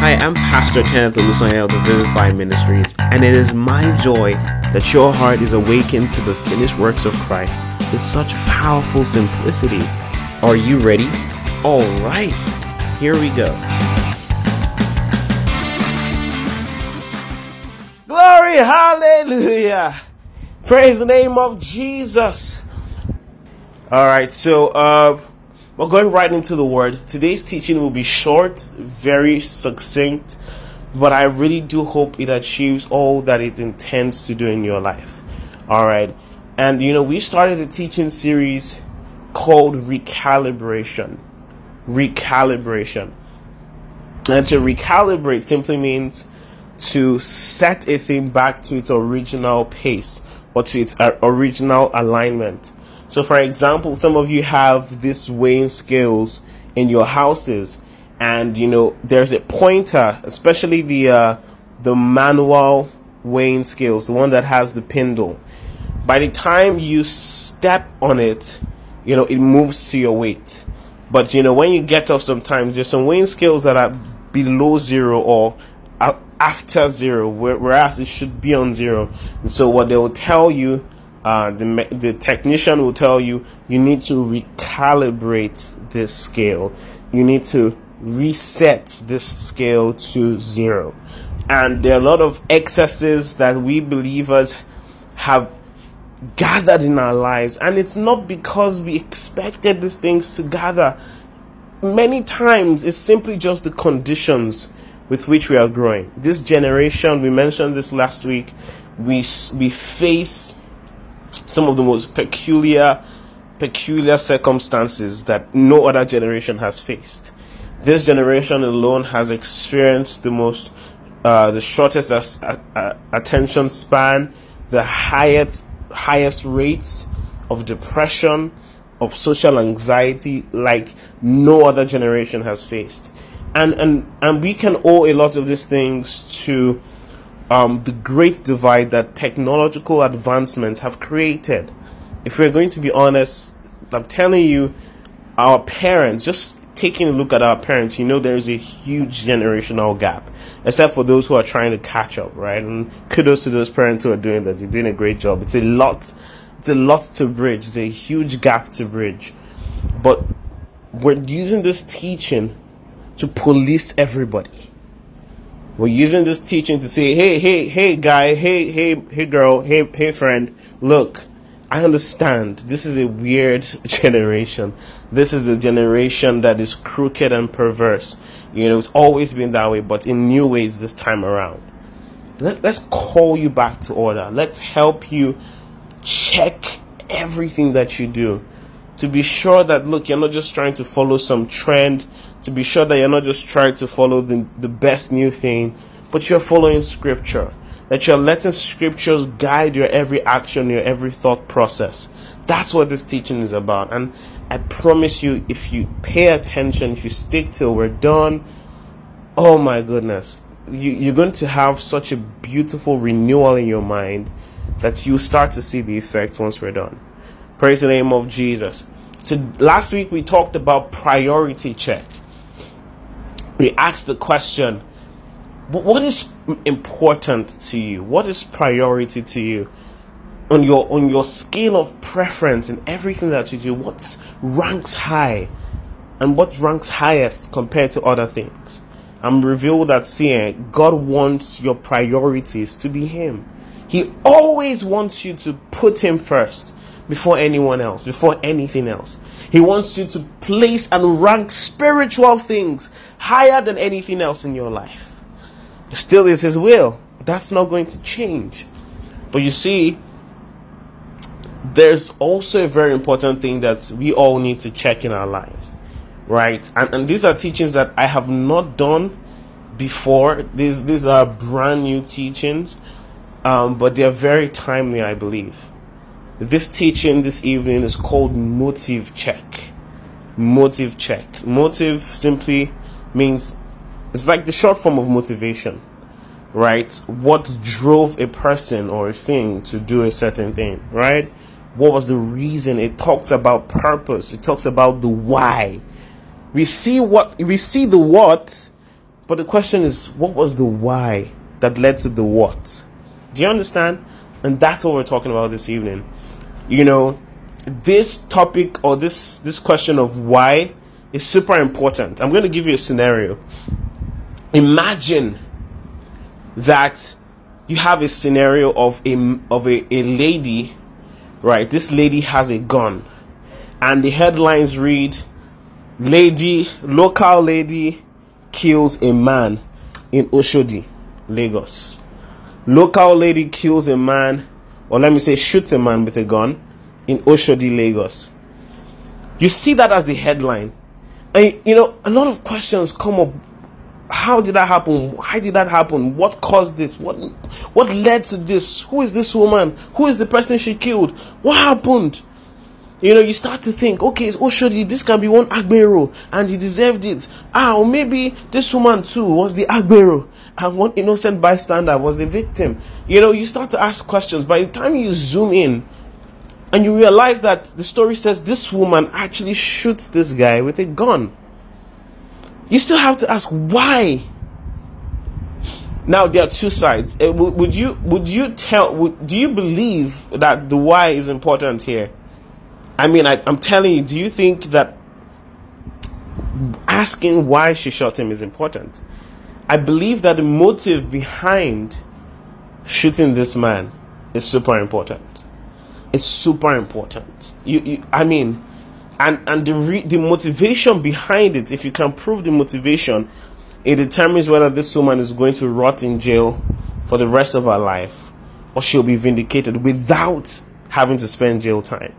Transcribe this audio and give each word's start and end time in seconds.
Hi, 0.00 0.14
I'm 0.14 0.34
Pastor 0.34 0.84
Kenneth 0.84 1.16
Olusanya 1.16 1.64
of 1.64 1.72
the 1.72 1.80
Vivify 1.80 2.30
Ministries, 2.30 2.94
and 2.98 3.24
it 3.24 3.34
is 3.34 3.52
my 3.52 4.00
joy 4.00 4.34
that 4.72 4.94
your 4.94 5.12
heart 5.12 5.42
is 5.42 5.54
awakened 5.54 6.12
to 6.12 6.20
the 6.20 6.36
finished 6.36 6.78
works 6.78 7.04
of 7.04 7.12
Christ 7.14 7.60
with 7.92 8.00
such 8.00 8.32
powerful 8.46 9.04
simplicity. 9.04 9.80
Are 10.40 10.54
you 10.54 10.78
ready? 10.78 11.08
All 11.64 11.82
right, 12.00 12.32
here 13.00 13.14
we 13.14 13.30
go. 13.30 13.48
Glory, 18.06 18.58
hallelujah. 18.58 20.00
Praise 20.64 21.00
the 21.00 21.06
name 21.06 21.36
of 21.36 21.58
Jesus. 21.58 22.62
All 23.90 24.06
right, 24.06 24.32
so 24.32 24.68
uh, 24.68 25.20
we're 25.78 25.88
going 25.88 26.10
right 26.10 26.32
into 26.32 26.56
the 26.56 26.64
word. 26.64 26.96
Today's 27.06 27.44
teaching 27.44 27.78
will 27.80 27.90
be 27.90 28.02
short, 28.02 28.58
very 28.76 29.38
succinct, 29.38 30.36
but 30.92 31.12
I 31.12 31.22
really 31.22 31.60
do 31.60 31.84
hope 31.84 32.18
it 32.18 32.28
achieves 32.28 32.88
all 32.90 33.22
that 33.22 33.40
it 33.40 33.60
intends 33.60 34.26
to 34.26 34.34
do 34.34 34.48
in 34.48 34.64
your 34.64 34.80
life. 34.80 35.22
All 35.68 35.86
right, 35.86 36.14
and 36.56 36.82
you 36.82 36.92
know, 36.92 37.04
we 37.04 37.20
started 37.20 37.60
a 37.60 37.66
teaching 37.66 38.10
series 38.10 38.82
called 39.32 39.76
Recalibration. 39.76 41.18
Recalibration. 41.86 43.12
And 44.28 44.46
to 44.48 44.56
recalibrate 44.56 45.44
simply 45.44 45.76
means 45.76 46.26
to 46.80 47.20
set 47.20 47.88
a 47.88 47.98
thing 47.98 48.30
back 48.30 48.60
to 48.62 48.76
its 48.76 48.90
original 48.90 49.64
pace 49.66 50.22
or 50.54 50.64
to 50.64 50.80
its 50.80 50.98
uh, 50.98 51.16
original 51.22 51.90
alignment. 51.94 52.72
So, 53.08 53.22
for 53.22 53.40
example, 53.40 53.96
some 53.96 54.16
of 54.16 54.28
you 54.28 54.42
have 54.42 55.00
this 55.00 55.30
weighing 55.30 55.68
scales 55.68 56.42
in 56.76 56.88
your 56.88 57.06
houses, 57.06 57.80
and 58.20 58.56
you 58.56 58.68
know 58.68 58.96
there's 59.02 59.32
a 59.32 59.40
pointer, 59.40 60.20
especially 60.24 60.82
the 60.82 61.10
uh, 61.10 61.36
the 61.82 61.96
manual 61.96 62.88
weighing 63.24 63.64
scales, 63.64 64.06
the 64.06 64.12
one 64.12 64.30
that 64.30 64.44
has 64.44 64.74
the 64.74 64.82
spindle. 64.82 65.40
By 66.04 66.18
the 66.18 66.28
time 66.28 66.78
you 66.78 67.04
step 67.04 67.88
on 68.00 68.20
it, 68.20 68.60
you 69.04 69.16
know 69.16 69.24
it 69.24 69.38
moves 69.38 69.90
to 69.90 69.98
your 69.98 70.16
weight. 70.16 70.64
But 71.10 71.32
you 71.32 71.42
know 71.42 71.54
when 71.54 71.72
you 71.72 71.82
get 71.82 72.10
off, 72.10 72.22
sometimes 72.22 72.74
there's 72.74 72.88
some 72.88 73.06
weighing 73.06 73.26
scales 73.26 73.62
that 73.62 73.76
are 73.76 73.90
below 74.32 74.76
zero 74.76 75.20
or 75.20 75.56
after 76.40 76.88
zero, 76.88 77.28
whereas 77.28 77.98
it 77.98 78.06
should 78.06 78.40
be 78.40 78.54
on 78.54 78.74
zero. 78.74 79.10
And 79.42 79.50
so 79.50 79.68
what 79.68 79.88
they 79.88 79.96
will 79.96 80.10
tell 80.10 80.50
you 80.50 80.86
uh, 81.28 81.50
the, 81.50 81.86
the 81.90 82.14
technician 82.14 82.82
will 82.82 82.94
tell 82.94 83.20
you 83.20 83.44
you 83.68 83.78
need 83.78 84.00
to 84.00 84.14
recalibrate 84.14 85.90
this 85.90 86.16
scale. 86.16 86.72
You 87.12 87.22
need 87.22 87.42
to 87.52 87.76
reset 88.00 88.86
this 89.04 89.48
scale 89.48 89.92
to 89.92 90.40
zero. 90.40 90.96
And 91.50 91.82
there 91.82 91.92
are 91.96 92.00
a 92.00 92.02
lot 92.02 92.22
of 92.22 92.40
excesses 92.48 93.36
that 93.36 93.60
we 93.60 93.78
believers 93.80 94.64
have 95.16 95.54
gathered 96.36 96.82
in 96.82 96.98
our 96.98 97.12
lives. 97.12 97.58
And 97.58 97.76
it's 97.76 97.94
not 97.94 98.26
because 98.26 98.80
we 98.80 98.96
expected 98.96 99.82
these 99.82 99.96
things 99.96 100.34
to 100.36 100.42
gather. 100.42 100.98
Many 101.82 102.22
times 102.22 102.86
it's 102.86 102.96
simply 102.96 103.36
just 103.36 103.64
the 103.64 103.70
conditions 103.70 104.72
with 105.10 105.28
which 105.28 105.50
we 105.50 105.58
are 105.58 105.68
growing. 105.68 106.10
This 106.16 106.40
generation, 106.40 107.20
we 107.20 107.28
mentioned 107.28 107.76
this 107.76 107.92
last 107.92 108.24
week, 108.24 108.54
we, 108.98 109.22
we 109.58 109.68
face 109.68 110.54
some 111.46 111.68
of 111.68 111.76
the 111.76 111.82
most 111.82 112.14
peculiar 112.14 113.02
peculiar 113.58 114.16
circumstances 114.16 115.24
that 115.24 115.52
no 115.54 115.86
other 115.86 116.04
generation 116.04 116.58
has 116.58 116.78
faced. 116.78 117.32
This 117.82 118.06
generation 118.06 118.62
alone 118.62 119.04
has 119.04 119.30
experienced 119.30 120.22
the 120.22 120.30
most 120.30 120.72
uh, 121.24 121.50
the 121.50 121.60
shortest 121.60 122.12
uh, 122.12 122.58
uh, 122.74 122.94
attention 123.12 123.68
span, 123.70 124.32
the 124.70 124.82
highest 124.82 125.64
highest 125.90 126.44
rates 126.44 127.06
of 127.50 127.64
depression, 127.64 128.52
of 129.00 129.14
social 129.14 129.58
anxiety 129.58 130.46
like 130.52 130.94
no 131.22 131.64
other 131.64 131.84
generation 131.84 132.42
has 132.42 132.64
faced. 132.64 133.12
And 133.54 133.74
and 133.74 134.12
and 134.22 134.42
we 134.42 134.54
can 134.54 134.76
owe 134.84 135.06
a 135.06 135.12
lot 135.12 135.36
of 135.36 135.46
these 135.46 135.66
things 135.66 136.44
to 136.44 136.80
um, 137.50 137.84
the 137.84 137.92
great 137.92 138.44
divide 138.44 138.90
that 138.90 139.14
technological 139.14 140.02
advancements 140.02 140.80
have 140.80 141.00
created. 141.00 141.72
If 142.24 142.38
we're 142.38 142.50
going 142.50 142.68
to 142.70 142.80
be 142.80 142.90
honest, 142.90 143.56
I'm 143.92 144.04
telling 144.04 144.44
you, 144.44 144.74
our 145.38 145.62
parents, 145.62 146.24
just 146.24 146.62
taking 146.74 147.08
a 147.08 147.12
look 147.12 147.32
at 147.32 147.42
our 147.42 147.58
parents, 147.58 147.98
you 147.98 148.04
know 148.04 148.18
there's 148.18 148.48
a 148.48 148.56
huge 148.56 149.24
generational 149.24 149.98
gap. 149.98 150.28
Except 150.64 150.92
for 150.92 151.04
those 151.04 151.26
who 151.26 151.34
are 151.34 151.42
trying 151.42 151.70
to 151.70 151.78
catch 151.78 152.18
up, 152.18 152.34
right? 152.34 152.62
And 152.62 152.90
kudos 153.08 153.44
to 153.44 153.50
those 153.50 153.70
parents 153.70 154.04
who 154.04 154.12
are 154.12 154.16
doing 154.16 154.44
that. 154.44 154.58
You're 154.58 154.70
doing 154.70 154.86
a 154.86 154.92
great 154.92 155.18
job. 155.18 155.40
It's 155.42 155.54
a 155.54 155.62
lot 155.62 156.12
it's 156.58 156.68
a 156.68 156.74
lot 156.74 157.02
to 157.02 157.26
bridge. 157.28 157.66
It's 157.66 157.76
a 157.76 157.88
huge 157.88 158.40
gap 158.40 158.70
to 158.72 158.84
bridge. 158.84 159.32
But 160.02 160.24
we're 160.92 161.22
using 161.22 161.62
this 161.62 161.84
teaching 161.84 162.56
to 163.16 163.28
police 163.28 163.94
everybody 163.96 164.67
we're 165.78 165.86
using 165.86 166.24
this 166.24 166.40
teaching 166.40 166.80
to 166.80 166.88
say, 166.88 167.14
hey, 167.14 167.38
hey, 167.38 167.68
hey, 167.68 167.94
guy, 167.94 168.34
hey, 168.34 168.70
hey, 168.70 168.96
hey, 168.96 169.26
girl, 169.26 169.60
hey, 169.60 169.88
hey, 169.94 170.10
friend, 170.10 170.54
look, 170.80 171.22
I 171.70 171.84
understand 171.84 172.58
this 172.58 172.84
is 172.84 172.98
a 172.98 173.06
weird 173.06 173.62
generation. 173.84 174.74
This 175.12 175.32
is 175.32 175.46
a 175.46 175.56
generation 175.56 176.40
that 176.40 176.58
is 176.58 176.74
crooked 176.74 177.30
and 177.30 177.50
perverse. 177.50 178.16
You 178.52 178.68
know, 178.68 178.78
it's 178.78 178.88
always 178.88 179.34
been 179.34 179.52
that 179.52 179.70
way, 179.70 179.80
but 179.80 180.04
in 180.04 180.26
new 180.26 180.48
ways 180.48 180.80
this 180.80 180.92
time 180.92 181.24
around. 181.24 181.62
Let, 182.40 182.60
let's 182.62 182.80
call 182.90 183.36
you 183.36 183.48
back 183.48 183.80
to 183.82 183.94
order. 183.94 184.30
Let's 184.32 184.58
help 184.58 185.12
you 185.12 185.38
check 186.02 186.64
everything 187.08 187.74
that 187.74 188.00
you 188.00 188.08
do 188.08 188.44
to 188.98 189.08
be 189.08 189.22
sure 189.22 189.64
that 189.64 189.86
look 189.86 190.08
you're 190.08 190.18
not 190.18 190.32
just 190.32 190.54
trying 190.54 190.72
to 190.74 190.84
follow 190.84 191.16
some 191.16 191.46
trend 191.46 192.06
to 192.42 192.50
be 192.50 192.62
sure 192.62 192.84
that 192.84 192.96
you're 192.96 193.08
not 193.08 193.22
just 193.24 193.46
trying 193.46 193.74
to 193.74 193.86
follow 193.86 194.20
the, 194.20 194.46
the 194.58 194.68
best 194.68 195.12
new 195.12 195.30
thing 195.30 195.74
but 196.10 196.28
you're 196.28 196.40
following 196.40 196.82
scripture 196.82 197.52
that 197.88 198.06
you're 198.06 198.16
letting 198.16 198.52
scriptures 198.52 199.26
guide 199.26 199.74
your 199.74 199.88
every 199.88 200.20
action 200.22 200.70
your 200.70 200.82
every 200.82 201.10
thought 201.10 201.48
process 201.48 202.08
that's 202.46 202.72
what 202.72 202.88
this 202.88 203.02
teaching 203.02 203.40
is 203.40 203.52
about 203.52 203.92
and 203.92 204.12
i 204.50 204.58
promise 204.58 205.22
you 205.22 205.44
if 205.48 205.72
you 205.72 205.88
pay 206.02 206.28
attention 206.28 206.92
if 206.92 207.04
you 207.04 207.10
stick 207.10 207.50
till 207.50 207.74
we're 207.74 207.88
done 207.88 208.44
oh 209.36 209.58
my 209.58 209.82
goodness 209.82 210.42
you, 210.70 210.90
you're 210.90 211.14
going 211.14 211.32
to 211.32 211.46
have 211.46 211.80
such 211.80 212.12
a 212.12 212.16
beautiful 212.16 212.98
renewal 212.98 213.56
in 213.56 213.66
your 213.66 213.82
mind 213.82 214.30
that 214.78 215.06
you 215.06 215.18
start 215.18 215.50
to 215.50 215.62
see 215.62 215.80
the 215.80 215.96
effects 215.96 216.38
once 216.38 216.60
we're 216.60 216.72
done 216.72 216.98
Praise 217.58 217.80
the 217.80 217.88
name 217.88 218.12
of 218.12 218.28
Jesus. 218.28 218.86
So 219.24 219.34
last 219.58 219.92
week 219.92 220.12
we 220.12 220.22
talked 220.22 220.54
about 220.54 220.92
priority 220.92 221.74
check. 221.74 222.04
We 223.58 223.72
ask 223.72 224.06
the 224.06 224.14
question, 224.14 224.82
what 225.68 226.02
is 226.02 226.32
important 226.64 227.48
to 227.48 227.78
you? 227.78 228.04
What 228.04 228.26
is 228.26 228.44
priority 228.44 229.20
to 229.20 229.40
you? 229.40 229.68
On 230.50 230.62
your 230.62 230.90
on 230.90 231.10
your 231.10 231.26
scale 231.26 231.76
of 231.76 232.00
preference 232.00 232.70
in 232.70 232.82
everything 232.86 233.30
that 233.30 233.52
you 233.52 233.58
do, 233.58 233.74
what 233.74 234.16
ranks 234.40 234.94
high 234.94 235.48
and 236.20 236.38
what 236.38 236.58
ranks 236.58 236.88
highest 236.88 237.52
compared 237.52 237.90
to 237.92 238.02
other 238.02 238.26
things? 238.26 238.80
I'm 239.20 239.44
revealed 239.44 239.88
that 239.88 240.06
seeing 240.06 240.70
God 240.70 240.94
wants 240.94 241.60
your 241.60 241.74
priorities 241.74 242.76
to 242.76 242.88
be 242.88 243.06
Him. 243.06 243.46
He 243.88 244.12
always 244.24 244.84
wants 244.84 245.24
you 245.24 245.34
to 245.34 245.54
put 245.70 246.02
Him 246.02 246.18
first 246.18 246.74
before 247.08 247.36
anyone 247.36 247.80
else, 247.80 248.02
before 248.04 248.36
anything 248.42 248.86
else. 248.86 249.18
He 249.50 249.60
wants 249.60 249.96
you 249.96 250.06
to 250.06 250.20
place 250.40 250.90
and 250.92 251.20
rank 251.20 251.50
spiritual 251.50 252.38
things 252.38 252.90
higher 253.18 253.60
than 253.62 253.78
anything 253.78 254.20
else 254.20 254.44
in 254.44 254.54
your 254.54 254.70
life. 254.70 255.18
It 255.90 255.96
still 255.96 256.26
is 256.26 256.42
His 256.42 256.58
will. 256.58 257.00
That's 257.24 257.50
not 257.50 257.64
going 257.64 257.86
to 257.86 258.02
change. 258.02 258.66
But 259.30 259.42
you 259.42 259.50
see, 259.50 259.98
there's 261.64 262.14
also 262.18 262.64
a 262.64 262.68
very 262.68 262.92
important 262.92 263.42
thing 263.42 263.60
that 263.60 263.90
we 263.90 264.12
all 264.12 264.38
need 264.38 264.60
to 264.60 264.70
check 264.70 265.04
in 265.04 265.12
our 265.12 265.26
lives, 265.26 265.76
right? 266.26 266.70
And, 266.76 266.94
and 266.94 267.08
these 267.08 267.24
are 267.24 267.34
teachings 267.34 267.72
that 267.72 267.92
I 267.96 268.06
have 268.06 268.28
not 268.28 268.76
done 268.76 269.16
before. 269.76 270.42
These 270.54 270.84
these 270.84 271.06
are 271.06 271.24
brand 271.26 271.84
new 271.84 272.02
teachings, 272.02 272.76
um, 273.44 273.78
but 273.78 273.94
they 273.94 274.04
are 274.04 274.10
very 274.10 274.48
timely, 274.48 275.02
I 275.02 275.14
believe. 275.14 275.64
This 276.40 276.68
teaching 276.68 277.22
this 277.22 277.44
evening 277.44 277.82
is 277.82 277.96
called 277.96 278.36
motive 278.36 279.12
check. 279.12 279.44
Motive 280.36 280.96
check. 280.96 281.44
Motive 281.44 282.02
simply 282.02 282.70
means 283.12 283.56
it's 284.14 284.28
like 284.28 284.46
the 284.46 284.52
short 284.52 284.78
form 284.78 285.00
of 285.00 285.08
motivation, 285.08 285.80
right? 286.54 286.94
What 287.08 287.50
drove 287.62 288.20
a 288.20 288.28
person 288.28 288.88
or 288.88 289.08
a 289.08 289.12
thing 289.12 289.62
to 289.62 289.80
do 289.80 290.04
a 290.04 290.12
certain 290.12 290.52
thing, 290.52 290.80
right? 290.92 291.28
What 291.74 291.92
was 291.92 292.06
the 292.06 292.16
reason? 292.16 292.78
It 292.78 292.98
talks 292.98 293.32
about 293.32 293.68
purpose. 293.68 294.32
It 294.32 294.40
talks 294.40 294.64
about 294.64 295.00
the 295.00 295.08
why. 295.08 295.80
We 296.52 296.64
see 296.64 297.00
what 297.00 297.36
we 297.38 297.56
see 297.56 297.84
the 297.84 297.98
what, 297.98 298.70
But 299.26 299.36
the 299.36 299.44
question 299.44 299.82
is, 299.82 300.08
what 300.10 300.34
was 300.34 300.56
the 300.56 300.64
why 300.64 301.30
that 301.60 301.76
led 301.78 301.98
to 301.98 302.08
the 302.08 302.24
what? 302.24 302.84
Do 303.34 303.42
you 303.42 303.48
understand? 303.48 304.04
And 304.42 304.58
that's 304.58 304.84
what 304.84 304.94
we're 304.94 305.04
talking 305.04 305.30
about 305.30 305.50
this 305.50 305.68
evening. 305.68 306.08
You 306.68 306.84
know, 306.84 307.18
this 307.64 308.18
topic 308.18 308.84
or 308.84 308.96
this 308.96 309.38
this 309.38 309.58
question 309.58 309.98
of 309.98 310.18
why 310.18 310.74
is 311.12 311.26
super 311.26 311.58
important. 311.58 312.20
I'm 312.20 312.30
going 312.30 312.42
to 312.42 312.48
give 312.48 312.66
you 312.66 312.74
a 312.74 312.78
scenario. 312.78 313.38
Imagine 314.52 315.38
that 316.56 317.14
you 317.66 317.76
have 317.76 318.02
a 318.02 318.08
scenario 318.08 318.72
of 318.72 319.00
a 319.06 319.14
of 319.50 319.66
a, 319.66 319.86
a 319.90 320.02
lady, 320.02 320.76
right? 321.42 321.68
This 321.70 321.90
lady 321.90 322.20
has 322.22 322.50
a 322.50 322.58
gun, 322.58 323.04
and 323.80 324.02
the 324.02 324.10
headlines 324.10 324.76
read, 324.76 325.16
"Lady, 325.98 326.68
local 326.82 327.42
lady 327.42 328.02
kills 328.52 329.00
a 329.02 329.12
man 329.12 329.60
in 330.12 330.28
Oshodi, 330.30 330.84
Lagos." 331.28 331.98
Local 332.66 333.16
lady 333.16 333.46
kills 333.48 333.88
a 333.88 333.96
man, 333.96 334.46
or 334.90 335.00
let 335.00 335.12
me 335.12 335.18
say, 335.18 335.36
shoots 335.36 335.72
a 335.72 335.78
man 335.78 336.04
with 336.04 336.16
a 336.16 336.24
gun 336.24 336.60
in 337.06 337.18
Oshodi, 337.18 337.76
Lagos. 337.76 338.30
You 339.38 339.48
see 339.48 339.74
that 339.74 339.92
as 339.92 340.04
the 340.04 340.14
headline. 340.14 340.72
And, 341.34 341.60
you 341.64 341.74
know, 341.74 341.96
a 342.04 342.10
lot 342.10 342.26
of 342.26 342.42
questions 342.44 342.92
come 342.92 343.20
up. 343.20 343.32
How 344.10 344.40
did 344.40 344.54
that 344.54 344.66
happen? 344.66 345.10
Why 345.16 345.38
did 345.38 345.54
that 345.54 345.68
happen? 345.68 346.16
What 346.16 346.40
caused 346.40 346.78
this? 346.78 346.98
What 346.98 347.16
what 347.74 347.94
led 347.94 348.24
to 348.24 348.38
this? 348.38 348.80
Who 348.80 349.02
is 349.02 349.12
this 349.12 349.34
woman? 349.34 349.76
Who 349.94 350.06
is 350.06 350.16
the 350.16 350.24
person 350.24 350.56
she 350.56 350.74
killed? 350.74 351.10
What 351.42 351.56
happened? 351.56 352.22
You 353.00 353.14
know, 353.14 353.20
you 353.20 353.32
start 353.32 353.62
to 353.62 353.72
think, 353.72 354.02
okay, 354.02 354.24
it's 354.24 354.36
Oshodi, 354.38 354.88
this 354.88 355.04
can 355.04 355.20
be 355.20 355.28
one 355.28 355.46
Agbero, 355.46 356.12
and 356.32 356.50
he 356.50 356.56
deserved 356.56 357.04
it. 357.04 357.28
Ah, 357.54 357.76
or 357.76 357.86
maybe 357.86 358.34
this 358.50 358.74
woman 358.74 359.04
too 359.04 359.24
was 359.26 359.54
the 359.54 359.66
Agbero, 359.66 360.26
and 360.58 360.76
one 360.76 360.92
innocent 360.96 361.40
bystander 361.40 361.96
was 361.96 362.20
a 362.20 362.26
victim. 362.26 362.80
You 363.06 363.20
know, 363.20 363.30
you 363.30 363.46
start 363.46 363.70
to 363.70 363.80
ask 363.80 364.06
questions. 364.06 364.44
By 364.44 364.64
the 364.64 364.72
time 364.72 364.96
you 364.96 365.12
zoom 365.12 365.52
in, 365.52 365.88
and 366.72 366.84
you 366.84 366.96
realize 366.96 367.40
that 367.42 367.64
the 367.64 367.84
story 367.84 368.14
says 368.14 368.44
this 368.44 368.72
woman 368.72 369.08
actually 369.12 369.54
shoots 369.54 370.08
this 370.08 370.32
guy 370.32 370.60
with 370.60 370.78
a 370.78 370.84
gun. 370.84 371.34
You 372.68 372.78
still 372.78 372.98
have 372.98 373.18
to 373.18 373.30
ask 373.30 373.48
why. 373.48 374.22
Now 376.06 376.26
there 376.26 376.44
are 376.44 376.48
two 376.48 376.70
sides. 376.70 377.16
Uh, 377.20 377.32
would 377.32 377.74
you 377.74 377.98
would 378.02 378.28
you 378.28 378.52
tell? 378.52 378.94
Would, 378.94 379.26
do 379.26 379.36
you 379.36 379.48
believe 379.48 380.28
that 380.30 380.68
the 380.68 380.76
why 380.76 381.10
is 381.10 381.28
important 381.28 381.82
here? 381.82 382.10
I 382.98 383.06
mean, 383.06 383.26
I, 383.26 383.42
I'm 383.46 383.58
telling 383.58 383.94
you. 383.94 384.02
Do 384.02 384.18
you 384.18 384.28
think 384.28 384.64
that 384.64 384.96
asking 386.86 387.46
why 387.46 387.72
she 387.72 387.90
shot 387.90 388.18
him 388.18 388.30
is 388.30 388.42
important? 388.42 389.00
I 389.68 389.76
believe 389.76 390.22
that 390.22 390.36
the 390.36 390.42
motive 390.42 391.10
behind 391.10 391.98
shooting 392.84 393.34
this 393.34 393.54
man 393.54 393.92
is 394.32 394.44
super 394.46 394.78
important 394.78 395.44
It's 396.12 396.24
super 396.24 396.74
important. 396.74 397.54
You, 397.64 397.80
you 397.80 398.04
I 398.12 398.24
mean, 398.24 398.64
and 399.20 399.40
and 399.46 399.66
the 399.66 399.74
re, 399.74 400.02
the 400.02 400.16
motivation 400.18 401.02
behind 401.02 401.56
it. 401.56 401.70
If 401.70 401.84
you 401.84 401.92
can 401.92 402.12
prove 402.12 402.44
the 402.44 402.50
motivation, 402.50 403.28
it 403.84 403.96
determines 403.96 404.48
whether 404.48 404.70
this 404.70 404.94
woman 404.96 405.18
is 405.18 405.32
going 405.32 405.54
to 405.54 405.68
rot 405.68 406.02
in 406.02 406.18
jail 406.18 406.62
for 407.04 407.18
the 407.18 407.26
rest 407.26 407.54
of 407.54 407.64
her 407.64 407.78
life, 407.78 408.30
or 408.74 408.82
she'll 408.82 409.02
be 409.02 409.16
vindicated 409.16 409.84
without 409.84 410.62
having 410.88 411.18
to 411.18 411.28
spend 411.28 411.60
jail 411.62 411.82
time. 411.82 412.14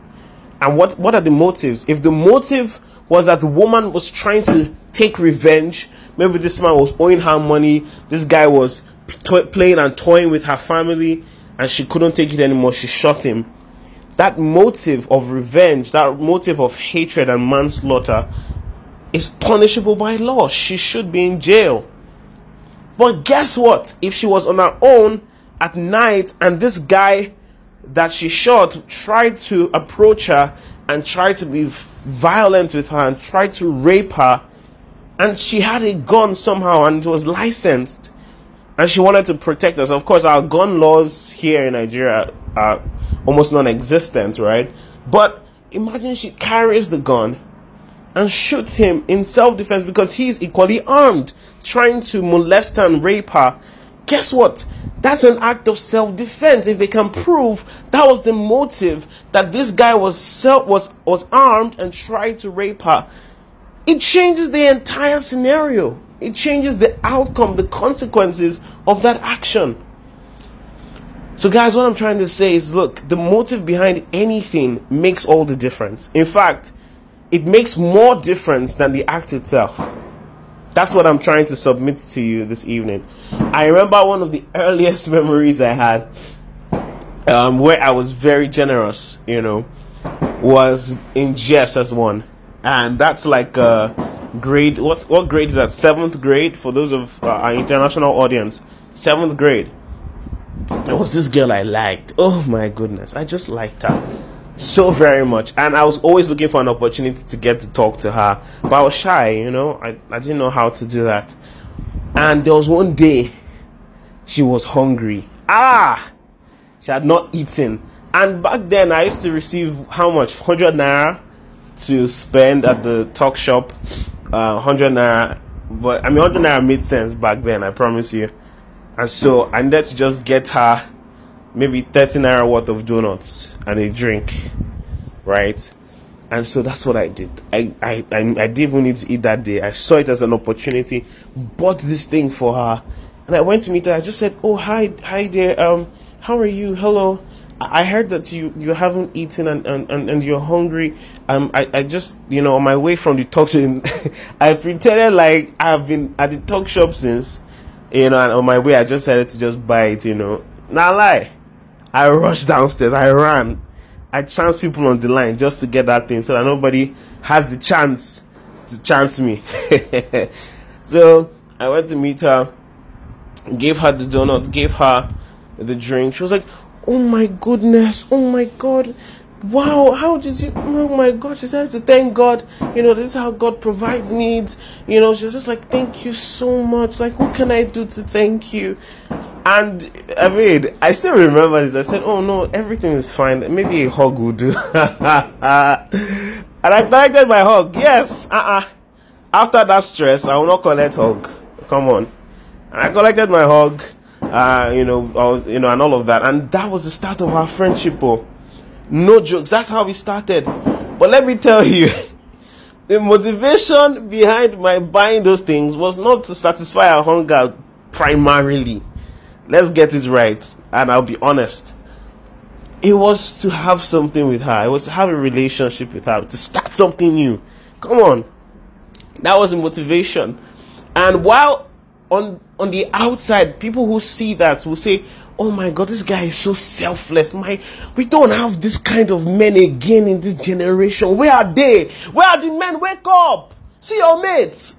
And 0.61 0.77
what 0.77 0.99
what 0.99 1.15
are 1.15 1.21
the 1.21 1.31
motives? 1.31 1.87
If 1.89 2.03
the 2.03 2.11
motive 2.11 2.79
was 3.09 3.25
that 3.25 3.39
the 3.41 3.47
woman 3.47 3.91
was 3.91 4.11
trying 4.11 4.43
to 4.43 4.75
take 4.93 5.17
revenge, 5.17 5.89
maybe 6.19 6.37
this 6.37 6.61
man 6.61 6.75
was 6.75 6.93
owing 6.99 7.21
her 7.21 7.39
money, 7.39 7.87
this 8.09 8.25
guy 8.25 8.45
was 8.45 8.83
to- 9.23 9.45
playing 9.47 9.79
and 9.79 9.97
toying 9.97 10.29
with 10.29 10.43
her 10.43 10.57
family, 10.57 11.23
and 11.57 11.69
she 11.69 11.83
couldn't 11.85 12.15
take 12.15 12.31
it 12.33 12.39
anymore. 12.39 12.73
She 12.73 12.85
shot 12.85 13.25
him 13.25 13.45
that 14.19 14.37
motive 14.37 15.09
of 15.09 15.31
revenge, 15.31 15.93
that 15.93 16.19
motive 16.19 16.59
of 16.59 16.75
hatred 16.75 17.29
and 17.29 17.49
manslaughter 17.49 18.27
is 19.13 19.29
punishable 19.29 19.95
by 19.95 20.17
law. 20.17 20.49
She 20.49 20.75
should 20.75 21.09
be 21.09 21.25
in 21.25 21.39
jail. 21.39 21.89
But 22.97 23.23
guess 23.23 23.57
what? 23.57 23.95
If 24.01 24.13
she 24.13 24.27
was 24.27 24.45
on 24.45 24.57
her 24.57 24.77
own 24.81 25.21
at 25.61 25.77
night 25.77 26.33
and 26.41 26.59
this 26.59 26.79
guy 26.79 27.31
that 27.93 28.11
she 28.11 28.27
shot 28.27 28.89
tried 28.89 29.37
to 29.37 29.69
approach 29.73 30.27
her 30.27 30.53
and 30.89 31.05
tried 31.05 31.37
to 31.37 31.45
be 31.45 31.63
violent 31.67 32.73
with 32.73 32.89
her 32.89 33.07
and 33.07 33.17
tried 33.17 33.53
to 33.53 33.71
rape 33.71 34.11
her, 34.11 34.41
and 35.19 35.37
she 35.37 35.59
had 35.59 35.83
a 35.83 35.93
gun 35.93 36.33
somehow 36.33 36.85
and 36.85 37.05
it 37.05 37.09
was 37.09 37.27
licensed, 37.27 38.13
and 38.77 38.89
she 38.89 39.01
wanted 39.01 39.25
to 39.27 39.33
protect 39.35 39.77
us. 39.77 39.91
Of 39.91 40.05
course, 40.05 40.23
our 40.23 40.41
gun 40.41 40.79
laws 40.79 41.31
here 41.31 41.67
in 41.67 41.73
Nigeria 41.73 42.33
are 42.55 42.81
almost 43.27 43.51
non-existent, 43.51 44.39
right? 44.39 44.71
But 45.05 45.43
imagine 45.71 46.15
she 46.15 46.31
carries 46.31 46.89
the 46.89 46.97
gun 46.97 47.37
and 48.15 48.31
shoots 48.31 48.75
him 48.75 49.03
in 49.07 49.25
self-defense 49.25 49.83
because 49.83 50.13
he's 50.15 50.41
equally 50.41 50.81
armed, 50.85 51.33
trying 51.63 52.01
to 52.01 52.23
molest 52.23 52.77
and 52.79 53.03
rape 53.03 53.29
her. 53.31 53.59
Guess 54.07 54.33
what? 54.33 54.65
That's 55.01 55.23
an 55.23 55.37
act 55.39 55.67
of 55.67 55.77
self-defense. 55.77 56.67
If 56.67 56.79
they 56.79 56.87
can 56.87 57.09
prove 57.11 57.63
that 57.91 58.07
was 58.07 58.23
the 58.23 58.33
motive 58.33 59.07
that 59.33 59.51
this 59.51 59.71
guy 59.71 59.93
was 59.93 60.17
self 60.17 60.65
was 60.65 60.93
was 61.05 61.29
armed 61.31 61.79
and 61.79 61.93
tried 61.93 62.39
to 62.39 62.49
rape 62.49 62.81
her, 62.81 63.07
it 63.85 63.99
changes 63.99 64.51
the 64.51 64.67
entire 64.67 65.19
scenario. 65.19 65.99
It 66.21 66.35
changes 66.35 66.77
the 66.77 66.97
outcome, 67.03 67.55
the 67.55 67.63
consequences 67.63 68.59
of 68.85 69.01
that 69.03 69.21
action. 69.21 69.81
So, 71.35 71.49
guys, 71.49 71.73
what 71.75 71.85
I'm 71.85 71.95
trying 71.95 72.17
to 72.17 72.27
say 72.27 72.55
is 72.55 72.75
look, 72.75 73.07
the 73.07 73.15
motive 73.15 73.65
behind 73.65 74.05
anything 74.11 74.85
makes 74.89 75.25
all 75.25 75.45
the 75.45 75.55
difference. 75.55 76.11
In 76.13 76.25
fact, 76.25 76.73
it 77.31 77.45
makes 77.45 77.77
more 77.77 78.19
difference 78.19 78.75
than 78.75 78.91
the 78.91 79.05
act 79.07 79.31
itself. 79.31 79.79
That's 80.73 80.93
what 80.93 81.07
I'm 81.07 81.19
trying 81.19 81.45
to 81.45 81.55
submit 81.55 81.97
to 81.97 82.21
you 82.21 82.45
this 82.45 82.67
evening. 82.67 83.05
I 83.31 83.67
remember 83.67 84.03
one 84.05 84.21
of 84.21 84.31
the 84.31 84.43
earliest 84.55 85.09
memories 85.09 85.61
I 85.61 85.73
had 85.73 86.09
um, 87.27 87.59
where 87.59 87.81
I 87.81 87.91
was 87.91 88.11
very 88.11 88.47
generous, 88.47 89.17
you 89.25 89.41
know, 89.41 89.65
was 90.41 90.91
in 91.15 91.33
JSS1. 91.35 92.23
And 92.63 92.99
that's 92.99 93.25
like 93.25 93.57
uh, 93.57 93.93
grade, 94.39 94.77
what's, 94.77 95.07
what 95.07 95.29
grade 95.29 95.49
is 95.49 95.55
that? 95.55 95.71
Seventh 95.71 96.19
grade 96.19 96.57
for 96.57 96.71
those 96.71 96.91
of 96.91 97.23
uh, 97.23 97.27
our 97.27 97.53
international 97.53 98.11
audience. 98.19 98.65
Seventh 98.93 99.37
grade 99.37 99.71
there 100.85 100.95
was 100.95 101.13
this 101.13 101.27
girl 101.27 101.51
I 101.51 101.63
liked. 101.63 102.13
Oh 102.17 102.43
my 102.43 102.69
goodness, 102.69 103.15
I 103.15 103.25
just 103.25 103.49
liked 103.49 103.83
her 103.83 104.25
so 104.57 104.91
very 104.91 105.25
much, 105.25 105.53
and 105.57 105.75
I 105.75 105.83
was 105.83 105.99
always 105.99 106.29
looking 106.29 106.49
for 106.49 106.61
an 106.61 106.67
opportunity 106.67 107.23
to 107.23 107.37
get 107.37 107.61
to 107.61 107.71
talk 107.71 107.97
to 107.99 108.11
her, 108.11 108.41
but 108.61 108.73
I 108.73 108.81
was 108.81 108.93
shy, 108.93 109.29
you 109.29 109.51
know. 109.51 109.79
I 109.81 109.97
I 110.11 110.19
didn't 110.19 110.37
know 110.37 110.49
how 110.49 110.69
to 110.69 110.85
do 110.85 111.03
that, 111.03 111.33
and 112.15 112.43
there 112.43 112.53
was 112.53 112.67
one 112.67 112.93
day 112.93 113.31
she 114.25 114.41
was 114.41 114.65
hungry. 114.65 115.27
Ah, 115.47 116.11
she 116.81 116.91
had 116.91 117.05
not 117.05 117.33
eaten, 117.33 117.81
and 118.13 118.43
back 118.43 118.61
then 118.65 118.91
I 118.91 119.03
used 119.03 119.23
to 119.23 119.31
receive 119.31 119.87
how 119.89 120.11
much 120.11 120.37
hundred 120.37 120.75
naira 120.75 121.19
to 121.79 122.07
spend 122.07 122.65
at 122.65 122.83
the 122.83 123.05
talk 123.13 123.37
shop, 123.37 123.73
uh, 124.31 124.59
hundred 124.59 124.93
naira. 124.93 125.39
But 125.69 126.05
I 126.05 126.09
mean, 126.09 126.19
hundred 126.19 126.41
naira 126.41 126.65
made 126.65 126.83
sense 126.83 127.15
back 127.15 127.41
then. 127.41 127.63
I 127.63 127.71
promise 127.71 128.13
you. 128.13 128.29
And 128.97 129.09
so 129.09 129.49
I 129.53 129.61
needed 129.61 129.85
to 129.85 129.95
just 129.95 130.25
get 130.25 130.49
her 130.49 130.85
maybe 131.55 131.81
30 131.81 132.19
naira 132.19 132.49
worth 132.49 132.69
of 132.69 132.85
donuts 132.85 133.57
and 133.65 133.79
a 133.79 133.89
drink, 133.89 134.51
right? 135.25 135.73
And 136.31 136.45
so 136.45 136.61
that's 136.61 136.85
what 136.85 136.95
I 136.95 137.07
did. 137.07 137.29
I, 137.51 137.73
I, 137.81 138.05
I, 138.11 138.17
I 138.19 138.47
didn't 138.47 138.59
even 138.59 138.83
need 138.83 138.97
to 138.97 139.11
eat 139.11 139.21
that 139.23 139.43
day. 139.43 139.61
I 139.61 139.71
saw 139.71 139.97
it 139.97 140.09
as 140.09 140.21
an 140.21 140.33
opportunity, 140.33 141.05
bought 141.35 141.79
this 141.79 142.05
thing 142.05 142.29
for 142.29 142.53
her, 142.53 142.83
and 143.27 143.35
I 143.35 143.41
went 143.41 143.63
to 143.63 143.71
meet 143.71 143.85
her. 143.85 143.93
I 143.93 144.01
just 144.01 144.19
said, 144.19 144.35
"Oh, 144.43 144.55
hi, 144.55 144.91
hi 145.03 145.27
there. 145.27 145.59
Um, 145.59 145.91
how 146.21 146.37
are 146.37 146.45
you? 146.45 146.75
Hello. 146.75 147.23
I 147.61 147.83
heard 147.83 148.09
that 148.09 148.31
you, 148.31 148.53
you 148.57 148.73
haven't 148.73 149.15
eaten 149.15 149.47
and, 149.47 149.65
and, 149.67 149.89
and, 149.91 150.09
and 150.09 150.23
you're 150.23 150.39
hungry. 150.39 150.95
Um, 151.27 151.51
I, 151.53 151.69
I 151.73 151.83
just, 151.83 152.17
you 152.29 152.41
know, 152.41 152.55
on 152.55 152.63
my 152.63 152.77
way 152.77 152.95
from 152.95 153.17
the 153.17 153.25
talk 153.25 153.49
show, 153.49 153.81
I 154.41 154.53
pretended 154.53 155.13
like 155.13 155.53
I've 155.59 155.87
been 155.87 156.15
at 156.17 156.31
the 156.31 156.39
talk 156.39 156.67
shop 156.67 156.93
since 156.93 157.41
you 157.91 158.09
know, 158.09 158.19
and 158.19 158.31
on 158.31 158.45
my 158.45 158.59
way, 158.59 158.75
I 158.75 158.83
just 158.83 159.05
decided 159.05 159.29
to 159.29 159.39
just 159.39 159.65
buy 159.65 159.85
it, 159.85 160.05
you 160.05 160.15
know. 160.15 160.43
Now 160.69 160.95
lie. 160.95 161.31
I 161.91 162.09
rushed 162.09 162.47
downstairs. 162.47 162.93
I 162.93 163.09
ran. 163.11 163.61
I 164.11 164.21
chanced 164.23 164.61
people 164.61 164.87
on 164.87 164.99
the 164.99 165.09
line 165.09 165.37
just 165.37 165.59
to 165.61 165.67
get 165.67 165.87
that 165.87 166.07
thing 166.07 166.21
so 166.21 166.33
that 166.33 166.43
nobody 166.43 166.95
has 167.21 167.55
the 167.55 167.61
chance 167.61 168.23
to 168.67 168.81
chance 168.81 169.19
me. 169.19 169.41
so 170.83 171.31
I 171.59 171.69
went 171.69 171.87
to 171.89 171.95
meet 171.95 172.21
her, 172.21 172.53
gave 173.57 173.79
her 173.79 173.91
the 173.91 174.05
donuts, 174.05 174.49
gave 174.49 174.75
her 174.75 175.09
the 175.57 175.75
drink. 175.75 176.15
She 176.15 176.23
was 176.23 176.31
like, 176.31 176.45
Oh 176.87 176.97
my 176.99 177.27
goodness, 177.27 178.07
oh 178.11 178.31
my 178.31 178.45
god. 178.57 178.95
wow, 179.43 179.91
how 179.91 180.17
did 180.17 180.39
you? 180.41 180.51
Oh 180.55 180.87
my 180.89 181.11
God, 181.11 181.37
she 181.37 181.47
started 181.47 181.71
to 181.71 181.79
thank 181.79 182.13
God. 182.13 182.45
You 182.75 182.83
know, 182.83 182.93
this 182.93 183.05
is 183.05 183.13
how 183.13 183.31
God 183.31 183.61
provides 183.61 184.11
needs. 184.11 184.57
You 184.87 184.99
know, 184.99 185.13
she 185.13 185.25
was 185.25 185.33
just 185.33 185.47
like, 185.47 185.67
thank 185.69 186.05
you 186.05 186.13
so 186.13 186.63
much. 186.63 186.99
Like, 186.99 187.17
what 187.19 187.35
can 187.35 187.51
I 187.51 187.63
do 187.63 187.85
to 187.85 188.03
thank 188.03 188.53
you? 188.53 188.77
And 189.45 189.89
I 190.17 190.29
mean, 190.29 190.67
I 190.81 190.91
still 190.91 191.15
remember 191.15 191.61
this. 191.61 191.75
I 191.75 191.81
said, 191.81 192.03
oh 192.03 192.21
no, 192.21 192.43
everything 192.45 192.91
is 192.91 193.13
fine. 193.15 193.39
Maybe 193.53 193.83
a 193.85 193.89
hug 193.89 194.19
will 194.19 194.31
do. 194.31 194.49
and 194.73 195.13
I 196.63 196.83
collected 196.83 197.27
my 197.27 197.39
hug. 197.39 197.75
Yes. 197.75 198.27
Uh-uh. 198.29 198.65
After 199.33 199.63
that 199.63 199.83
stress, 199.83 200.25
I 200.25 200.35
will 200.37 200.47
not 200.47 200.61
collect 200.61 200.95
hug. 200.95 201.29
Come 201.67 201.89
on. 201.89 202.11
And 202.71 202.81
I 202.81 202.89
collected 202.91 203.29
my 203.29 203.43
hug. 203.43 203.81
Uh, 204.21 204.71
you 204.73 204.85
know, 204.85 204.99
was, 204.99 205.47
you 205.47 205.59
know, 205.59 205.69
and 205.69 205.81
all 205.81 205.93
of 205.93 206.05
that. 206.05 206.23
And 206.23 206.51
that 206.51 206.69
was 206.69 206.83
the 206.83 206.91
start 206.91 207.21
of 207.21 207.33
our 207.33 207.47
friendship. 207.47 208.01
Oh 208.01 208.25
no 208.89 209.19
jokes. 209.19 209.49
That's 209.49 209.69
how 209.69 209.85
we 209.85 209.93
started. 209.93 210.45
But 210.45 211.09
let 211.09 211.25
me 211.25 211.35
tell 211.35 211.63
you, 211.63 211.89
the 212.87 212.99
motivation 212.99 214.09
behind 214.09 214.59
my 214.59 214.79
buying 214.79 215.23
those 215.23 215.41
things 215.41 215.75
was 215.75 215.95
not 215.95 216.23
to 216.25 216.35
satisfy 216.35 216.89
our 216.89 217.03
hunger 217.03 217.55
primarily. 217.91 218.81
Let's 219.47 219.71
get 219.71 219.93
it 219.93 220.07
right. 220.07 220.55
And 220.71 220.91
I'll 220.91 221.01
be 221.01 221.17
honest. 221.21 221.73
It 222.81 222.93
was 222.93 223.41
to 223.41 223.49
have 223.49 223.83
something 223.83 224.27
with 224.27 224.41
her. 224.41 224.65
It 224.65 224.69
was 224.69 224.85
to 224.85 224.91
have 224.91 225.09
a 225.09 225.15
relationship 225.15 225.93
with 225.93 226.05
her. 226.05 226.21
To 226.21 226.37
start 226.37 226.71
something 226.71 227.13
new. 227.13 227.41
Come 227.81 227.99
on. 227.99 228.25
That 229.21 229.37
was 229.37 229.51
the 229.51 229.57
motivation. 229.57 230.39
And 230.95 231.25
while 231.25 231.68
on 232.09 232.39
on 232.59 232.71
the 232.71 232.87
outside, 232.93 233.59
people 233.59 233.85
who 233.85 233.99
see 233.99 234.33
that 234.35 234.65
will 234.65 234.75
say, 234.75 235.03
oh 235.37 235.49
my 235.51 235.71
god 235.71 235.87
this 235.87 236.03
guy 236.03 236.23
is 236.23 236.35
so 236.35 236.53
selfless. 236.53 237.33
My 237.33 237.59
we 237.95 238.05
don't 238.05 238.31
have 238.31 238.61
this 238.61 238.77
kind 238.77 239.11
of 239.11 239.25
men 239.25 239.55
again 239.55 240.07
in 240.07 240.21
this 240.21 240.35
generation. 240.35 241.15
Where 241.17 241.31
are 241.33 241.51
they? 241.51 241.89
Where 242.11 242.27
are 242.27 242.41
the 242.41 242.51
men? 242.51 242.79
Wake 242.79 243.07
up! 243.07 243.53
See 243.79 243.97
your 243.97 244.21
mates. 244.21 244.75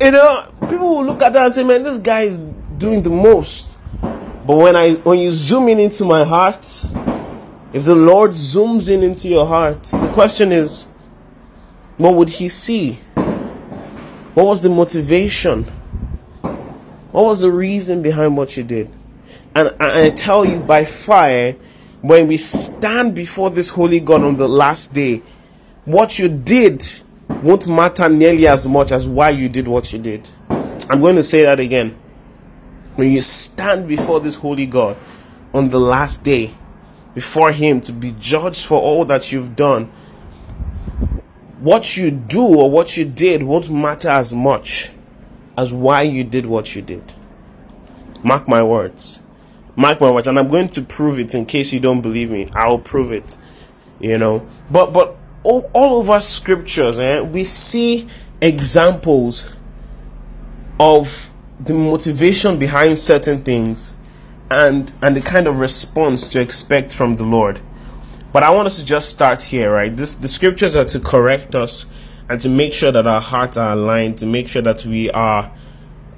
You 0.00 0.10
know 0.10 0.52
people 0.68 0.88
will 0.96 1.04
look 1.04 1.22
at 1.22 1.32
that 1.32 1.46
and 1.46 1.54
say 1.54 1.64
man 1.64 1.82
this 1.82 1.98
guy 1.98 2.22
is 2.22 2.38
doing 2.78 3.02
the 3.02 3.10
most. 3.10 3.78
But 4.00 4.56
when 4.56 4.76
i 4.76 4.94
when 4.94 5.18
you 5.18 5.30
zoom 5.30 5.68
in 5.68 5.78
into 5.78 6.04
my 6.04 6.24
heart 6.24 6.64
if 7.72 7.84
the 7.84 7.94
lord 7.94 8.32
zooms 8.32 8.92
in 8.92 9.02
into 9.02 9.28
your 9.28 9.46
heart 9.46 9.82
the 9.84 10.10
question 10.12 10.50
is 10.52 10.88
what 11.96 12.14
would 12.16 12.28
he 12.30 12.48
see? 12.48 12.94
What 14.34 14.46
was 14.46 14.62
the 14.62 14.70
motivation 14.70 15.66
what 17.12 17.24
was 17.24 17.40
the 17.40 17.52
reason 17.52 18.02
behind 18.02 18.36
what 18.36 18.56
you 18.56 18.64
did 18.64 18.90
and, 19.54 19.74
I 19.80 20.10
tell 20.10 20.44
you 20.44 20.60
by 20.60 20.84
fire, 20.84 21.56
when 22.00 22.26
we 22.26 22.36
stand 22.36 23.14
before 23.14 23.50
this 23.50 23.68
holy 23.68 24.00
God 24.00 24.22
on 24.22 24.36
the 24.36 24.48
last 24.48 24.94
day, 24.94 25.22
what 25.84 26.18
you 26.18 26.28
did 26.28 26.84
won't 27.42 27.68
matter 27.68 28.08
nearly 28.08 28.46
as 28.46 28.66
much 28.66 28.92
as 28.92 29.08
why 29.08 29.30
you 29.30 29.48
did 29.48 29.68
what 29.68 29.92
you 29.92 29.98
did. 29.98 30.28
I'm 30.48 31.00
going 31.00 31.16
to 31.16 31.22
say 31.22 31.42
that 31.42 31.60
again. 31.60 31.98
When 32.94 33.10
you 33.10 33.20
stand 33.20 33.88
before 33.88 34.20
this 34.20 34.36
holy 34.36 34.66
God 34.66 34.96
on 35.52 35.70
the 35.70 35.80
last 35.80 36.24
day, 36.24 36.54
before 37.14 37.52
Him 37.52 37.80
to 37.82 37.92
be 37.92 38.14
judged 38.18 38.64
for 38.64 38.80
all 38.80 39.04
that 39.06 39.32
you've 39.32 39.54
done, 39.54 39.92
what 41.60 41.96
you 41.96 42.10
do 42.10 42.42
or 42.42 42.70
what 42.70 42.96
you 42.96 43.04
did 43.04 43.42
won't 43.42 43.70
matter 43.70 44.08
as 44.08 44.34
much 44.34 44.90
as 45.56 45.72
why 45.72 46.02
you 46.02 46.24
did 46.24 46.46
what 46.46 46.74
you 46.74 46.82
did. 46.82 47.12
Mark 48.22 48.48
my 48.48 48.62
words. 48.62 49.20
Mark 49.74 50.00
my 50.00 50.10
words, 50.10 50.26
and 50.26 50.38
I'm 50.38 50.48
going 50.48 50.68
to 50.68 50.82
prove 50.82 51.18
it 51.18 51.34
in 51.34 51.46
case 51.46 51.72
you 51.72 51.80
don't 51.80 52.00
believe 52.02 52.30
me. 52.30 52.48
I'll 52.54 52.78
prove 52.78 53.12
it. 53.12 53.36
You 54.00 54.18
know, 54.18 54.46
but 54.70 54.92
but 54.92 55.16
all, 55.42 55.70
all 55.72 55.94
over 55.96 56.20
scriptures, 56.20 56.98
eh, 56.98 57.20
we 57.20 57.44
see 57.44 58.08
examples 58.40 59.54
of 60.78 61.32
the 61.60 61.72
motivation 61.72 62.58
behind 62.58 62.98
certain 62.98 63.42
things 63.44 63.94
and 64.50 64.92
and 65.00 65.16
the 65.16 65.20
kind 65.20 65.46
of 65.46 65.60
response 65.60 66.28
to 66.28 66.40
expect 66.40 66.92
from 66.94 67.16
the 67.16 67.24
Lord. 67.24 67.60
But 68.32 68.42
I 68.42 68.50
want 68.50 68.66
us 68.66 68.78
to 68.78 68.84
just 68.84 69.10
start 69.10 69.42
here, 69.42 69.72
right? 69.72 69.94
This 69.94 70.16
the 70.16 70.28
scriptures 70.28 70.76
are 70.76 70.84
to 70.86 71.00
correct 71.00 71.54
us 71.54 71.86
and 72.28 72.40
to 72.40 72.48
make 72.48 72.72
sure 72.72 72.92
that 72.92 73.06
our 73.06 73.20
hearts 73.20 73.56
are 73.56 73.72
aligned, 73.72 74.18
to 74.18 74.26
make 74.26 74.48
sure 74.48 74.62
that 74.62 74.84
we 74.84 75.10
are 75.10 75.52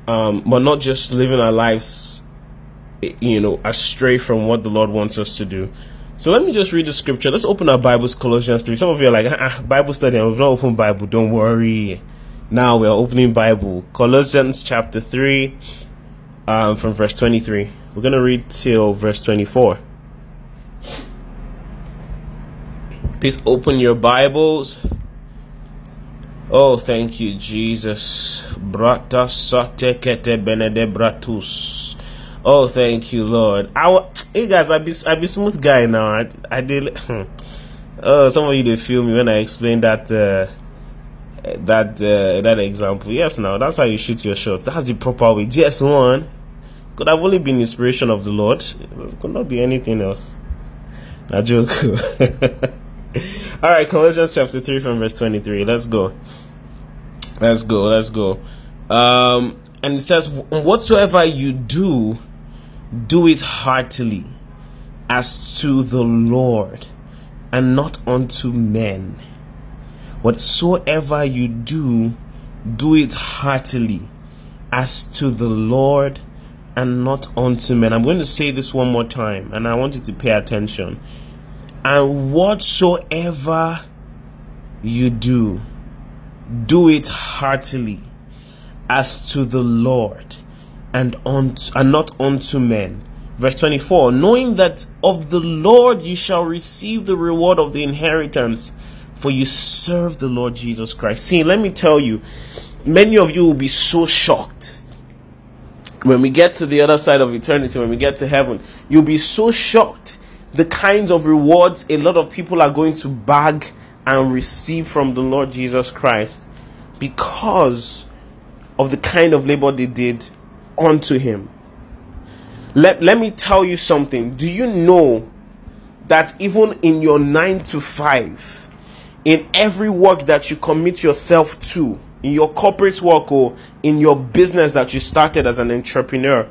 um 0.07 0.43
but 0.45 0.59
not 0.59 0.81
just 0.81 1.15
living 1.15 1.41
our 1.41 1.53
lives 1.53 2.25
you 3.21 3.41
know, 3.41 3.61
astray 3.65 4.19
from 4.19 4.47
what 4.47 4.63
the 4.63 4.71
Lord 4.71 4.91
wants 4.91 5.19
us 5.19 5.37
to 5.39 5.45
do. 5.45 5.71
So 6.17 6.31
let 6.31 6.45
me 6.45 6.53
just 6.53 6.73
read 6.73 6.87
the 6.87 6.93
scripture. 6.93 7.31
Let's 7.31 7.45
open 7.45 7.69
our 7.69 7.79
Bibles, 7.79 8.15
Colossians 8.15 8.63
3. 8.63 8.77
Some 8.77 8.89
of 8.89 9.01
you 9.01 9.09
are 9.09 9.11
like, 9.11 9.27
ah, 9.29 9.63
Bible 9.67 9.93
study, 9.93 10.17
and 10.17 10.29
we've 10.29 10.39
not 10.39 10.49
opened 10.49 10.77
Bible. 10.77 11.07
Don't 11.07 11.31
worry. 11.31 12.01
Now 12.51 12.77
we're 12.77 12.89
opening 12.89 13.33
Bible. 13.33 13.85
Colossians 13.93 14.63
chapter 14.63 15.01
3, 15.01 15.57
um, 16.47 16.77
from 16.77 16.93
verse 16.93 17.15
23. 17.15 17.69
We're 17.95 18.03
going 18.03 18.13
to 18.13 18.23
read 18.23 18.49
till 18.49 18.93
verse 18.93 19.21
24. 19.21 19.79
Please 23.21 23.39
open 23.47 23.79
your 23.79 23.95
Bibles. 23.95 24.87
Oh, 26.51 26.77
thank 26.77 27.21
you, 27.21 27.35
Jesus. 27.37 28.47
Brata 28.59 29.31
sate 29.31 29.95
kete 29.99 30.37
benede 30.37 30.93
bratus. 30.93 31.97
Oh, 32.45 32.69
thank 32.69 33.15
you, 33.15 33.25
Lord. 33.25 33.71
I 33.75 34.07
hey 34.35 34.47
guys, 34.47 34.71
I 34.71 34.79
be 34.79 34.93
I 35.07 35.15
be 35.15 35.27
smooth 35.27 35.61
guy 35.63 35.87
now. 35.87 36.07
I 36.07 36.29
I 36.51 36.61
did. 36.61 36.99
oh, 38.03 38.29
some 38.29 38.45
of 38.47 38.55
you 38.55 38.63
they 38.63 38.77
feel 38.77 39.03
me 39.03 39.15
when 39.15 39.29
I 39.29 39.39
explain 39.39 39.81
that 39.81 40.11
uh, 40.13 40.53
that 41.65 41.97
uh, 42.03 42.43
that 42.43 42.59
example. 42.59 43.11
Yes, 43.11 43.39
now 43.39 43.57
that's 43.57 43.79
how 43.79 43.85
you 43.85 43.97
shoot 43.97 44.23
your 44.27 44.37
shots. 44.37 44.67
That's 44.67 44.85
the 44.85 44.95
proper 44.95 45.33
way. 45.33 45.47
Just 45.47 45.81
one 45.81 46.29
could 46.97 47.09
have 47.09 47.21
only 47.21 47.39
been 47.39 47.59
inspiration 47.59 48.11
of 48.11 48.25
the 48.25 48.33
Lord. 48.33 48.63
It 48.63 49.19
could 49.19 49.33
not 49.33 49.49
be 49.49 49.63
anything 49.63 50.03
else. 50.03 50.37
A 51.31 51.43
joke. 51.43 51.71
All 53.63 53.71
right, 53.71 53.89
Colossians 53.89 54.35
chapter 54.35 54.61
three 54.61 54.81
from 54.81 54.99
verse 54.99 55.15
twenty-three. 55.15 55.65
Let's 55.65 55.87
go. 55.87 56.15
Let's 57.41 57.63
go. 57.63 57.85
Let's 57.85 58.11
go. 58.11 58.41
Um, 58.91 59.61
and 59.83 59.95
it 59.95 60.01
says, 60.01 60.29
"Whatsoever 60.31 61.25
you 61.25 61.53
do." 61.53 62.19
do 62.95 63.27
it 63.27 63.41
heartily 63.41 64.25
as 65.09 65.61
to 65.61 65.83
the 65.83 66.05
Lord 66.05 66.87
and 67.53 67.77
not 67.77 68.07
unto 68.07 68.53
men. 68.53 69.17
Whatsoever 70.23 71.25
you 71.25 71.49
do, 71.49 72.15
do 72.77 72.95
it 72.95 73.15
heartily 73.15 74.09
as 74.73 75.05
to 75.19 75.31
the 75.31 75.49
Lord 75.49 76.21
and 76.77 77.05
not 77.05 77.27
unto 77.37 77.75
men. 77.75 77.93
I'm 77.93 78.03
going 78.03 78.19
to 78.19 78.27
say 78.27 78.51
this 78.51 78.73
one 78.73 78.91
more 78.91 79.05
time 79.05 79.53
and 79.53 79.69
I 79.69 79.75
want 79.75 79.95
you 79.95 80.01
to 80.01 80.13
pay 80.13 80.31
attention. 80.31 81.01
And 81.85 82.33
whatsoever 82.33 83.85
you 84.83 85.11
do, 85.11 85.61
do 86.67 86.89
it 86.89 87.09
heartily 87.09 88.01
as 88.89 89.33
to 89.33 89.45
the 89.45 89.63
Lord 89.63 90.37
and 90.93 91.17
unto, 91.27 91.79
and 91.79 91.93
not 91.93 92.19
unto 92.21 92.59
men. 92.59 93.03
Verse 93.37 93.57
24, 93.57 94.13
knowing 94.13 94.55
that 94.55 94.87
of 95.03 95.31
the 95.31 95.41
Lord 95.41 96.03
you 96.03 96.15
shall 96.15 96.45
receive 96.45 97.05
the 97.05 97.17
reward 97.17 97.59
of 97.59 97.73
the 97.73 97.83
inheritance, 97.83 98.73
for 99.17 99.31
you 99.31 99.45
serve 99.45 100.19
the 100.19 100.29
Lord 100.29 100.55
Jesus 100.55 100.95
Christ. 100.95 101.27
See, 101.27 101.43
let 101.43 101.59
me 101.59 101.71
tell 101.71 101.99
you, 101.99 102.23
many 102.85 103.19
of 103.19 103.33
you 103.33 103.45
will 103.45 103.55
be 103.55 103.69
so 103.69 104.07
shocked 104.07 104.81
when 106.05 106.23
we 106.23 106.31
get 106.31 106.53
to 106.55 106.67
the 106.67 106.81
other 106.81 106.99
side 106.99 107.21
of 107.21 107.35
eternity, 107.35 107.79
when 107.79 107.91
we 107.91 107.97
get 107.97 108.17
to 108.19 108.29
heaven. 108.29 108.61
You'll 108.89 109.03
be 109.03 109.19
so 109.19 109.51
shocked 109.51 110.19
the 110.55 110.65
kinds 110.65 111.11
of 111.11 111.27
rewards 111.27 111.85
a 111.89 111.97
lot 111.99 112.17
of 112.17 112.31
people 112.31 112.63
are 112.63 112.71
going 112.71 112.95
to 112.95 113.09
bag 113.09 113.67
and 114.07 114.33
receive 114.33 114.87
from 114.87 115.15
the 115.15 115.21
Lord 115.21 115.51
Jesus 115.51 115.91
Christ 115.91 116.47
because 116.99 118.07
of 118.79 118.91
the 118.91 118.97
kind 118.97 119.35
of 119.35 119.47
labor 119.47 119.73
they 119.73 119.87
did 119.87 120.29
unto 120.79 121.19
him. 121.19 121.49
Let, 122.75 123.03
let 123.03 123.19
me 123.19 123.31
tell 123.31 123.65
you 123.65 123.77
something. 123.77 124.37
Do 124.37 124.51
you 124.51 124.67
know 124.67 125.31
that 126.09 126.35
even 126.41 126.79
in 126.83 127.01
your 127.01 127.19
nine 127.19 127.65
to 127.65 127.81
five, 127.81 128.69
in 129.25 129.49
every 129.55 129.91
work 129.91 130.23
that 130.23 130.51
you 130.51 130.57
commit 130.57 131.03
yourself 131.03 131.59
to, 131.73 131.99
in 132.23 132.33
your 132.33 132.53
corporate 132.53 133.01
work 133.01 133.31
or 133.33 133.57
in 133.83 133.99
your 133.99 134.17
business 134.17 134.73
that 134.73 134.93
you 134.93 135.01
started 135.01 135.47
as 135.47 135.59
an 135.59 135.71
entrepreneur, 135.71 136.49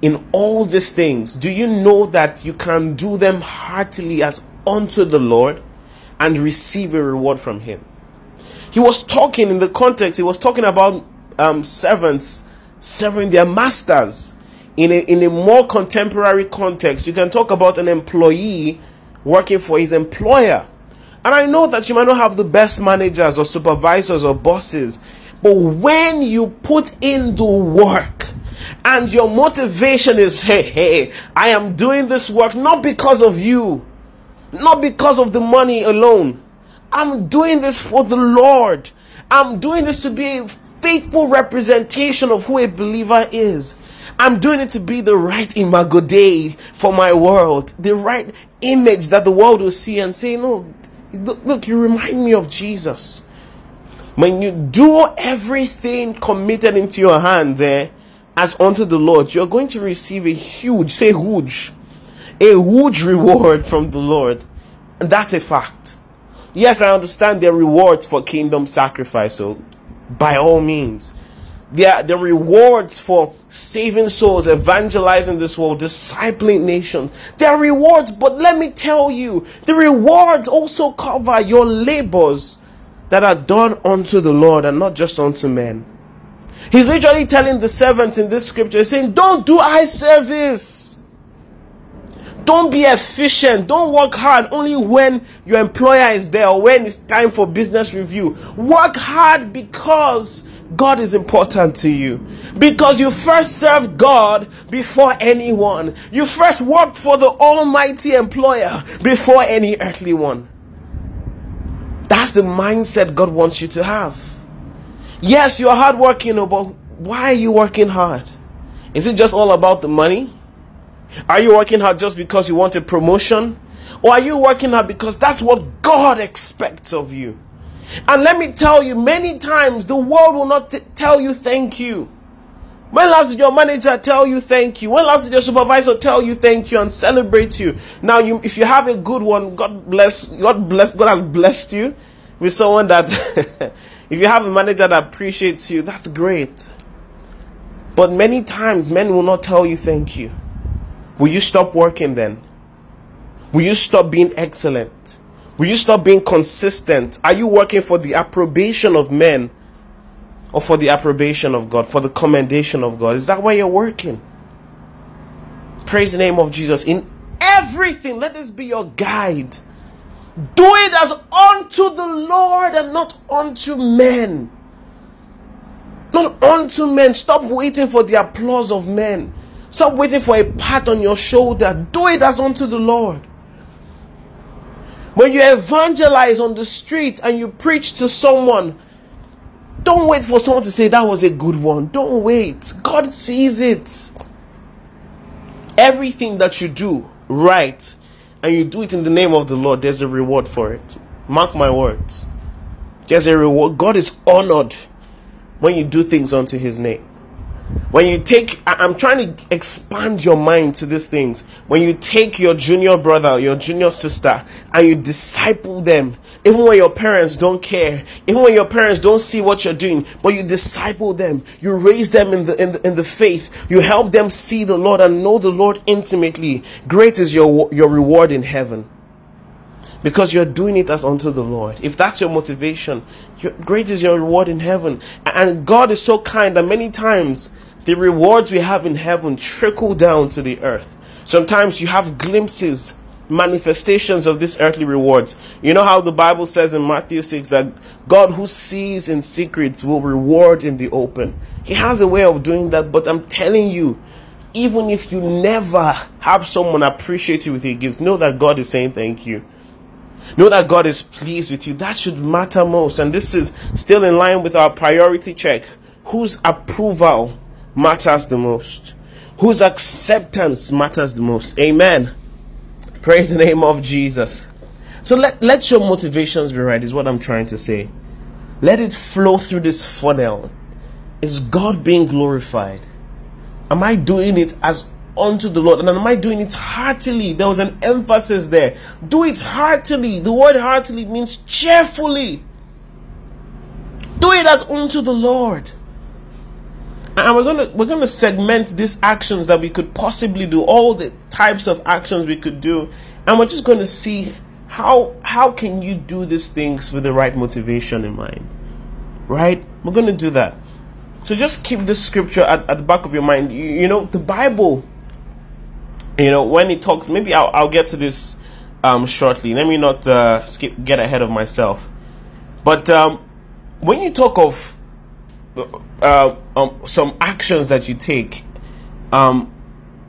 in 0.00 0.24
all 0.32 0.64
these 0.64 0.92
things, 0.92 1.34
do 1.34 1.50
you 1.50 1.66
know 1.66 2.06
that 2.06 2.44
you 2.44 2.52
can 2.52 2.94
do 2.94 3.16
them 3.16 3.40
heartily 3.40 4.22
as 4.22 4.42
unto 4.66 5.04
the 5.04 5.18
Lord 5.18 5.62
and 6.20 6.38
receive 6.38 6.94
a 6.94 7.02
reward 7.02 7.40
from 7.40 7.60
Him? 7.60 7.84
He 8.70 8.80
was 8.80 9.02
talking 9.02 9.48
in 9.48 9.58
the 9.58 9.68
context, 9.68 10.18
he 10.18 10.22
was 10.22 10.38
talking 10.38 10.64
about 10.64 11.04
um, 11.38 11.64
servants 11.64 12.44
serving 12.80 13.30
their 13.30 13.46
masters. 13.46 14.34
In 14.76 14.92
a, 14.92 15.00
in 15.00 15.22
a 15.24 15.28
more 15.28 15.66
contemporary 15.66 16.44
context, 16.44 17.08
you 17.08 17.12
can 17.12 17.30
talk 17.30 17.50
about 17.50 17.78
an 17.78 17.88
employee 17.88 18.80
working 19.24 19.58
for 19.58 19.76
his 19.80 19.92
employer. 19.92 20.68
And 21.24 21.34
I 21.34 21.46
know 21.46 21.66
that 21.66 21.88
you 21.88 21.96
might 21.96 22.06
not 22.06 22.18
have 22.18 22.36
the 22.36 22.44
best 22.44 22.80
managers 22.80 23.38
or 23.38 23.44
supervisors 23.44 24.22
or 24.22 24.36
bosses, 24.36 25.00
but 25.42 25.54
when 25.54 26.22
you 26.22 26.50
put 26.62 26.94
in 27.00 27.34
the 27.34 27.44
work 27.44 28.28
and 28.88 29.12
your 29.12 29.28
motivation 29.28 30.18
is, 30.18 30.44
hey, 30.44 30.62
hey, 30.62 31.12
I 31.36 31.48
am 31.48 31.76
doing 31.76 32.08
this 32.08 32.30
work 32.30 32.54
not 32.54 32.82
because 32.82 33.22
of 33.22 33.38
you, 33.38 33.84
not 34.50 34.80
because 34.80 35.18
of 35.18 35.34
the 35.34 35.40
money 35.40 35.82
alone. 35.82 36.42
I'm 36.90 37.28
doing 37.28 37.60
this 37.60 37.78
for 37.78 38.02
the 38.02 38.16
Lord. 38.16 38.88
I'm 39.30 39.60
doing 39.60 39.84
this 39.84 40.00
to 40.04 40.10
be 40.10 40.38
a 40.38 40.48
faithful 40.48 41.28
representation 41.28 42.32
of 42.32 42.46
who 42.46 42.56
a 42.60 42.66
believer 42.66 43.28
is. 43.30 43.76
I'm 44.18 44.40
doing 44.40 44.58
it 44.60 44.70
to 44.70 44.80
be 44.80 45.02
the 45.02 45.18
right 45.18 45.54
imago 45.54 46.00
Dei 46.00 46.56
for 46.72 46.90
my 46.90 47.12
world, 47.12 47.74
the 47.78 47.94
right 47.94 48.34
image 48.62 49.08
that 49.08 49.24
the 49.24 49.30
world 49.30 49.60
will 49.60 49.70
see 49.70 50.00
and 50.00 50.14
say, 50.14 50.36
no, 50.36 50.64
look, 51.12 51.44
look 51.44 51.68
you 51.68 51.78
remind 51.78 52.24
me 52.24 52.32
of 52.32 52.48
Jesus. 52.48 53.20
When 54.14 54.40
you 54.40 54.50
do 54.50 55.08
everything 55.18 56.14
committed 56.14 56.74
into 56.78 57.02
your 57.02 57.20
hands 57.20 57.60
eh, 57.60 57.90
as 58.38 58.58
unto 58.60 58.84
the 58.84 59.00
Lord, 59.00 59.34
you're 59.34 59.48
going 59.48 59.66
to 59.66 59.80
receive 59.80 60.24
a 60.24 60.32
huge, 60.32 60.92
say 60.92 61.08
huge, 61.08 61.72
a 62.40 62.52
huge 62.52 63.02
reward 63.02 63.66
from 63.66 63.90
the 63.90 63.98
Lord. 63.98 64.44
And 65.00 65.10
that's 65.10 65.32
a 65.32 65.40
fact. 65.40 65.96
Yes, 66.54 66.80
I 66.80 66.94
understand 66.94 67.40
the 67.40 67.52
reward 67.52 68.04
for 68.04 68.22
kingdom 68.22 68.68
sacrifice, 68.68 69.34
so 69.34 69.60
by 70.08 70.36
all 70.36 70.60
means. 70.60 71.14
The, 71.72 72.04
the 72.06 72.16
rewards 72.16 73.00
for 73.00 73.34
saving 73.48 74.08
souls, 74.08 74.46
evangelizing 74.46 75.40
this 75.40 75.58
world, 75.58 75.80
discipling 75.80 76.62
nations. 76.62 77.10
There 77.38 77.50
are 77.50 77.60
rewards, 77.60 78.12
but 78.12 78.38
let 78.38 78.56
me 78.56 78.70
tell 78.70 79.10
you, 79.10 79.46
the 79.64 79.74
rewards 79.74 80.46
also 80.46 80.92
cover 80.92 81.40
your 81.40 81.66
labors 81.66 82.56
that 83.08 83.24
are 83.24 83.34
done 83.34 83.80
unto 83.84 84.20
the 84.20 84.32
Lord 84.32 84.64
and 84.64 84.78
not 84.78 84.94
just 84.94 85.18
unto 85.18 85.48
men. 85.48 85.84
He's 86.70 86.86
literally 86.86 87.26
telling 87.26 87.60
the 87.60 87.68
servants 87.68 88.18
in 88.18 88.28
this 88.28 88.46
scripture, 88.46 88.84
saying, 88.84 89.12
Don't 89.12 89.46
do 89.46 89.58
eye 89.58 89.86
service. 89.86 90.98
Don't 92.44 92.70
be 92.70 92.80
efficient. 92.80 93.66
Don't 93.66 93.92
work 93.92 94.14
hard 94.14 94.48
only 94.52 94.74
when 94.74 95.24
your 95.44 95.60
employer 95.60 96.12
is 96.12 96.30
there 96.30 96.48
or 96.48 96.62
when 96.62 96.86
it's 96.86 96.96
time 96.96 97.30
for 97.30 97.46
business 97.46 97.92
review. 97.92 98.38
Work 98.56 98.96
hard 98.96 99.52
because 99.52 100.48
God 100.74 100.98
is 100.98 101.14
important 101.14 101.76
to 101.76 101.90
you. 101.90 102.26
Because 102.58 103.00
you 103.00 103.10
first 103.10 103.58
serve 103.58 103.98
God 103.98 104.48
before 104.70 105.12
anyone. 105.20 105.94
You 106.10 106.24
first 106.24 106.62
work 106.62 106.94
for 106.94 107.18
the 107.18 107.28
Almighty 107.28 108.14
employer 108.14 108.82
before 109.02 109.42
any 109.42 109.76
earthly 109.78 110.14
one. 110.14 110.48
That's 112.08 112.32
the 112.32 112.40
mindset 112.40 113.14
God 113.14 113.28
wants 113.28 113.60
you 113.60 113.68
to 113.68 113.84
have. 113.84 114.27
Yes, 115.20 115.58
you're 115.58 115.74
hardworking, 115.74 116.38
oh, 116.38 116.46
but 116.46 116.64
why 116.98 117.24
are 117.24 117.32
you 117.32 117.52
working 117.52 117.88
hard? 117.88 118.28
Is 118.94 119.06
it 119.06 119.16
just 119.16 119.34
all 119.34 119.52
about 119.52 119.82
the 119.82 119.88
money? 119.88 120.32
Are 121.28 121.40
you 121.40 121.54
working 121.54 121.80
hard 121.80 121.98
just 121.98 122.16
because 122.16 122.48
you 122.48 122.54
want 122.54 122.76
a 122.76 122.80
promotion? 122.80 123.58
Or 124.02 124.12
are 124.12 124.20
you 124.20 124.36
working 124.36 124.70
hard 124.70 124.86
because 124.86 125.18
that's 125.18 125.42
what 125.42 125.82
God 125.82 126.18
expects 126.20 126.92
of 126.92 127.12
you? 127.12 127.38
And 128.06 128.22
let 128.22 128.38
me 128.38 128.52
tell 128.52 128.82
you, 128.82 128.94
many 128.94 129.38
times 129.38 129.86
the 129.86 129.96
world 129.96 130.34
will 130.34 130.46
not 130.46 130.70
t- 130.70 130.80
tell 130.94 131.20
you 131.20 131.34
thank 131.34 131.80
you. 131.80 132.10
When 132.90 133.10
last 133.10 133.30
did 133.30 133.38
your 133.38 133.52
manager 133.52 133.98
tell 133.98 134.26
you 134.26 134.40
thank 134.40 134.80
you? 134.80 134.90
When 134.90 135.04
last 135.04 135.24
did 135.24 135.32
your 135.32 135.42
supervisor 135.42 135.96
tell 135.98 136.22
you 136.22 136.34
thank 136.34 136.70
you 136.70 136.80
and 136.80 136.90
celebrate 136.90 137.60
you? 137.60 137.76
Now, 138.00 138.18
you, 138.18 138.40
if 138.42 138.56
you 138.56 138.64
have 138.64 138.88
a 138.88 138.96
good 138.96 139.22
one, 139.22 139.56
God 139.56 139.90
bless, 139.90 140.28
God 140.28 140.68
bless, 140.68 140.94
God 140.94 141.08
has 141.08 141.22
blessed 141.22 141.72
you 141.72 141.94
with 142.40 142.52
someone 142.52 142.86
that, 142.88 143.72
if 144.10 144.20
you 144.20 144.26
have 144.26 144.46
a 144.46 144.50
manager 144.50 144.88
that 144.88 145.04
appreciates 145.04 145.70
you, 145.70 145.82
that's 145.82 146.06
great. 146.06 146.70
But 147.94 148.12
many 148.12 148.42
times, 148.44 148.90
men 148.90 149.08
will 149.10 149.22
not 149.22 149.42
tell 149.42 149.66
you 149.66 149.76
thank 149.76 150.16
you. 150.16 150.30
Will 151.18 151.28
you 151.28 151.40
stop 151.40 151.74
working 151.74 152.14
then? 152.14 152.40
Will 153.52 153.62
you 153.62 153.74
stop 153.74 154.10
being 154.10 154.32
excellent? 154.36 155.18
Will 155.58 155.66
you 155.66 155.76
stop 155.76 156.04
being 156.04 156.22
consistent? 156.22 157.18
Are 157.24 157.32
you 157.32 157.46
working 157.48 157.82
for 157.82 157.98
the 157.98 158.14
approbation 158.14 158.94
of 158.94 159.10
men 159.10 159.50
or 160.52 160.60
for 160.60 160.76
the 160.76 160.88
approbation 160.90 161.54
of 161.54 161.68
God, 161.68 161.88
for 161.88 162.00
the 162.00 162.08
commendation 162.08 162.84
of 162.84 162.98
God? 162.98 163.16
Is 163.16 163.26
that 163.26 163.42
why 163.42 163.54
you're 163.54 163.66
working? 163.66 164.20
Praise 165.84 166.12
the 166.12 166.18
name 166.18 166.38
of 166.38 166.52
Jesus. 166.52 166.84
In 166.84 167.10
everything, 167.40 168.18
let 168.18 168.34
this 168.34 168.50
be 168.50 168.66
your 168.66 168.84
guide. 168.84 169.56
Do 170.54 170.64
it 170.64 170.92
as 170.94 171.10
unto 171.32 171.94
the 171.96 172.06
Lord 172.06 172.74
and 172.74 172.92
not 172.92 173.18
unto 173.28 173.74
men. 173.74 174.48
Not 176.12 176.42
unto 176.44 176.86
men. 176.86 177.12
Stop 177.12 177.42
waiting 177.42 177.88
for 177.88 178.04
the 178.04 178.14
applause 178.14 178.70
of 178.70 178.88
men. 178.88 179.34
Stop 179.70 179.94
waiting 179.94 180.20
for 180.20 180.36
a 180.36 180.44
pat 180.44 180.88
on 180.88 181.00
your 181.00 181.16
shoulder. 181.16 181.86
Do 181.90 182.06
it 182.06 182.22
as 182.22 182.38
unto 182.38 182.66
the 182.66 182.78
Lord. 182.78 183.26
When 185.14 185.32
you 185.32 185.40
evangelize 185.42 186.38
on 186.38 186.54
the 186.54 186.64
street 186.64 187.18
and 187.24 187.36
you 187.36 187.48
preach 187.48 187.94
to 187.94 188.08
someone, 188.08 188.78
don't 189.82 190.06
wait 190.06 190.24
for 190.24 190.38
someone 190.38 190.62
to 190.62 190.70
say 190.70 190.86
that 190.86 191.02
was 191.02 191.24
a 191.24 191.30
good 191.30 191.56
one. 191.56 191.88
Don't 191.88 192.22
wait. 192.22 192.74
God 192.84 193.06
sees 193.12 193.58
it. 193.58 194.12
Everything 195.76 196.38
that 196.38 196.60
you 196.60 196.68
do 196.68 197.10
right 197.28 197.94
and 198.42 198.54
you 198.54 198.64
do 198.64 198.82
it 198.82 198.92
in 198.92 199.02
the 199.02 199.10
name 199.10 199.34
of 199.34 199.48
the 199.48 199.56
Lord, 199.56 199.82
there's 199.82 200.02
a 200.02 200.08
reward 200.08 200.48
for 200.48 200.72
it. 200.72 200.98
Mark 201.28 201.54
my 201.54 201.70
words. 201.70 202.26
There's 203.08 203.26
a 203.26 203.36
reward. 203.36 203.78
God 203.78 203.96
is 203.96 204.16
honored 204.26 204.74
when 205.60 205.74
you 205.74 205.84
do 205.84 206.02
things 206.02 206.32
unto 206.32 206.58
his 206.58 206.78
name. 206.78 207.04
When 207.90 208.06
you 208.06 208.18
take, 208.22 208.60
I'm 208.66 208.94
trying 208.96 209.34
to 209.34 209.44
expand 209.50 210.24
your 210.24 210.36
mind 210.36 210.74
to 210.76 210.86
these 210.86 211.06
things. 211.06 211.44
When 211.66 211.82
you 211.82 211.94
take 211.94 212.38
your 212.38 212.54
junior 212.54 212.96
brother, 212.96 213.38
your 213.38 213.56
junior 213.56 213.90
sister, 213.90 214.44
and 214.72 214.86
you 214.86 214.94
disciple 214.94 215.80
them, 215.80 216.16
even 216.44 216.62
when 216.62 216.76
your 216.76 216.90
parents 216.90 217.36
don't 217.36 217.60
care, 217.62 218.04
even 218.26 218.42
when 218.42 218.54
your 218.54 218.64
parents 218.64 219.00
don't 219.00 219.20
see 219.20 219.40
what 219.40 219.64
you're 219.64 219.74
doing, 219.74 220.06
but 220.22 220.34
you 220.34 220.42
disciple 220.42 221.12
them, 221.12 221.42
you 221.60 221.74
raise 221.74 222.10
them 222.10 222.32
in 222.32 222.44
the, 222.44 222.62
in 222.62 222.72
the, 222.72 222.86
in 222.86 222.94
the 222.94 223.04
faith, 223.04 223.66
you 223.70 223.80
help 223.80 224.12
them 224.12 224.30
see 224.30 224.64
the 224.64 224.78
Lord 224.78 225.00
and 225.00 225.22
know 225.22 225.38
the 225.38 225.50
Lord 225.50 225.80
intimately. 225.86 226.62
Great 226.86 227.18
is 227.18 227.34
your, 227.34 227.68
your 227.72 227.88
reward 227.88 228.30
in 228.32 228.42
heaven 228.42 228.88
because 230.02 230.32
you're 230.32 230.44
doing 230.44 230.76
it 230.76 230.88
as 230.90 231.04
unto 231.04 231.30
the 231.30 231.42
Lord. 231.42 231.78
If 231.82 231.96
that's 231.96 232.20
your 232.20 232.30
motivation, 232.30 233.04
great 233.60 233.90
is 233.90 234.02
your 234.02 234.18
reward 234.18 234.48
in 234.48 234.60
heaven. 234.60 235.00
And 235.26 235.66
God 235.66 235.90
is 235.90 236.00
so 236.00 236.20
kind 236.20 236.56
that 236.56 236.64
many 236.64 236.90
times 236.90 237.50
the 237.84 237.94
rewards 237.94 238.52
we 238.52 238.58
have 238.58 238.86
in 238.86 238.94
heaven 238.94 239.36
trickle 239.36 239.94
down 239.94 240.28
to 240.30 240.42
the 240.42 240.60
earth. 240.60 240.96
Sometimes 241.24 241.80
you 241.80 241.88
have 241.88 242.18
glimpses, 242.18 242.98
manifestations 243.28 244.26
of 244.26 244.40
these 244.40 244.60
earthly 244.60 244.84
rewards. 244.84 245.36
You 245.62 245.74
know 245.74 245.84
how 245.84 246.00
the 246.00 246.12
Bible 246.12 246.46
says 246.46 246.74
in 246.74 246.86
Matthew 246.86 247.22
6 247.22 247.48
that 247.50 247.72
God 248.06 248.32
who 248.32 248.46
sees 248.46 249.08
in 249.08 249.20
secrets 249.20 249.84
will 249.84 250.00
reward 250.00 250.64
in 250.64 250.76
the 250.76 250.90
open. 250.90 251.38
He 251.64 251.74
has 251.74 252.00
a 252.00 252.08
way 252.08 252.24
of 252.24 252.42
doing 252.42 252.70
that, 252.70 252.90
but 252.90 253.06
I'm 253.06 253.26
telling 253.26 253.68
you, 253.68 253.98
even 254.54 254.90
if 254.90 255.12
you 255.12 255.20
never 255.20 255.92
have 256.20 256.46
someone 256.46 256.82
appreciate 256.82 257.46
you 257.46 257.52
with 257.52 257.64
your 257.64 257.74
gifts, 257.74 258.00
know 258.00 258.16
that 258.16 258.38
God 258.38 258.58
is 258.58 258.68
saying 258.68 258.92
thank 258.92 259.26
you. 259.26 259.44
Know 260.36 260.48
that 260.48 260.68
God 260.68 260.86
is 260.86 261.02
pleased 261.02 261.50
with 261.50 261.66
you. 261.66 261.74
That 261.74 261.96
should 261.96 262.18
matter 262.18 262.64
most. 262.64 262.98
And 262.98 263.12
this 263.12 263.34
is 263.34 263.52
still 263.74 264.04
in 264.04 264.18
line 264.18 264.42
with 264.42 264.54
our 264.54 264.70
priority 264.70 265.32
check. 265.34 265.64
Whose 266.04 266.38
approval 266.44 267.38
matters 267.74 268.26
the 268.26 268.38
most? 268.38 268.94
Whose 269.40 269.62
acceptance 269.62 270.72
matters 270.72 271.14
the 271.14 271.22
most? 271.22 271.58
Amen. 271.58 272.10
Praise 273.08 273.30
the 273.30 273.42
name 273.42 273.64
of 273.64 273.80
Jesus. 273.80 274.48
So 275.00 275.16
let, 275.16 275.42
let 275.42 275.70
your 275.70 275.80
motivations 275.80 276.52
be 276.52 276.58
right, 276.58 276.84
is 276.84 276.92
what 276.92 277.08
I'm 277.08 277.18
trying 277.18 277.46
to 277.46 277.56
say. 277.56 277.88
Let 278.60 278.80
it 278.80 278.92
flow 278.92 279.38
through 279.38 279.60
this 279.60 279.98
funnel. 279.98 280.52
Is 281.22 281.40
God 281.40 281.82
being 281.82 282.06
glorified? 282.06 282.84
Am 283.70 283.82
I 283.82 283.94
doing 283.94 284.36
it 284.36 284.54
as 284.62 284.90
unto 285.16 285.48
the 285.48 285.62
Lord. 285.62 285.78
And 285.78 285.88
am 285.88 286.06
I 286.06 286.16
doing 286.16 286.42
it 286.42 286.52
heartily? 286.52 287.32
There 287.32 287.48
was 287.48 287.60
an 287.60 287.78
emphasis 287.80 288.48
there. 288.48 288.76
Do 289.08 289.24
it 289.24 289.40
heartily. 289.40 290.20
The 290.20 290.30
word 290.30 290.56
heartily 290.56 291.06
means 291.06 291.38
cheerfully. 291.38 292.44
Do 294.18 294.32
it 294.32 294.44
as 294.44 294.68
unto 294.68 295.00
the 295.00 295.14
Lord. 295.14 295.72
And 297.18 297.34
we're 297.34 297.44
gonna 297.44 297.68
we're 297.74 297.86
gonna 297.86 298.06
segment 298.06 298.76
these 298.76 298.98
actions 299.02 299.46
that 299.48 299.60
we 299.60 299.70
could 299.70 299.94
possibly 299.94 300.46
do, 300.46 300.62
all 300.62 300.94
the 300.94 301.12
types 301.30 301.66
of 301.66 301.82
actions 301.84 302.26
we 302.26 302.36
could 302.36 302.60
do, 302.60 302.90
and 303.26 303.38
we're 303.38 303.46
just 303.46 303.64
gonna 303.64 303.86
see 303.86 304.34
how 304.68 305.16
how 305.22 305.50
can 305.50 305.82
you 305.82 305.94
do 305.94 306.24
these 306.24 306.48
things 306.48 306.92
with 306.92 307.02
the 307.02 307.12
right 307.12 307.36
motivation 307.36 308.04
in 308.04 308.14
mind. 308.14 308.46
Right? 309.26 309.64
We're 309.84 309.92
gonna 309.92 310.12
do 310.12 310.30
that. 310.30 310.56
So 311.24 311.34
just 311.34 311.64
keep 311.64 311.80
this 311.80 312.04
scripture 312.04 312.42
at, 312.42 312.68
at 312.70 312.78
the 312.78 312.84
back 312.84 313.04
of 313.04 313.12
your 313.12 313.22
mind. 313.22 313.52
You, 313.52 313.64
you 313.64 313.88
know, 313.88 314.04
the 314.06 314.18
Bible 314.18 314.84
you 316.18 316.30
know 316.32 316.42
when 316.42 316.68
it 316.68 316.82
talks 316.82 317.08
maybe 317.08 317.32
I'll, 317.32 317.50
I'll 317.54 317.68
get 317.68 317.86
to 317.88 317.96
this 317.96 318.36
um, 318.84 319.06
shortly. 319.06 319.54
Let 319.54 319.66
me 319.66 319.76
not 319.76 320.06
uh, 320.06 320.44
skip, 320.46 320.74
get 320.84 321.00
ahead 321.00 321.22
of 321.22 321.30
myself. 321.30 321.88
But 322.64 322.88
um, 322.90 323.18
when 323.80 324.00
you 324.00 324.10
talk 324.12 324.38
of 324.38 324.77
uh, 326.02 326.36
um, 326.56 326.80
some 326.86 327.16
actions 327.20 327.68
that 327.68 327.88
you 327.88 327.94
take, 327.94 328.44
um, 329.12 329.52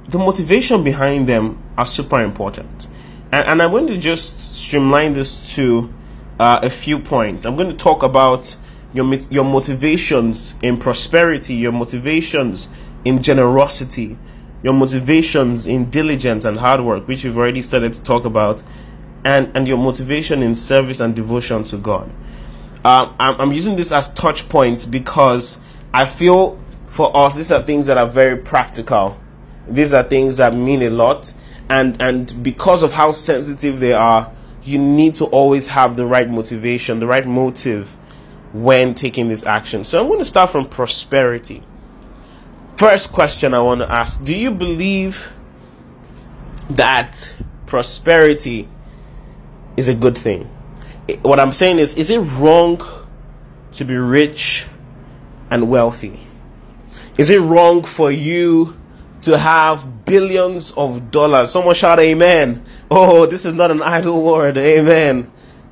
the 0.07 0.17
motivation 0.17 0.83
behind 0.83 1.27
them 1.27 1.61
are 1.77 1.85
super 1.85 2.19
important. 2.21 2.87
And, 3.31 3.47
and 3.47 3.61
I'm 3.61 3.71
going 3.71 3.87
to 3.87 3.97
just 3.97 4.55
streamline 4.55 5.13
this 5.13 5.55
to 5.55 5.93
uh, 6.39 6.59
a 6.63 6.69
few 6.69 6.99
points. 6.99 7.45
I'm 7.45 7.55
going 7.55 7.69
to 7.69 7.75
talk 7.77 8.03
about 8.03 8.55
your 8.93 9.13
your 9.29 9.43
motivations 9.43 10.55
in 10.61 10.77
prosperity, 10.77 11.53
your 11.53 11.71
motivations 11.71 12.69
in 13.05 13.21
generosity, 13.21 14.17
your 14.63 14.73
motivations 14.73 15.67
in 15.67 15.89
diligence 15.89 16.45
and 16.45 16.57
hard 16.57 16.81
work, 16.81 17.07
which 17.07 17.23
we've 17.23 17.37
already 17.37 17.61
started 17.61 17.93
to 17.93 18.03
talk 18.03 18.25
about, 18.25 18.63
and 19.23 19.51
and 19.55 19.67
your 19.67 19.77
motivation 19.77 20.41
in 20.41 20.55
service 20.55 20.99
and 20.99 21.15
devotion 21.15 21.63
to 21.65 21.77
God. 21.77 22.09
Um, 22.85 23.15
I'm, 23.19 23.41
I'm 23.41 23.51
using 23.51 23.75
this 23.75 23.91
as 23.91 24.13
touch 24.13 24.47
points 24.47 24.85
because 24.85 25.61
I 25.93 26.05
feel 26.05 26.57
for 26.85 27.15
us 27.15 27.35
these 27.35 27.51
are 27.51 27.61
things 27.61 27.87
that 27.87 27.97
are 27.97 28.07
very 28.07 28.37
practical. 28.37 29.17
These 29.67 29.93
are 29.93 30.03
things 30.03 30.37
that 30.37 30.55
mean 30.55 30.81
a 30.81 30.89
lot, 30.89 31.33
and 31.69 32.01
and 32.01 32.33
because 32.41 32.81
of 32.83 32.93
how 32.93 33.11
sensitive 33.11 33.79
they 33.79 33.93
are, 33.93 34.31
you 34.63 34.79
need 34.79 35.15
to 35.15 35.25
always 35.25 35.67
have 35.69 35.95
the 35.95 36.05
right 36.05 36.29
motivation, 36.29 36.99
the 36.99 37.07
right 37.07 37.27
motive 37.27 37.95
when 38.53 38.95
taking 38.95 39.27
this 39.27 39.45
action. 39.45 39.83
So 39.83 39.99
I'm 39.99 40.07
going 40.07 40.19
to 40.19 40.25
start 40.25 40.49
from 40.49 40.67
prosperity. 40.67 41.63
First 42.77 43.11
question 43.11 43.53
I 43.53 43.61
want 43.61 43.81
to 43.81 43.91
ask 43.91 44.23
Do 44.23 44.35
you 44.35 44.51
believe 44.51 45.31
that 46.69 47.35
prosperity 47.65 48.67
is 49.75 49.87
a 49.87 49.95
good 49.95 50.17
thing? 50.17 50.49
What 51.17 51.39
I'm 51.39 51.53
saying 51.53 51.79
is, 51.79 51.95
is 51.95 52.09
it 52.09 52.19
wrong 52.19 52.81
to 53.73 53.85
be 53.85 53.95
rich 53.95 54.67
and 55.49 55.69
wealthy? 55.69 56.19
Is 57.17 57.29
it 57.29 57.41
wrong 57.41 57.83
for 57.83 58.11
you 58.11 58.77
to 59.23 59.37
have 59.37 60.05
billions 60.05 60.71
of 60.71 61.11
dollars? 61.11 61.51
Someone 61.51 61.75
shout 61.75 61.99
amen. 61.99 62.65
Oh, 62.89 63.25
this 63.25 63.45
is 63.45 63.53
not 63.53 63.71
an 63.71 63.81
idle 63.81 64.23
word. 64.23 64.57
Amen. 64.57 65.31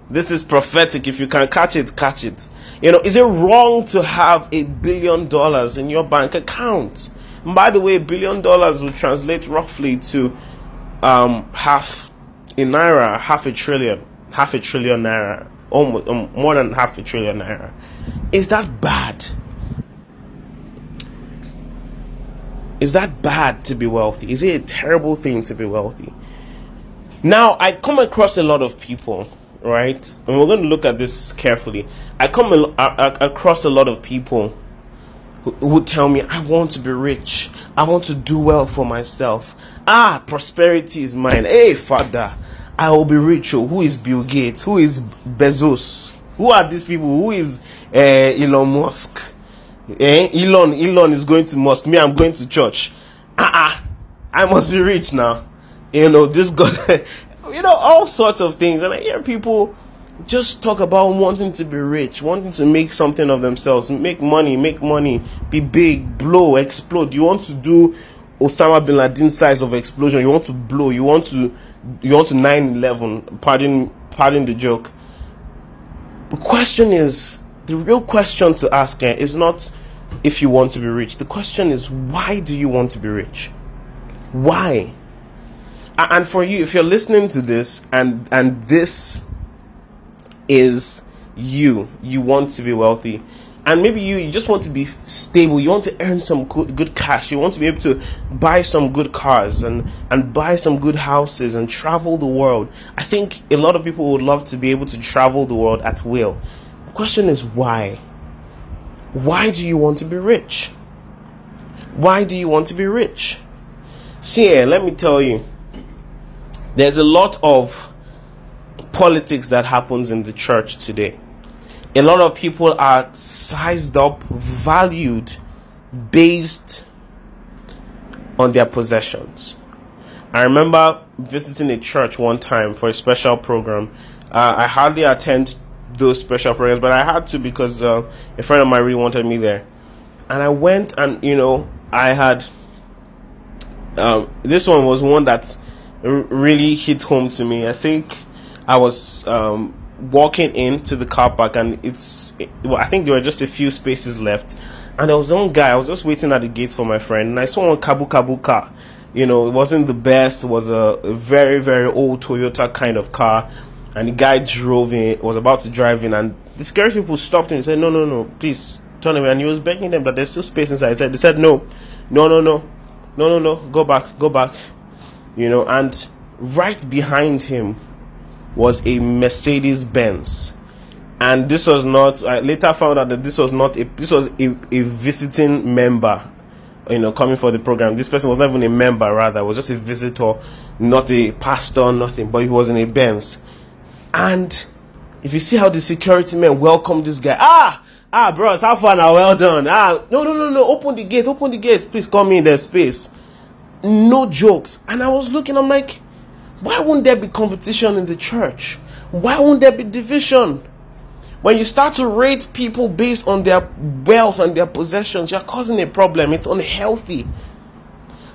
This 0.09 0.31
is 0.31 0.43
prophetic. 0.43 1.07
If 1.07 1.19
you 1.19 1.27
can 1.27 1.47
catch 1.47 1.75
it, 1.75 1.95
catch 1.95 2.23
it. 2.23 2.49
You 2.81 2.91
know, 2.91 2.99
is 2.99 3.15
it 3.15 3.23
wrong 3.23 3.85
to 3.87 4.03
have 4.03 4.47
a 4.51 4.63
billion 4.63 5.27
dollars 5.27 5.77
in 5.77 5.89
your 5.89 6.03
bank 6.03 6.35
account? 6.35 7.09
And 7.43 7.55
by 7.55 7.69
the 7.69 7.79
way, 7.79 7.95
a 7.95 7.99
billion 7.99 8.41
dollars 8.41 8.83
will 8.83 8.93
translate 8.93 9.47
roughly 9.47 9.97
to 9.97 10.35
um, 11.01 11.49
half 11.53 12.11
in 12.55 12.69
naira, 12.69 13.19
half 13.19 13.45
a 13.45 13.51
trillion, 13.51 14.03
half 14.31 14.53
a 14.53 14.59
trillion 14.59 15.03
naira, 15.03 15.47
almost 15.69 16.07
um, 16.07 16.31
more 16.33 16.55
than 16.55 16.73
half 16.73 16.97
a 16.97 17.01
trillion 17.01 17.39
naira. 17.39 17.71
Is 18.31 18.47
that 18.49 18.81
bad? 18.81 19.25
Is 22.79 22.93
that 22.93 23.21
bad 23.21 23.65
to 23.65 23.75
be 23.75 23.87
wealthy? 23.87 24.31
Is 24.31 24.43
it 24.43 24.61
a 24.61 24.65
terrible 24.65 25.15
thing 25.15 25.43
to 25.43 25.55
be 25.55 25.65
wealthy? 25.65 26.13
Now, 27.23 27.57
I 27.59 27.71
come 27.71 27.97
across 27.97 28.37
a 28.37 28.43
lot 28.43 28.61
of 28.61 28.79
people 28.79 29.27
right? 29.61 30.19
And 30.27 30.39
we're 30.39 30.45
going 30.45 30.63
to 30.63 30.67
look 30.67 30.85
at 30.85 30.97
this 30.97 31.33
carefully. 31.33 31.87
I 32.19 32.27
come 32.27 32.53
a, 32.53 32.73
a, 32.77 33.17
across 33.21 33.65
a 33.65 33.69
lot 33.69 33.87
of 33.87 34.01
people 34.01 34.53
who, 35.43 35.51
who 35.51 35.83
tell 35.83 36.09
me, 36.09 36.21
I 36.21 36.39
want 36.41 36.71
to 36.71 36.79
be 36.79 36.91
rich. 36.91 37.49
I 37.75 37.83
want 37.83 38.05
to 38.05 38.15
do 38.15 38.39
well 38.39 38.65
for 38.65 38.85
myself. 38.85 39.55
Ah, 39.85 40.23
prosperity 40.25 41.03
is 41.03 41.15
mine. 41.15 41.45
Hey, 41.45 41.73
Father, 41.73 42.33
I 42.77 42.91
will 42.91 43.05
be 43.05 43.15
rich. 43.15 43.53
Oh, 43.53 43.65
who 43.65 43.81
is 43.81 43.97
Bill 43.97 44.23
Gates? 44.23 44.63
Who 44.63 44.77
is 44.77 44.99
Bezos? 44.99 46.15
Who 46.37 46.51
are 46.51 46.67
these 46.69 46.85
people? 46.85 47.07
Who 47.07 47.31
is 47.31 47.61
uh, 47.93 47.97
Elon 47.97 48.67
Musk? 48.69 49.19
Eh? 49.99 50.29
Elon, 50.33 50.73
Elon 50.73 51.13
is 51.13 51.23
going 51.23 51.45
to 51.45 51.57
mosque. 51.57 51.87
Me, 51.87 51.97
I'm 51.97 52.13
going 52.13 52.33
to 52.33 52.47
church. 52.47 52.91
Ah, 53.37 53.51
ah, 53.53 53.83
I 54.33 54.45
must 54.45 54.69
be 54.69 54.79
rich 54.79 55.13
now. 55.13 55.47
You 55.91 56.09
know, 56.09 56.25
this 56.27 56.51
God, 56.51 56.77
you 57.51 57.61
know, 57.61 57.73
all 57.73 58.05
sorts 58.05 58.41
of 58.41 58.55
things. 58.55 58.83
And 58.83 58.93
I 58.93 58.99
hear 58.99 59.23
people 59.23 59.75
just 60.27 60.61
talk 60.61 60.79
about 60.79 61.09
wanting 61.09 61.51
to 61.53 61.65
be 61.65 61.77
rich, 61.77 62.21
wanting 62.21 62.51
to 62.53 62.65
make 62.65 62.91
something 62.91 63.29
of 63.29 63.41
themselves, 63.41 63.89
make 63.89 64.21
money, 64.21 64.57
make 64.57 64.81
money, 64.81 65.21
be 65.49 65.59
big, 65.61 66.17
blow, 66.17 66.57
explode. 66.57 67.13
You 67.13 67.23
want 67.23 67.41
to 67.41 67.53
do 67.53 67.95
Osama 68.39 68.85
bin 68.85 68.97
Laden 68.97 69.29
size 69.29 69.61
of 69.61 69.73
explosion. 69.73 70.19
You 70.21 70.29
want 70.29 70.43
to 70.45 70.53
blow. 70.53 70.89
You 70.89 71.03
want 71.03 71.25
to 71.27 71.55
you 72.01 72.13
want 72.15 72.27
to 72.29 72.33
9/11. 72.35 73.41
Pardon 73.41 73.89
pardon 74.11 74.45
the 74.45 74.53
joke. 74.53 74.91
The 76.29 76.37
question 76.37 76.91
is 76.91 77.39
the 77.65 77.75
real 77.75 78.01
question 78.01 78.53
to 78.55 78.73
ask 78.73 79.01
eh, 79.03 79.13
Is 79.13 79.35
not 79.35 79.71
if 80.23 80.41
you 80.41 80.49
want 80.49 80.71
to 80.71 80.79
be 80.79 80.87
rich. 80.87 81.17
The 81.17 81.25
question 81.25 81.69
is 81.69 81.89
why 81.89 82.39
do 82.39 82.57
you 82.57 82.69
want 82.69 82.91
to 82.91 82.99
be 82.99 83.07
rich? 83.07 83.51
Why? 84.31 84.93
and 85.97 86.27
for 86.27 86.43
you 86.43 86.61
if 86.61 86.73
you're 86.73 86.83
listening 86.83 87.27
to 87.27 87.41
this 87.41 87.87
and 87.91 88.27
and 88.31 88.63
this 88.67 89.25
is 90.47 91.01
you 91.35 91.87
you 92.01 92.21
want 92.21 92.51
to 92.51 92.61
be 92.61 92.73
wealthy 92.73 93.21
and 93.67 93.83
maybe 93.83 93.99
you, 93.99 94.15
you 94.15 94.31
just 94.31 94.47
want 94.47 94.63
to 94.63 94.69
be 94.69 94.85
stable. 94.85 95.59
You 95.59 95.71
want 95.71 95.83
to 95.83 95.95
earn 95.99 96.21
some 96.21 96.45
good, 96.45 96.73
good 96.73 96.95
cash. 96.95 97.33
You 97.33 97.37
want 97.37 97.53
to 97.55 97.59
be 97.59 97.67
able 97.67 97.81
to 97.81 98.01
buy 98.31 98.61
some 98.61 98.93
good 98.93 99.11
cars 99.11 99.61
and 99.61 99.91
and 100.09 100.33
buy 100.33 100.55
some 100.55 100.79
good 100.79 100.95
houses 100.95 101.53
and 101.53 101.69
travel 101.69 102.17
the 102.17 102.25
world. 102.25 102.69
I 102.97 103.03
think 103.03 103.41
a 103.51 103.57
lot 103.57 103.75
of 103.75 103.83
people 103.83 104.13
would 104.13 104.21
love 104.21 104.45
to 104.45 104.57
be 104.57 104.71
able 104.71 104.85
to 104.85 104.97
travel 104.97 105.45
the 105.45 105.53
world 105.53 105.81
at 105.81 106.05
will. 106.05 106.39
The 106.85 106.91
question 106.93 107.27
is 107.27 107.43
why? 107.43 107.99
Why 109.11 109.51
do 109.51 109.67
you 109.67 109.75
want 109.75 109.97
to 109.97 110.05
be 110.05 110.15
rich? 110.15 110.69
Why 111.97 112.23
do 112.23 112.37
you 112.37 112.47
want 112.47 112.67
to 112.67 112.73
be 112.73 112.85
rich? 112.85 113.41
See 114.21 114.47
here 114.47 114.65
let 114.65 114.81
me 114.81 114.91
tell 114.91 115.21
you. 115.21 115.43
There's 116.77 116.97
a 116.97 117.03
lot 117.03 117.37
of 117.43 117.91
politics 118.93 119.49
that 119.49 119.65
happens 119.65 120.09
in 120.09 120.23
the 120.23 120.31
church 120.31 120.77
today. 120.77 121.19
A 121.97 122.03
lot 122.03 122.21
of 122.21 122.35
people 122.35 122.75
are 122.77 123.09
sized 123.15 123.97
up, 123.97 124.21
valued 124.25 125.35
based 126.11 126.85
on 128.37 128.51
their 128.51 128.67
possessions. 128.67 129.55
I 130.31 130.43
remember 130.43 131.03
visiting 131.17 131.71
a 131.71 131.77
church 131.79 132.19
one 132.19 132.39
time 132.39 132.75
for 132.75 132.87
a 132.87 132.93
special 132.93 133.35
program. 133.35 133.91
Uh, 134.29 134.53
I 134.57 134.67
hardly 134.67 135.05
attend 135.05 135.55
those 135.97 136.19
special 136.19 136.53
programs, 136.53 136.81
but 136.81 136.91
I 136.91 137.03
had 137.03 137.25
to 137.29 137.39
because 137.39 137.81
uh, 137.81 138.03
a 138.37 138.43
friend 138.43 138.61
of 138.61 138.67
mine 138.67 138.83
really 138.83 138.93
wanted 138.93 139.25
me 139.25 139.37
there. 139.37 139.65
And 140.29 140.43
I 140.43 140.49
went, 140.49 140.93
and 140.99 141.23
you 141.23 141.35
know, 141.35 141.67
I 141.91 142.09
had. 142.09 142.45
Um, 143.97 144.31
this 144.43 144.67
one 144.67 144.85
was 144.85 145.01
one 145.01 145.25
that 145.25 145.57
really 146.03 146.75
hit 146.75 147.01
home 147.01 147.29
to 147.29 147.43
me. 147.43 147.67
I 147.67 147.73
think 147.73 148.19
I 148.67 148.77
was 148.77 149.25
um, 149.25 149.73
walking 149.99 150.55
into 150.55 150.95
the 150.95 151.05
car 151.05 151.35
park 151.35 151.55
and 151.55 151.83
it's 151.83 152.33
well, 152.63 152.77
I 152.77 152.85
think 152.85 153.05
there 153.05 153.13
were 153.15 153.21
just 153.21 153.41
a 153.41 153.47
few 153.47 153.71
spaces 153.71 154.19
left, 154.19 154.55
and 154.97 155.09
there 155.09 155.17
was 155.17 155.31
one 155.31 155.51
guy. 155.51 155.69
I 155.69 155.75
was 155.75 155.87
just 155.87 156.05
waiting 156.05 156.31
at 156.31 156.41
the 156.41 156.47
gate 156.47 156.71
for 156.71 156.85
my 156.85 156.99
friend, 156.99 157.29
and 157.29 157.39
I 157.39 157.45
saw 157.45 157.67
one 157.67 157.77
Kabu 157.77 158.07
Kabu 158.07 158.41
car. 158.41 158.71
You 159.13 159.25
know, 159.25 159.47
it 159.47 159.51
wasn't 159.51 159.87
the 159.87 159.93
best. 159.93 160.43
It 160.43 160.47
was 160.47 160.69
a, 160.69 160.99
very 161.03 161.59
very 161.59 161.89
old 161.89 162.21
Toyota 162.21 162.73
kind 162.73 162.97
of 162.97 163.11
car, 163.11 163.49
and 163.95 164.07
the 164.07 164.11
guy 164.11 164.39
drove 164.39 164.93
in. 164.93 165.19
Was 165.19 165.35
about 165.35 165.61
to 165.61 165.69
drive 165.69 166.03
in, 166.03 166.13
and 166.13 166.35
the 166.57 166.63
security 166.63 167.01
people 167.01 167.17
stopped 167.17 167.51
him 167.51 167.57
and 167.57 167.65
said, 167.65 167.79
"No, 167.79 167.89
no, 167.89 168.05
no, 168.05 168.25
please 168.39 168.81
turn 169.01 169.17
away." 169.17 169.31
And 169.31 169.39
he 169.39 169.45
was 169.45 169.59
begging 169.59 169.91
them 169.91 170.03
that 170.03 170.15
there's 170.15 170.29
still 170.31 170.43
space 170.43 170.71
inside. 170.71 170.89
He 170.89 170.95
said, 170.95 171.13
"They 171.13 171.17
said 171.17 171.39
no, 171.39 171.65
no, 172.09 172.27
no, 172.27 172.41
no, 172.41 172.63
no, 173.17 173.29
no, 173.29 173.39
no, 173.39 173.55
go 173.69 173.83
back, 173.83 174.19
go 174.19 174.29
back." 174.29 174.53
you 175.37 175.49
know, 175.49 175.65
and 175.67 176.07
right 176.39 176.89
behind 176.89 177.43
him 177.43 177.77
was 178.57 178.85
a 178.85 178.99
Mercedes 178.99 179.83
Benz. 179.83 180.53
And 181.19 181.49
this 181.49 181.65
was 181.65 181.85
not, 181.85 182.23
I 182.25 182.41
later 182.41 182.73
found 182.73 182.99
out 182.99 183.09
that 183.09 183.23
this 183.23 183.37
was 183.37 183.53
not 183.53 183.77
a, 183.77 183.83
this 183.83 184.11
was 184.11 184.27
a, 184.39 184.55
a 184.71 184.81
visiting 184.81 185.73
member, 185.73 186.21
you 186.89 186.99
know, 186.99 187.11
coming 187.11 187.37
for 187.37 187.51
the 187.51 187.59
program. 187.59 187.95
This 187.95 188.09
person 188.09 188.29
was 188.29 188.37
not 188.37 188.49
even 188.49 188.63
a 188.63 188.69
member, 188.69 189.11
rather, 189.11 189.43
was 189.43 189.57
just 189.57 189.69
a 189.69 189.75
visitor, 189.75 190.35
not 190.79 191.09
a 191.09 191.31
pastor, 191.31 191.91
nothing, 191.91 192.29
but 192.29 192.39
he 192.39 192.49
was 192.49 192.69
in 192.69 192.77
a 192.77 192.85
Benz. 192.85 193.39
And 194.13 194.65
if 195.23 195.33
you 195.33 195.39
see 195.39 195.57
how 195.57 195.69
the 195.69 195.81
security 195.81 196.37
men 196.37 196.59
welcomed 196.59 197.05
this 197.05 197.19
guy, 197.19 197.37
ah, 197.39 197.83
ah, 198.13 198.31
bros, 198.31 198.61
how 198.61 198.75
far 198.75 198.95
now? 198.95 199.13
Well 199.13 199.35
done. 199.37 199.67
Ah, 199.67 200.03
no, 200.11 200.23
no, 200.23 200.33
no, 200.33 200.49
no, 200.49 200.65
open 200.65 200.95
the 200.95 201.03
gate, 201.03 201.25
open 201.25 201.51
the 201.51 201.57
gate, 201.57 201.87
please 201.91 202.05
come 202.05 202.31
in, 202.31 202.43
there's 202.43 202.63
space 202.63 203.09
no 203.83 204.29
jokes. 204.29 204.83
And 204.87 205.03
I 205.03 205.09
was 205.09 205.31
looking, 205.31 205.57
I'm 205.57 205.69
like, 205.69 206.01
why 206.59 206.79
won't 206.79 207.03
there 207.03 207.15
be 207.15 207.27
competition 207.27 207.95
in 207.97 208.05
the 208.05 208.15
church? 208.15 208.75
Why 209.11 209.39
won't 209.39 209.61
there 209.61 209.71
be 209.71 209.83
division? 209.83 210.63
When 211.41 211.57
you 211.57 211.63
start 211.63 211.93
to 211.95 212.07
rate 212.07 212.47
people 212.53 212.89
based 212.89 213.27
on 213.27 213.43
their 213.43 213.69
wealth 214.05 214.39
and 214.39 214.55
their 214.55 214.65
possessions, 214.65 215.31
you're 215.31 215.39
causing 215.41 215.79
a 215.81 215.87
problem. 215.87 216.33
It's 216.33 216.47
unhealthy. 216.47 217.27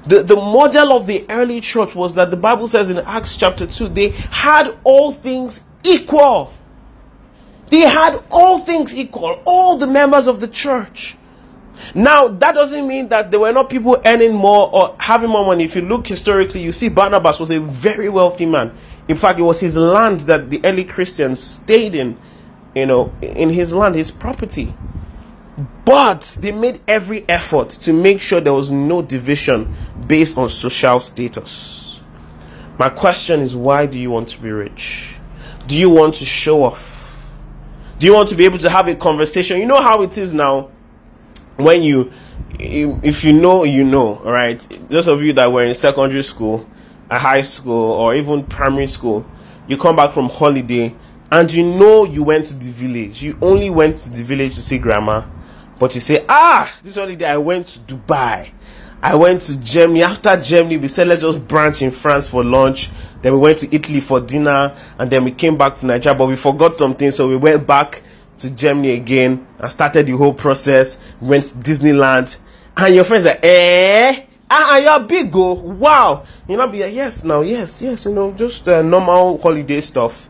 The, 0.07 0.23
the 0.23 0.37
model 0.37 0.93
of 0.93 1.07
the 1.07 1.27
early 1.29 1.61
church 1.61 1.95
was 1.95 2.15
that 2.15 2.31
the 2.31 2.37
Bible 2.37 2.67
says 2.69 2.91
in 2.91 2.99
Acts 2.99 3.37
chapter 3.37 3.67
2, 3.67 3.89
they 3.89 4.09
had 4.09 4.77
all 4.85 5.13
things 5.13 5.65
equal. 5.87 6.53
They 7.71 7.81
had 7.81 8.23
all 8.31 8.59
things 8.59 8.95
equal, 8.95 9.41
all 9.45 9.77
the 9.77 9.87
members 9.87 10.27
of 10.27 10.41
the 10.41 10.49
church. 10.49 11.17
Now, 11.95 12.29
that 12.29 12.55
doesn't 12.55 12.87
mean 12.87 13.09
that 13.09 13.31
there 13.31 13.41
were 13.41 13.53
not 13.53 13.71
people 13.71 14.01
earning 14.05 14.35
more 14.35 14.71
or 14.73 14.97
having 14.99 15.31
more 15.31 15.45
money. 15.45 15.65
If 15.65 15.77
you 15.77 15.83
look 15.83 16.07
historically, 16.07 16.61
you 16.61 16.73
see 16.73 16.89
Barnabas 16.89 17.41
was 17.41 17.51
a 17.51 17.61
very 17.61 18.09
wealthy 18.09 18.47
man. 18.47 18.77
In 19.09 19.17
fact, 19.17 19.39
it 19.39 19.43
was 19.43 19.61
his 19.61 19.77
land 19.77 20.21
that 20.21 20.49
the 20.49 20.61
early 20.65 20.85
Christians 20.85 21.43
stayed 21.43 21.95
in, 21.95 22.17
you 22.75 22.87
know, 22.87 23.13
in 23.21 23.51
his 23.51 23.75
land, 23.75 23.95
his 23.95 24.11
property. 24.11 24.75
But 25.85 26.39
they 26.41 26.53
made 26.53 26.81
every 26.89 27.29
effort 27.29 27.71
to 27.71 27.93
make 27.93 28.21
sure 28.21 28.41
there 28.41 28.55
was 28.55 28.71
no 28.71 29.03
division 29.03 29.75
based 30.07 30.39
on 30.39 30.49
social 30.49 31.01
status. 31.01 32.01
My 32.79 32.89
question 32.89 33.41
is 33.41 33.55
why 33.55 33.87
do 33.87 33.99
you 33.99 34.11
want 34.11 34.29
to 34.29 34.41
be 34.41 34.51
rich? 34.51 35.17
Do 35.67 35.79
you 35.79 35.91
want 35.91 36.15
to 36.17 36.25
show 36.25 36.65
off? 36.65 37.31
Do 37.99 38.07
you 38.07 38.15
want 38.15 38.29
to 38.31 38.35
be 38.35 38.45
able 38.45 38.59
to 38.59 38.71
have 38.71 38.89
a 38.89 38.95
conversation? 38.95 39.59
You 39.59 39.67
know 39.67 39.81
how 39.81 40.03
it 40.03 40.17
is 40.17 40.33
now 40.33 40.71
when 41.57 41.83
you 41.83 42.13
if 42.59 43.25
you 43.25 43.33
know 43.33 43.65
you 43.65 43.85
know 43.85 44.17
all 44.17 44.33
right 44.33 44.67
those 44.89 45.09
of 45.09 45.23
you 45.23 45.33
that 45.33 45.51
were 45.51 45.65
in 45.65 45.75
secondary 45.75 46.23
school 46.23 46.69
a 47.11 47.19
high 47.19 47.43
school 47.43 47.93
or 47.93 48.15
even 48.15 48.45
primary 48.45 48.87
school 48.87 49.25
you 49.67 49.77
come 49.77 49.97
back 49.97 50.13
from 50.13 50.29
holiday 50.29 50.95
and 51.31 51.51
you 51.53 51.65
know 51.65 52.05
you 52.05 52.23
went 52.23 52.45
to 52.45 52.55
the 52.55 52.69
village. 52.71 53.23
You 53.23 53.39
only 53.41 53.71
went 53.71 53.97
to 53.97 54.11
the 54.11 54.23
village 54.23 54.55
to 54.57 54.63
see 54.63 54.79
grandma 54.79 55.25
but 55.79 55.95
you 55.95 56.01
say 56.01 56.25
ah 56.29 56.73
this 56.85 56.97
holiday 56.97 57.25
i 57.27 57.37
went 57.39 57.67
to 57.69 57.79
dubai. 57.81 58.51
I 59.03 59.17
went 59.17 59.43
to 59.43 59.59
germany. 59.59 60.03
After 60.03 60.37
germany 60.37 60.77
we 60.77 60.89
said 60.89 61.09
let's 61.09 61.23
just 61.23 61.47
branch 61.49 61.83
in 61.83 61.91
france 61.91 62.29
for 62.29 62.45
lunch. 62.45 62.91
Then 63.23 63.33
we 63.33 63.39
went 63.39 63.59
to 63.59 63.75
italy 63.75 64.01
for 64.01 64.21
dinner 64.21 64.77
and 64.99 65.11
then 65.11 65.25
we 65.25 65.31
came 65.33 65.57
back 65.57 65.75
to 65.77 65.87
nigeria 65.87 66.17
but 66.19 66.27
we 66.27 66.37
forgot 66.37 66.75
something 66.75 67.11
so 67.11 67.29
we 67.29 67.37
went 67.37 67.67
back 67.67 68.03
to 68.43 68.51
Germany 68.51 68.93
again 68.93 69.47
and 69.59 69.71
started 69.71 70.07
the 70.07 70.13
whole 70.13 70.35
process. 70.35 70.99
Went 71.21 71.45
to 71.45 71.55
Disneyland, 71.57 72.39
and 72.77 72.95
your 72.95 73.05
friends 73.05 73.27
are 73.27 73.39
eh. 73.43 74.27
Ah, 74.55 74.77
you're 74.77 75.01
big 75.07 75.33
go. 75.33 75.55
Wow. 75.55 76.25
You 76.47 76.59
know, 76.59 76.69
be 76.69 76.83
like, 76.83 76.93
yes, 76.93 77.25
now, 77.25 77.41
yes, 77.41 77.81
yes, 77.81 78.05
you 78.05 78.13
know, 78.13 78.33
just 78.33 78.69
uh, 78.69 78.83
normal 78.83 79.39
holiday 79.39 79.81
stuff. 79.81 80.29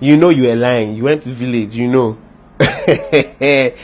You 0.00 0.16
know, 0.16 0.30
you 0.30 0.50
are 0.50 0.56
lying. 0.56 0.96
You 0.96 1.04
went 1.04 1.22
to 1.22 1.30
village, 1.30 1.76
you 1.76 1.86
know. 1.86 2.18
the 2.58 3.74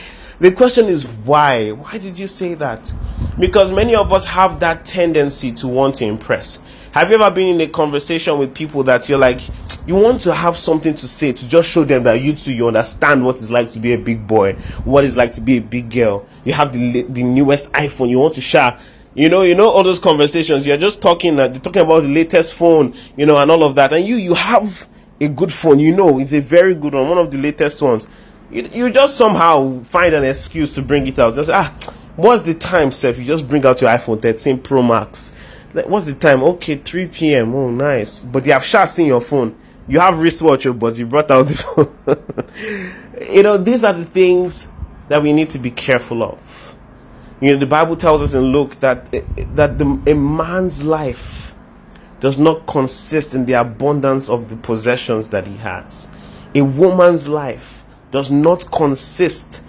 question 0.57 0.87
is 0.87 1.07
why? 1.07 1.71
Why 1.71 1.97
did 1.97 2.19
you 2.19 2.27
say 2.27 2.53
that? 2.55 2.93
Because 3.39 3.71
many 3.71 3.95
of 3.95 4.11
us 4.11 4.25
have 4.25 4.59
that 4.59 4.83
tendency 4.83 5.53
to 5.53 5.69
want 5.69 5.95
to 5.95 6.05
impress. 6.05 6.59
Have 6.93 7.09
you 7.09 7.15
ever 7.15 7.33
been 7.33 7.55
in 7.55 7.61
a 7.61 7.67
conversation 7.71 8.37
with 8.37 8.53
people 8.53 8.83
that 8.83 9.07
you're 9.07 9.17
like, 9.17 9.39
you 9.87 9.95
want 9.95 10.19
to 10.23 10.33
have 10.33 10.57
something 10.57 10.93
to 10.93 11.07
say 11.07 11.31
to 11.31 11.47
just 11.47 11.71
show 11.71 11.85
them 11.85 12.03
that 12.03 12.21
you 12.21 12.33
too 12.33 12.53
you 12.53 12.67
understand 12.67 13.23
what 13.23 13.35
it's 13.35 13.49
like 13.49 13.69
to 13.69 13.79
be 13.79 13.93
a 13.93 13.97
big 13.97 14.27
boy, 14.27 14.53
what 14.83 15.05
it's 15.05 15.15
like 15.15 15.31
to 15.33 15.41
be 15.41 15.55
a 15.55 15.61
big 15.61 15.89
girl. 15.89 16.27
You 16.43 16.51
have 16.51 16.73
the 16.73 17.03
the 17.03 17.23
newest 17.23 17.71
iPhone. 17.71 18.09
You 18.09 18.19
want 18.19 18.33
to 18.35 18.41
share. 18.41 18.77
You 19.13 19.29
know, 19.29 19.43
you 19.43 19.55
know 19.55 19.69
all 19.69 19.83
those 19.83 19.99
conversations. 19.99 20.67
You're 20.67 20.77
just 20.77 21.01
talking. 21.01 21.39
Uh, 21.39 21.53
talking 21.59 21.81
about 21.81 22.03
the 22.03 22.09
latest 22.09 22.55
phone. 22.55 22.93
You 23.15 23.25
know, 23.25 23.37
and 23.37 23.49
all 23.49 23.63
of 23.63 23.75
that. 23.75 23.93
And 23.93 24.05
you 24.05 24.17
you 24.17 24.33
have 24.33 24.89
a 25.21 25.29
good 25.29 25.53
phone. 25.53 25.79
You 25.79 25.95
know, 25.95 26.19
it's 26.19 26.33
a 26.33 26.41
very 26.41 26.75
good 26.75 26.93
one, 26.93 27.07
one 27.07 27.17
of 27.17 27.31
the 27.31 27.37
latest 27.37 27.81
ones. 27.81 28.07
You, 28.51 28.63
you 28.63 28.89
just 28.89 29.15
somehow 29.17 29.79
find 29.83 30.13
an 30.13 30.25
excuse 30.25 30.75
to 30.75 30.81
bring 30.81 31.07
it 31.07 31.17
out. 31.17 31.35
Just 31.35 31.49
ah, 31.49 31.73
what's 32.17 32.43
the 32.43 32.53
time, 32.53 32.91
Seth? 32.91 33.17
You 33.17 33.23
just 33.23 33.47
bring 33.47 33.65
out 33.65 33.79
your 33.79 33.89
iPhone 33.89 34.21
13 34.21 34.59
Pro 34.59 34.83
Max. 34.83 35.33
What's 35.73 36.11
the 36.11 36.19
time? 36.19 36.43
Okay, 36.43 36.75
3 36.75 37.07
p.m. 37.07 37.55
Oh, 37.55 37.69
nice. 37.69 38.19
But 38.19 38.45
you 38.45 38.51
have 38.53 38.63
shot 38.63 38.89
seen 38.89 39.07
your 39.07 39.21
phone 39.21 39.55
you 39.91 39.99
have 39.99 40.19
wristwatch, 40.19 40.65
oh, 40.65 40.73
but 40.73 40.97
you 40.97 41.05
brought 41.05 41.29
out 41.31 41.47
the 41.47 41.53
phone. 43.19 43.35
you 43.35 43.43
know, 43.43 43.57
these 43.57 43.83
are 43.83 43.93
the 43.93 44.05
things 44.05 44.69
that 45.09 45.21
we 45.21 45.33
need 45.33 45.49
to 45.49 45.59
be 45.59 45.69
careful 45.71 46.23
of. 46.23 46.75
You 47.41 47.53
know, 47.53 47.59
the 47.59 47.65
Bible 47.65 47.95
tells 47.95 48.21
us 48.21 48.33
in 48.33 48.41
Luke 48.53 48.75
that 48.75 49.13
eh, 49.13 49.21
eh, 49.37 49.45
that 49.55 49.77
the, 49.77 49.85
a 50.07 50.13
man's 50.15 50.83
life 50.83 51.53
does 52.21 52.37
not 52.37 52.67
consist 52.67 53.33
in 53.35 53.45
the 53.45 53.53
abundance 53.53 54.29
of 54.29 54.49
the 54.49 54.55
possessions 54.55 55.29
that 55.29 55.45
he 55.47 55.57
has. 55.57 56.07
A 56.53 56.61
woman's 56.61 57.27
life 57.27 57.83
does 58.11 58.29
not 58.31 58.71
consist 58.71 59.63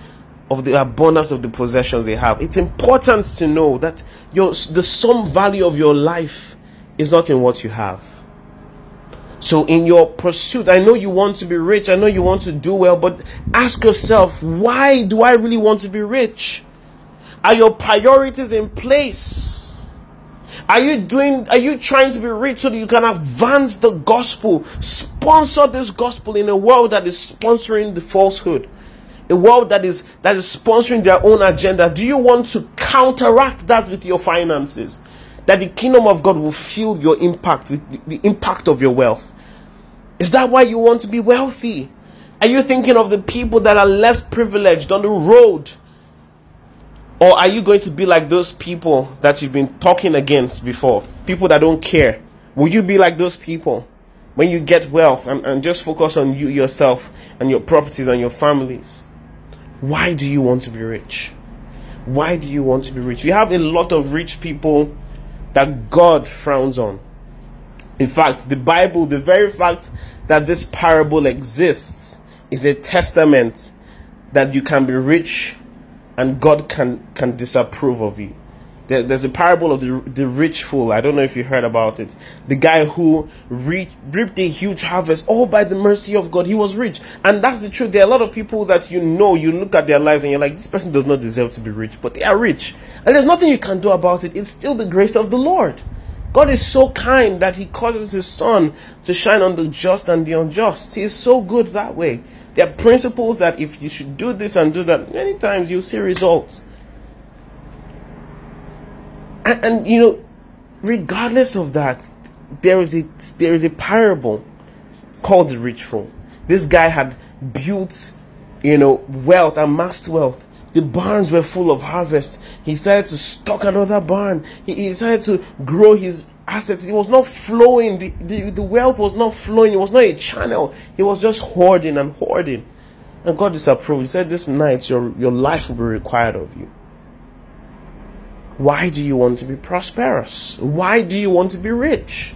of 0.53 0.65
the 0.65 0.81
abundance 0.81 1.31
of 1.31 1.43
the 1.43 1.49
possessions 1.49 2.05
they 2.05 2.17
have. 2.17 2.41
It's 2.41 2.57
important 2.57 3.25
to 3.39 3.47
know 3.47 3.79
that 3.79 4.03
your 4.33 4.51
the 4.51 4.83
sum 4.83 5.27
value 5.27 5.67
of 5.67 5.79
your 5.79 5.95
life 5.95 6.57
is 6.99 7.11
not 7.11 7.31
in 7.31 7.41
what 7.41 7.65
you 7.65 7.71
have. 7.71 8.13
So, 9.41 9.65
in 9.65 9.87
your 9.87 10.09
pursuit, 10.09 10.69
I 10.69 10.79
know 10.79 10.95
you 10.95 11.11
want 11.11 11.37
to 11.39 11.47
be 11.47 11.57
rich, 11.57 11.89
I 11.89 11.97
know 11.97 12.07
you 12.07 12.23
want 12.23 12.43
to 12.43 12.53
do 12.53 12.75
well, 12.75 12.97
but 12.97 13.25
ask 13.53 13.83
yourself, 13.83 14.41
why 14.41 15.05
do 15.05 15.23
I 15.23 15.33
really 15.33 15.57
want 15.57 15.81
to 15.81 15.89
be 15.89 16.01
rich? 16.01 16.63
Are 17.43 17.55
your 17.55 17.75
priorities 17.75 18.53
in 18.53 18.71
place? 18.71 19.81
Are 20.69 20.79
you 20.79 21.01
doing, 21.01 21.49
are 21.49 21.57
you 21.57 21.77
trying 21.77 22.13
to 22.13 22.21
be 22.21 22.29
rich 22.29 22.61
so 22.61 22.71
that 22.71 22.77
you 22.77 22.87
can 22.87 23.03
advance 23.05 23.79
the 23.79 23.91
gospel? 23.91 24.63
Sponsor 24.79 25.67
this 25.67 25.91
gospel 25.91 26.37
in 26.37 26.49
a 26.49 26.57
world 26.57 26.93
that 26.93 27.05
is 27.09 27.19
sponsoring 27.19 27.97
the 27.97 28.01
falsehood. 28.01 28.69
A 29.33 29.37
world 29.37 29.71
that 29.71 29.83
is 29.83 30.03
that 30.21 30.37
is 30.37 30.45
sponsoring 30.45 31.05
their 31.05 31.25
own 31.25 31.41
agenda. 31.41 31.89
Do 31.89 32.07
you 32.07 32.19
want 32.19 32.49
to 32.49 32.69
counteract 32.77 33.67
that 33.69 33.89
with 33.89 34.05
your 34.05 34.19
finances? 34.19 35.01
That 35.47 35.61
the 35.61 35.69
kingdom 35.69 36.07
of 36.07 36.23
God 36.23 36.37
will 36.37 36.53
feel 36.53 37.01
your 37.01 37.17
impact 37.19 37.71
with 37.71 37.81
the, 37.91 38.19
the 38.19 38.29
impact 38.29 38.69
of 38.69 38.83
your 38.83 38.95
wealth. 38.95 39.33
Is 40.19 40.33
that 40.33 40.51
why 40.51 40.63
you 40.63 40.77
want 40.77 41.01
to 41.01 41.07
be 41.09 41.19
wealthy? 41.19 41.91
Are 42.43 42.47
you 42.47 42.63
thinking 42.63 42.99
of 42.99 43.09
the 43.09 43.19
people 43.19 43.61
that 43.61 43.79
are 43.79 43.87
less 43.87 44.21
privileged 44.21 44.93
on 44.93 45.01
the 45.01 45.09
road? 45.09 45.71
Or 47.19 47.39
are 47.39 47.49
you 47.49 47.63
going 47.63 47.81
to 47.81 47.91
be 47.91 48.05
like 48.05 48.29
those 48.29 48.53
people 48.53 49.17
that 49.23 49.41
you've 49.41 49.53
been 49.55 49.79
talking 49.79 50.15
against 50.15 50.63
before? 50.63 51.05
People 51.25 51.49
that 51.49 51.63
don't 51.63 51.81
care. 51.81 52.21
Will 52.55 52.69
you 52.69 52.83
be 52.83 52.99
like 52.99 53.17
those 53.17 53.39
people 53.39 53.89
when 54.35 54.51
you 54.51 54.61
get 54.61 54.91
wealth 54.91 55.27
and, 55.27 55.47
and 55.47 55.63
just 55.63 55.85
focus 55.85 56.19
on 56.19 56.35
you 56.35 56.49
yourself 56.49 57.11
and 57.41 57.49
your 57.49 57.61
properties 57.61 58.09
and 58.09 58.21
your 58.21 58.29
families? 58.29 59.05
Why 59.83 60.15
do 60.15 60.31
you 60.31 60.41
want 60.41 60.63
to 60.63 60.71
be 60.71 60.81
rich? 60.81 61.33
Why 62.05 62.37
do 62.37 62.49
you 62.49 62.63
want 62.63 62.85
to 62.85 62.93
be 62.93 63.01
rich? 63.01 63.25
We 63.25 63.31
have 63.31 63.51
a 63.51 63.59
lot 63.59 63.91
of 63.91 64.13
rich 64.13 64.41
people 64.41 64.97
that 65.55 65.91
God 65.91 66.29
frowns 66.29 66.79
on. 66.79 67.01
In 67.99 68.07
fact, 68.07 68.49
the 68.49 68.55
Bible, 68.55 69.07
the 69.07 69.19
very 69.19 69.51
fact 69.51 69.91
that 70.29 70.47
this 70.47 70.65
parable 70.65 71.27
exists, 71.27 72.19
is 72.49 72.65
a 72.65 72.75
testament 72.75 73.73
that 74.33 74.55
you 74.55 74.63
can 74.63 74.87
be 74.87 74.93
rich 74.93 75.57
and 76.17 76.41
God 76.41 76.69
can, 76.69 77.05
can 77.15 77.37
disapprove 77.37 78.01
of 78.01 78.21
you. 78.21 78.37
There, 78.93 79.03
there's 79.03 79.25
a 79.25 79.31
parable 79.31 79.73
of 79.73 79.81
the, 79.81 80.03
the 80.05 80.29
rich 80.29 80.65
fool. 80.65 80.93
I 80.93 81.01
don't 81.01 81.17
know 81.17 81.23
if 81.23 81.35
you 81.35 81.45
heard 81.45 81.65
about 81.65 81.99
it. 81.99 82.15
The 82.47 82.57
guy 82.57 82.85
who 82.85 83.27
re- 83.49 83.89
reaped 84.11 84.39
a 84.39 84.47
huge 84.47 84.83
harvest 84.83 85.25
all 85.29 85.47
by 85.47 85.65
the 85.65 85.75
mercy 85.75 86.15
of 86.15 86.31
God. 86.31 86.47
He 86.47 86.53
was 86.53 86.77
rich. 86.77 87.01
And 87.25 87.43
that's 87.43 87.63
the 87.63 87.71
truth. 87.71 87.93
There 87.93 88.03
are 88.03 88.07
a 88.07 88.11
lot 88.11 88.21
of 88.21 88.33
people 88.33 88.67
that 88.67 88.91
you 88.91 89.01
know, 89.01 89.35
you 89.35 89.51
look 89.51 89.75
at 89.75 89.87
their 89.87 89.99
lives 89.99 90.25
and 90.25 90.31
you're 90.31 90.41
like, 90.41 90.53
this 90.53 90.67
person 90.67 90.93
does 90.93 91.07
not 91.07 91.23
deserve 91.23 91.53
to 91.53 91.61
be 91.63 91.71
rich, 91.71 92.03
but 92.03 92.13
they 92.13 92.23
are 92.23 92.37
rich. 92.37 92.75
And 93.07 93.17
there's 93.17 93.25
nothing 93.25 93.49
you 93.49 93.57
can 93.57 93.81
do 93.81 93.89
about 93.89 94.25
it. 94.25 94.37
It's 94.37 94.51
still 94.51 94.75
the 94.75 94.85
grace 94.85 95.17
of 95.17 95.31
the 95.31 95.39
Lord. 95.39 95.81
God 96.35 96.51
is 96.51 96.61
so 96.63 96.91
kind 96.91 97.41
that 97.41 97.57
He 97.57 97.65
causes 97.65 98.13
His 98.13 98.27
sun 98.27 98.75
to 99.05 99.15
shine 99.15 99.41
on 99.41 99.57
the 99.57 99.69
just 99.69 100.11
and 100.11 100.27
the 100.27 100.33
unjust. 100.33 100.97
He 100.97 101.01
is 101.01 101.15
so 101.15 101.41
good 101.41 101.69
that 101.69 101.97
way. 101.97 102.23
There 102.57 102.69
are 102.69 102.73
principles 102.75 103.39
that 103.39 103.59
if 103.59 103.83
you 103.83 103.89
should 103.89 104.19
do 104.19 104.35
this 104.35 104.55
and 104.55 104.75
do 104.75 104.83
that, 104.83 105.15
many 105.15 105.39
times 105.39 105.71
you'll 105.71 105.81
see 105.81 105.97
results. 105.97 106.61
And, 109.45 109.65
and 109.65 109.87
you 109.87 110.01
know, 110.01 110.25
regardless 110.83 111.57
of 111.57 111.73
that, 111.73 112.09
there 112.61 112.81
is 112.81 112.95
a 112.95 113.03
there 113.39 113.55
is 113.55 113.65
a 113.65 113.71
parable 113.71 114.45
called 115.23 115.51
the 115.51 115.59
rich 115.59 115.85
fool. 115.85 116.11
This 116.47 116.67
guy 116.67 116.89
had 116.89 117.17
built, 117.53 118.13
you 118.63 118.77
know, 118.77 119.05
wealth, 119.09 119.57
amassed 119.57 120.09
wealth, 120.09 120.47
the 120.73 120.83
barns 120.83 121.31
were 121.31 121.43
full 121.43 121.71
of 121.71 121.83
harvest. 121.83 122.41
He 122.63 122.77
started 122.77 123.07
to 123.07 123.19
stock 123.19 123.65
another 123.65 124.01
barn. 124.01 124.45
He, 124.65 124.75
he 124.75 124.95
started 124.95 125.23
to 125.23 125.45
grow 125.65 125.95
his 125.95 126.27
assets. 126.49 126.85
It 126.85 126.93
was 126.93 127.09
not 127.09 127.27
flowing. 127.27 127.99
The, 127.99 128.09
the, 128.09 128.51
the 128.51 128.63
wealth 128.63 128.99
was 128.99 129.13
not 129.15 129.35
flowing. 129.35 129.75
It 129.75 129.79
was 129.79 129.93
not 129.93 130.05
a 130.05 130.15
channel. 130.15 130.75
He 130.97 131.03
was 131.03 131.21
just 131.21 131.43
hoarding 131.43 131.99
and 131.99 132.13
hoarding. 132.15 132.65
And 133.25 133.37
God 133.37 133.53
disapproved. 133.53 134.03
He 134.03 134.07
said, 134.07 134.31
This 134.31 134.49
night 134.49 134.89
your, 134.89 135.13
your 135.19 135.31
life 135.31 135.69
will 135.69 135.77
be 135.77 135.83
required 135.83 136.37
of 136.37 136.57
you. 136.57 136.71
Why 138.59 138.91
do 138.91 139.03
you 139.03 139.17
want 139.17 139.39
to 139.39 139.45
be 139.45 139.57
prosperous? 139.57 140.59
Why 140.59 141.03
do 141.03 141.17
you 141.17 141.31
want 141.31 141.53
to 141.53 141.59
be 141.59 141.71
rich? 141.71 142.35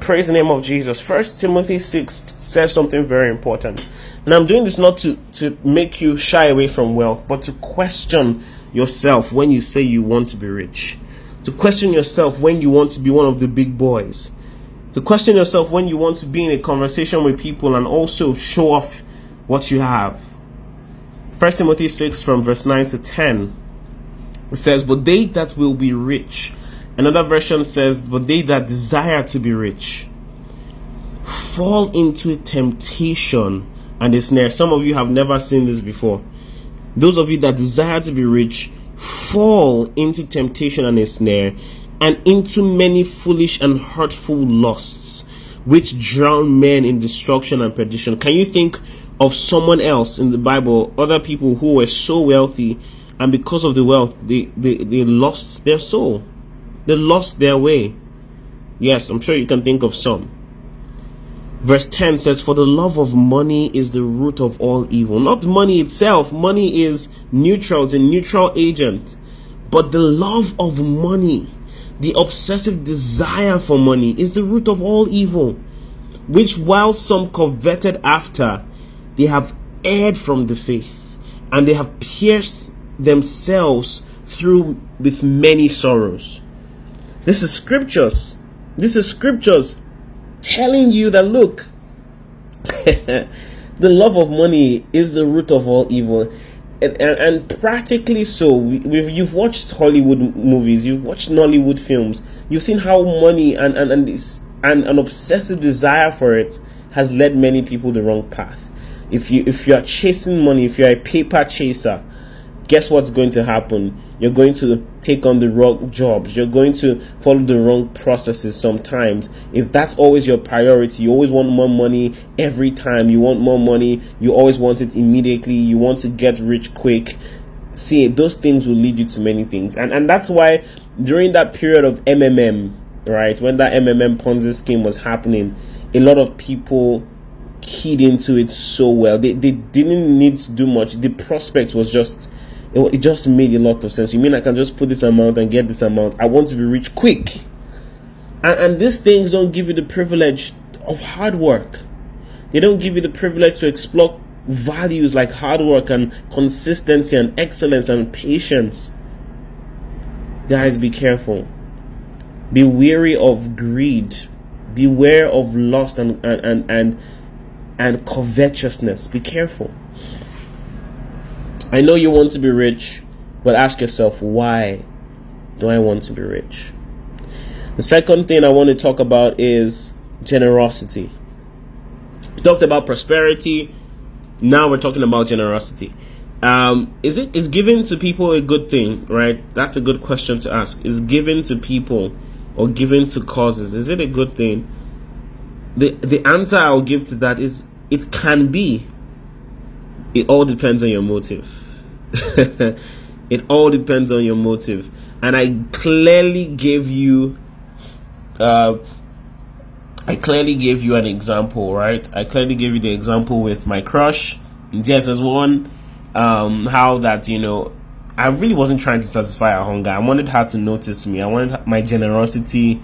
Praise 0.00 0.26
the 0.26 0.32
name 0.32 0.50
of 0.50 0.62
Jesus. 0.62 1.00
First 1.00 1.40
Timothy 1.40 1.78
6 1.78 2.34
says 2.38 2.74
something 2.74 3.04
very 3.04 3.30
important. 3.30 3.86
And 4.24 4.34
I'm 4.34 4.46
doing 4.46 4.64
this 4.64 4.78
not 4.78 4.98
to, 4.98 5.16
to 5.34 5.56
make 5.64 6.00
you 6.00 6.16
shy 6.16 6.46
away 6.46 6.68
from 6.68 6.94
wealth, 6.94 7.26
but 7.26 7.42
to 7.42 7.52
question 7.52 8.44
yourself 8.72 9.32
when 9.32 9.50
you 9.50 9.60
say 9.60 9.80
you 9.80 10.02
want 10.02 10.28
to 10.28 10.36
be 10.36 10.48
rich. 10.48 10.98
To 11.44 11.52
question 11.52 11.92
yourself 11.92 12.38
when 12.40 12.60
you 12.60 12.70
want 12.70 12.90
to 12.92 13.00
be 13.00 13.10
one 13.10 13.26
of 13.26 13.40
the 13.40 13.48
big 13.48 13.78
boys. 13.78 14.30
To 14.92 15.00
question 15.00 15.36
yourself 15.36 15.70
when 15.70 15.88
you 15.88 15.96
want 15.96 16.18
to 16.18 16.26
be 16.26 16.44
in 16.44 16.50
a 16.50 16.58
conversation 16.58 17.24
with 17.24 17.40
people 17.40 17.74
and 17.76 17.86
also 17.86 18.34
show 18.34 18.72
off 18.72 19.00
what 19.46 19.70
you 19.70 19.80
have. 19.80 20.20
1 21.38 21.52
Timothy 21.52 21.88
6 21.88 22.22
from 22.22 22.42
verse 22.42 22.66
9 22.66 22.86
to 22.86 22.98
10 22.98 23.61
it 24.52 24.56
says, 24.56 24.84
But 24.84 25.04
they 25.04 25.24
that 25.26 25.56
will 25.56 25.74
be 25.74 25.92
rich. 25.92 26.52
Another 26.96 27.22
version 27.22 27.64
says, 27.64 28.02
But 28.02 28.26
they 28.26 28.42
that 28.42 28.66
desire 28.66 29.22
to 29.24 29.38
be 29.38 29.52
rich 29.52 30.08
fall 31.24 31.90
into 31.90 32.36
temptation 32.36 33.66
and 34.00 34.14
a 34.14 34.22
snare. 34.22 34.50
Some 34.50 34.72
of 34.72 34.84
you 34.84 34.94
have 34.94 35.10
never 35.10 35.38
seen 35.38 35.66
this 35.66 35.80
before. 35.80 36.22
Those 36.96 37.16
of 37.16 37.30
you 37.30 37.38
that 37.38 37.56
desire 37.56 38.00
to 38.00 38.12
be 38.12 38.24
rich 38.24 38.70
fall 38.96 39.86
into 39.96 40.26
temptation 40.26 40.84
and 40.84 40.98
a 40.98 41.06
snare 41.06 41.54
and 42.00 42.20
into 42.26 42.62
many 42.62 43.04
foolish 43.04 43.60
and 43.60 43.80
hurtful 43.80 44.36
lusts 44.36 45.24
which 45.64 45.98
drown 45.98 46.58
men 46.58 46.84
in 46.84 46.98
destruction 46.98 47.62
and 47.62 47.74
perdition. 47.74 48.18
Can 48.18 48.32
you 48.32 48.44
think 48.44 48.78
of 49.20 49.32
someone 49.32 49.80
else 49.80 50.18
in 50.18 50.32
the 50.32 50.38
Bible, 50.38 50.92
other 50.98 51.20
people 51.20 51.54
who 51.54 51.74
were 51.74 51.86
so 51.86 52.20
wealthy 52.20 52.78
and 53.18 53.30
because 53.30 53.64
of 53.64 53.74
the 53.74 53.84
wealth 53.84 54.18
they, 54.26 54.46
they, 54.56 54.76
they 54.76 55.04
lost 55.04 55.64
their 55.64 55.78
soul? 55.78 56.22
They 56.86 56.96
lost 56.96 57.38
their 57.38 57.56
way. 57.56 57.94
Yes, 58.78 59.10
I'm 59.10 59.20
sure 59.20 59.36
you 59.36 59.46
can 59.46 59.62
think 59.62 59.82
of 59.82 59.94
some. 59.94 60.30
Verse 61.60 61.86
10 61.86 62.18
says, 62.18 62.40
For 62.40 62.56
the 62.56 62.66
love 62.66 62.98
of 62.98 63.14
money 63.14 63.68
is 63.68 63.92
the 63.92 64.02
root 64.02 64.40
of 64.40 64.60
all 64.60 64.92
evil. 64.92 65.20
Not 65.20 65.46
money 65.46 65.80
itself, 65.80 66.32
money 66.32 66.82
is 66.82 67.08
neutral, 67.30 67.84
it's 67.84 67.94
a 67.94 68.00
neutral 68.00 68.52
agent. 68.56 69.16
But 69.70 69.92
the 69.92 70.00
love 70.00 70.58
of 70.58 70.84
money, 70.84 71.48
the 72.00 72.14
obsessive 72.18 72.82
desire 72.82 73.60
for 73.60 73.78
money, 73.78 74.20
is 74.20 74.34
the 74.34 74.42
root 74.42 74.66
of 74.66 74.82
all 74.82 75.08
evil, 75.08 75.52
which 76.26 76.58
while 76.58 76.92
some 76.92 77.30
coveted 77.30 78.00
after, 78.02 78.64
they 79.14 79.26
have 79.26 79.56
erred 79.84 80.18
from 80.18 80.42
the 80.42 80.56
faith, 80.56 81.16
and 81.52 81.68
they 81.68 81.74
have 81.74 82.00
pierced 82.00 82.74
themselves 82.98 84.02
through 84.26 84.80
with 84.98 85.22
many 85.22 85.68
sorrows. 85.68 86.40
This 87.24 87.42
is 87.42 87.52
scriptures. 87.52 88.36
This 88.76 88.96
is 88.96 89.08
scriptures 89.08 89.80
telling 90.40 90.90
you 90.90 91.10
that 91.10 91.22
look, 91.22 91.66
the 92.64 93.28
love 93.78 94.16
of 94.16 94.30
money 94.30 94.86
is 94.92 95.14
the 95.14 95.26
root 95.26 95.50
of 95.50 95.68
all 95.68 95.86
evil. 95.90 96.22
And, 96.80 97.00
and, 97.00 97.18
and 97.20 97.60
practically 97.60 98.24
so, 98.24 98.54
we, 98.54 98.78
you've 99.08 99.34
watched 99.34 99.70
Hollywood 99.72 100.34
movies, 100.34 100.84
you've 100.84 101.04
watched 101.04 101.30
Nollywood 101.30 101.78
films, 101.78 102.22
you've 102.48 102.64
seen 102.64 102.78
how 102.78 103.04
money 103.04 103.54
and, 103.54 103.76
and, 103.76 103.92
and, 103.92 104.08
this, 104.08 104.40
and 104.64 104.84
an 104.84 104.98
obsessive 104.98 105.60
desire 105.60 106.10
for 106.10 106.36
it 106.36 106.58
has 106.92 107.12
led 107.12 107.36
many 107.36 107.62
people 107.62 107.92
the 107.92 108.02
wrong 108.02 108.28
path. 108.30 108.68
If 109.10 109.30
you 109.30 109.44
if 109.46 109.68
you 109.68 109.74
are 109.74 109.82
chasing 109.82 110.42
money, 110.42 110.64
if 110.64 110.78
you're 110.78 110.88
a 110.88 110.96
paper 110.96 111.44
chaser, 111.44 112.02
guess 112.72 112.90
what's 112.90 113.10
going 113.10 113.30
to 113.30 113.44
happen? 113.44 113.94
You're 114.18 114.32
going 114.32 114.54
to 114.54 114.82
take 115.02 115.26
on 115.26 115.40
the 115.40 115.50
wrong 115.50 115.90
jobs. 115.90 116.34
You're 116.34 116.46
going 116.46 116.72
to 116.76 116.98
follow 117.20 117.40
the 117.40 117.60
wrong 117.60 117.90
processes 117.90 118.58
sometimes. 118.58 119.28
If 119.52 119.72
that's 119.72 119.94
always 119.98 120.26
your 120.26 120.38
priority, 120.38 121.02
you 121.02 121.10
always 121.10 121.30
want 121.30 121.50
more 121.50 121.68
money 121.68 122.14
every 122.38 122.70
time. 122.70 123.10
You 123.10 123.20
want 123.20 123.40
more 123.40 123.58
money. 123.58 124.00
You 124.20 124.32
always 124.32 124.58
want 124.58 124.80
it 124.80 124.96
immediately. 124.96 125.52
You 125.52 125.76
want 125.76 125.98
to 125.98 126.08
get 126.08 126.38
rich 126.38 126.72
quick. 126.72 127.18
See, 127.74 128.06
those 128.06 128.36
things 128.36 128.66
will 128.66 128.76
lead 128.76 128.98
you 128.98 129.04
to 129.04 129.20
many 129.20 129.44
things. 129.44 129.76
And, 129.76 129.92
and 129.92 130.08
that's 130.08 130.30
why 130.30 130.64
during 131.02 131.32
that 131.32 131.52
period 131.52 131.84
of 131.84 132.02
MMM, 132.06 132.74
right, 133.06 133.38
when 133.38 133.58
that 133.58 133.74
MMM 133.74 134.16
Ponzi 134.16 134.54
scheme 134.54 134.82
was 134.82 134.96
happening, 134.96 135.54
a 135.92 136.00
lot 136.00 136.16
of 136.16 136.38
people 136.38 137.06
keyed 137.60 138.00
into 138.00 138.38
it 138.38 138.50
so 138.50 138.88
well. 138.88 139.18
They, 139.18 139.34
they 139.34 139.50
didn't 139.50 140.18
need 140.18 140.38
to 140.38 140.52
do 140.52 140.66
much. 140.66 140.94
The 140.94 141.10
prospect 141.10 141.74
was 141.74 141.92
just 141.92 142.30
it, 142.74 142.94
it 142.94 142.98
just 142.98 143.28
made 143.28 143.54
a 143.54 143.58
lot 143.58 143.84
of 143.84 143.92
sense. 143.92 144.12
You 144.14 144.20
mean 144.20 144.34
I 144.34 144.40
can 144.40 144.56
just 144.56 144.76
put 144.76 144.88
this 144.88 145.02
amount 145.02 145.38
and 145.38 145.50
get 145.50 145.68
this 145.68 145.82
amount? 145.82 146.20
I 146.20 146.26
want 146.26 146.48
to 146.48 146.56
be 146.56 146.62
rich 146.62 146.94
quick. 146.94 147.40
And, 148.42 148.58
and 148.60 148.80
these 148.80 148.98
things 148.98 149.32
don't 149.32 149.52
give 149.52 149.68
you 149.68 149.74
the 149.74 149.82
privilege 149.82 150.52
of 150.86 151.00
hard 151.00 151.36
work. 151.36 151.80
They 152.50 152.60
don't 152.60 152.78
give 152.78 152.94
you 152.94 153.00
the 153.00 153.08
privilege 153.08 153.60
to 153.60 153.68
explore 153.68 154.20
values 154.46 155.14
like 155.14 155.30
hard 155.30 155.60
work 155.60 155.90
and 155.90 156.12
consistency 156.30 157.16
and 157.16 157.38
excellence 157.38 157.88
and 157.88 158.12
patience. 158.12 158.90
Guys, 160.48 160.76
be 160.76 160.90
careful. 160.90 161.46
Be 162.52 162.64
wary 162.64 163.16
of 163.16 163.56
greed. 163.56 164.16
Beware 164.74 165.28
of 165.28 165.54
lust 165.54 165.98
and, 165.98 166.24
and, 166.24 166.44
and, 166.44 166.70
and, 166.70 166.98
and 167.78 168.06
covetousness. 168.06 169.08
Be 169.08 169.20
careful. 169.20 169.72
I 171.72 171.80
know 171.80 171.94
you 171.94 172.10
want 172.10 172.32
to 172.32 172.38
be 172.38 172.50
rich, 172.50 173.02
but 173.42 173.54
ask 173.54 173.80
yourself, 173.80 174.20
why 174.20 174.84
do 175.58 175.70
I 175.70 175.78
want 175.78 176.02
to 176.04 176.12
be 176.12 176.20
rich? 176.20 176.70
The 177.76 177.82
second 177.82 178.28
thing 178.28 178.44
I 178.44 178.50
want 178.50 178.68
to 178.68 178.74
talk 178.74 179.00
about 179.00 179.40
is 179.40 179.94
generosity. 180.22 181.10
We 182.36 182.42
talked 182.42 182.62
about 182.62 182.84
prosperity. 182.84 183.74
Now 184.42 184.68
we're 184.68 184.76
talking 184.76 185.02
about 185.02 185.28
generosity. 185.28 185.94
Um, 186.42 186.92
is 187.02 187.16
it 187.16 187.34
is 187.34 187.48
giving 187.48 187.84
to 187.84 187.96
people 187.96 188.32
a 188.32 188.42
good 188.42 188.68
thing, 188.68 189.06
right? 189.06 189.42
That's 189.54 189.76
a 189.76 189.80
good 189.80 190.02
question 190.02 190.40
to 190.40 190.52
ask. 190.52 190.84
Is 190.84 191.00
giving 191.00 191.42
to 191.44 191.56
people 191.56 192.14
or 192.56 192.68
giving 192.68 193.06
to 193.06 193.22
causes 193.22 193.72
is 193.72 193.88
it 193.88 194.00
a 194.00 194.06
good 194.06 194.34
thing? 194.34 194.68
The 195.76 195.92
the 195.92 196.22
answer 196.26 196.58
I'll 196.58 196.82
give 196.82 197.04
to 197.04 197.14
that 197.16 197.38
is 197.38 197.66
it 197.90 198.10
can 198.12 198.48
be. 198.48 198.86
It 200.14 200.28
all 200.28 200.44
depends 200.44 200.82
on 200.82 200.90
your 200.90 201.02
motive. 201.02 201.68
it 202.12 203.44
all 203.48 203.70
depends 203.70 204.12
on 204.12 204.24
your 204.24 204.36
motive. 204.36 204.90
And 205.22 205.36
I 205.36 205.56
clearly 205.72 206.46
gave 206.46 206.88
you 206.90 207.38
uh, 208.38 208.78
I 210.06 210.16
clearly 210.16 210.56
gave 210.56 210.82
you 210.82 210.96
an 210.96 211.06
example, 211.06 211.74
right? 211.74 212.08
I 212.12 212.24
clearly 212.24 212.56
gave 212.56 212.74
you 212.74 212.80
the 212.80 212.92
example 212.92 213.40
with 213.40 213.66
my 213.66 213.82
crush 213.82 214.38
JSS 214.72 215.22
one, 215.24 215.70
um, 216.14 216.66
how 216.66 216.98
that 216.98 217.28
you 217.28 217.38
know 217.38 217.72
I 218.16 218.28
really 218.28 218.54
wasn't 218.54 218.80
trying 218.80 219.00
to 219.00 219.06
satisfy 219.06 219.52
her 219.52 219.64
hunger. 219.64 219.90
I 219.90 219.98
wanted 219.98 220.28
her 220.28 220.44
to 220.46 220.58
notice 220.58 221.06
me. 221.06 221.20
I 221.20 221.26
wanted 221.26 221.66
my 221.66 221.82
generosity 221.82 222.80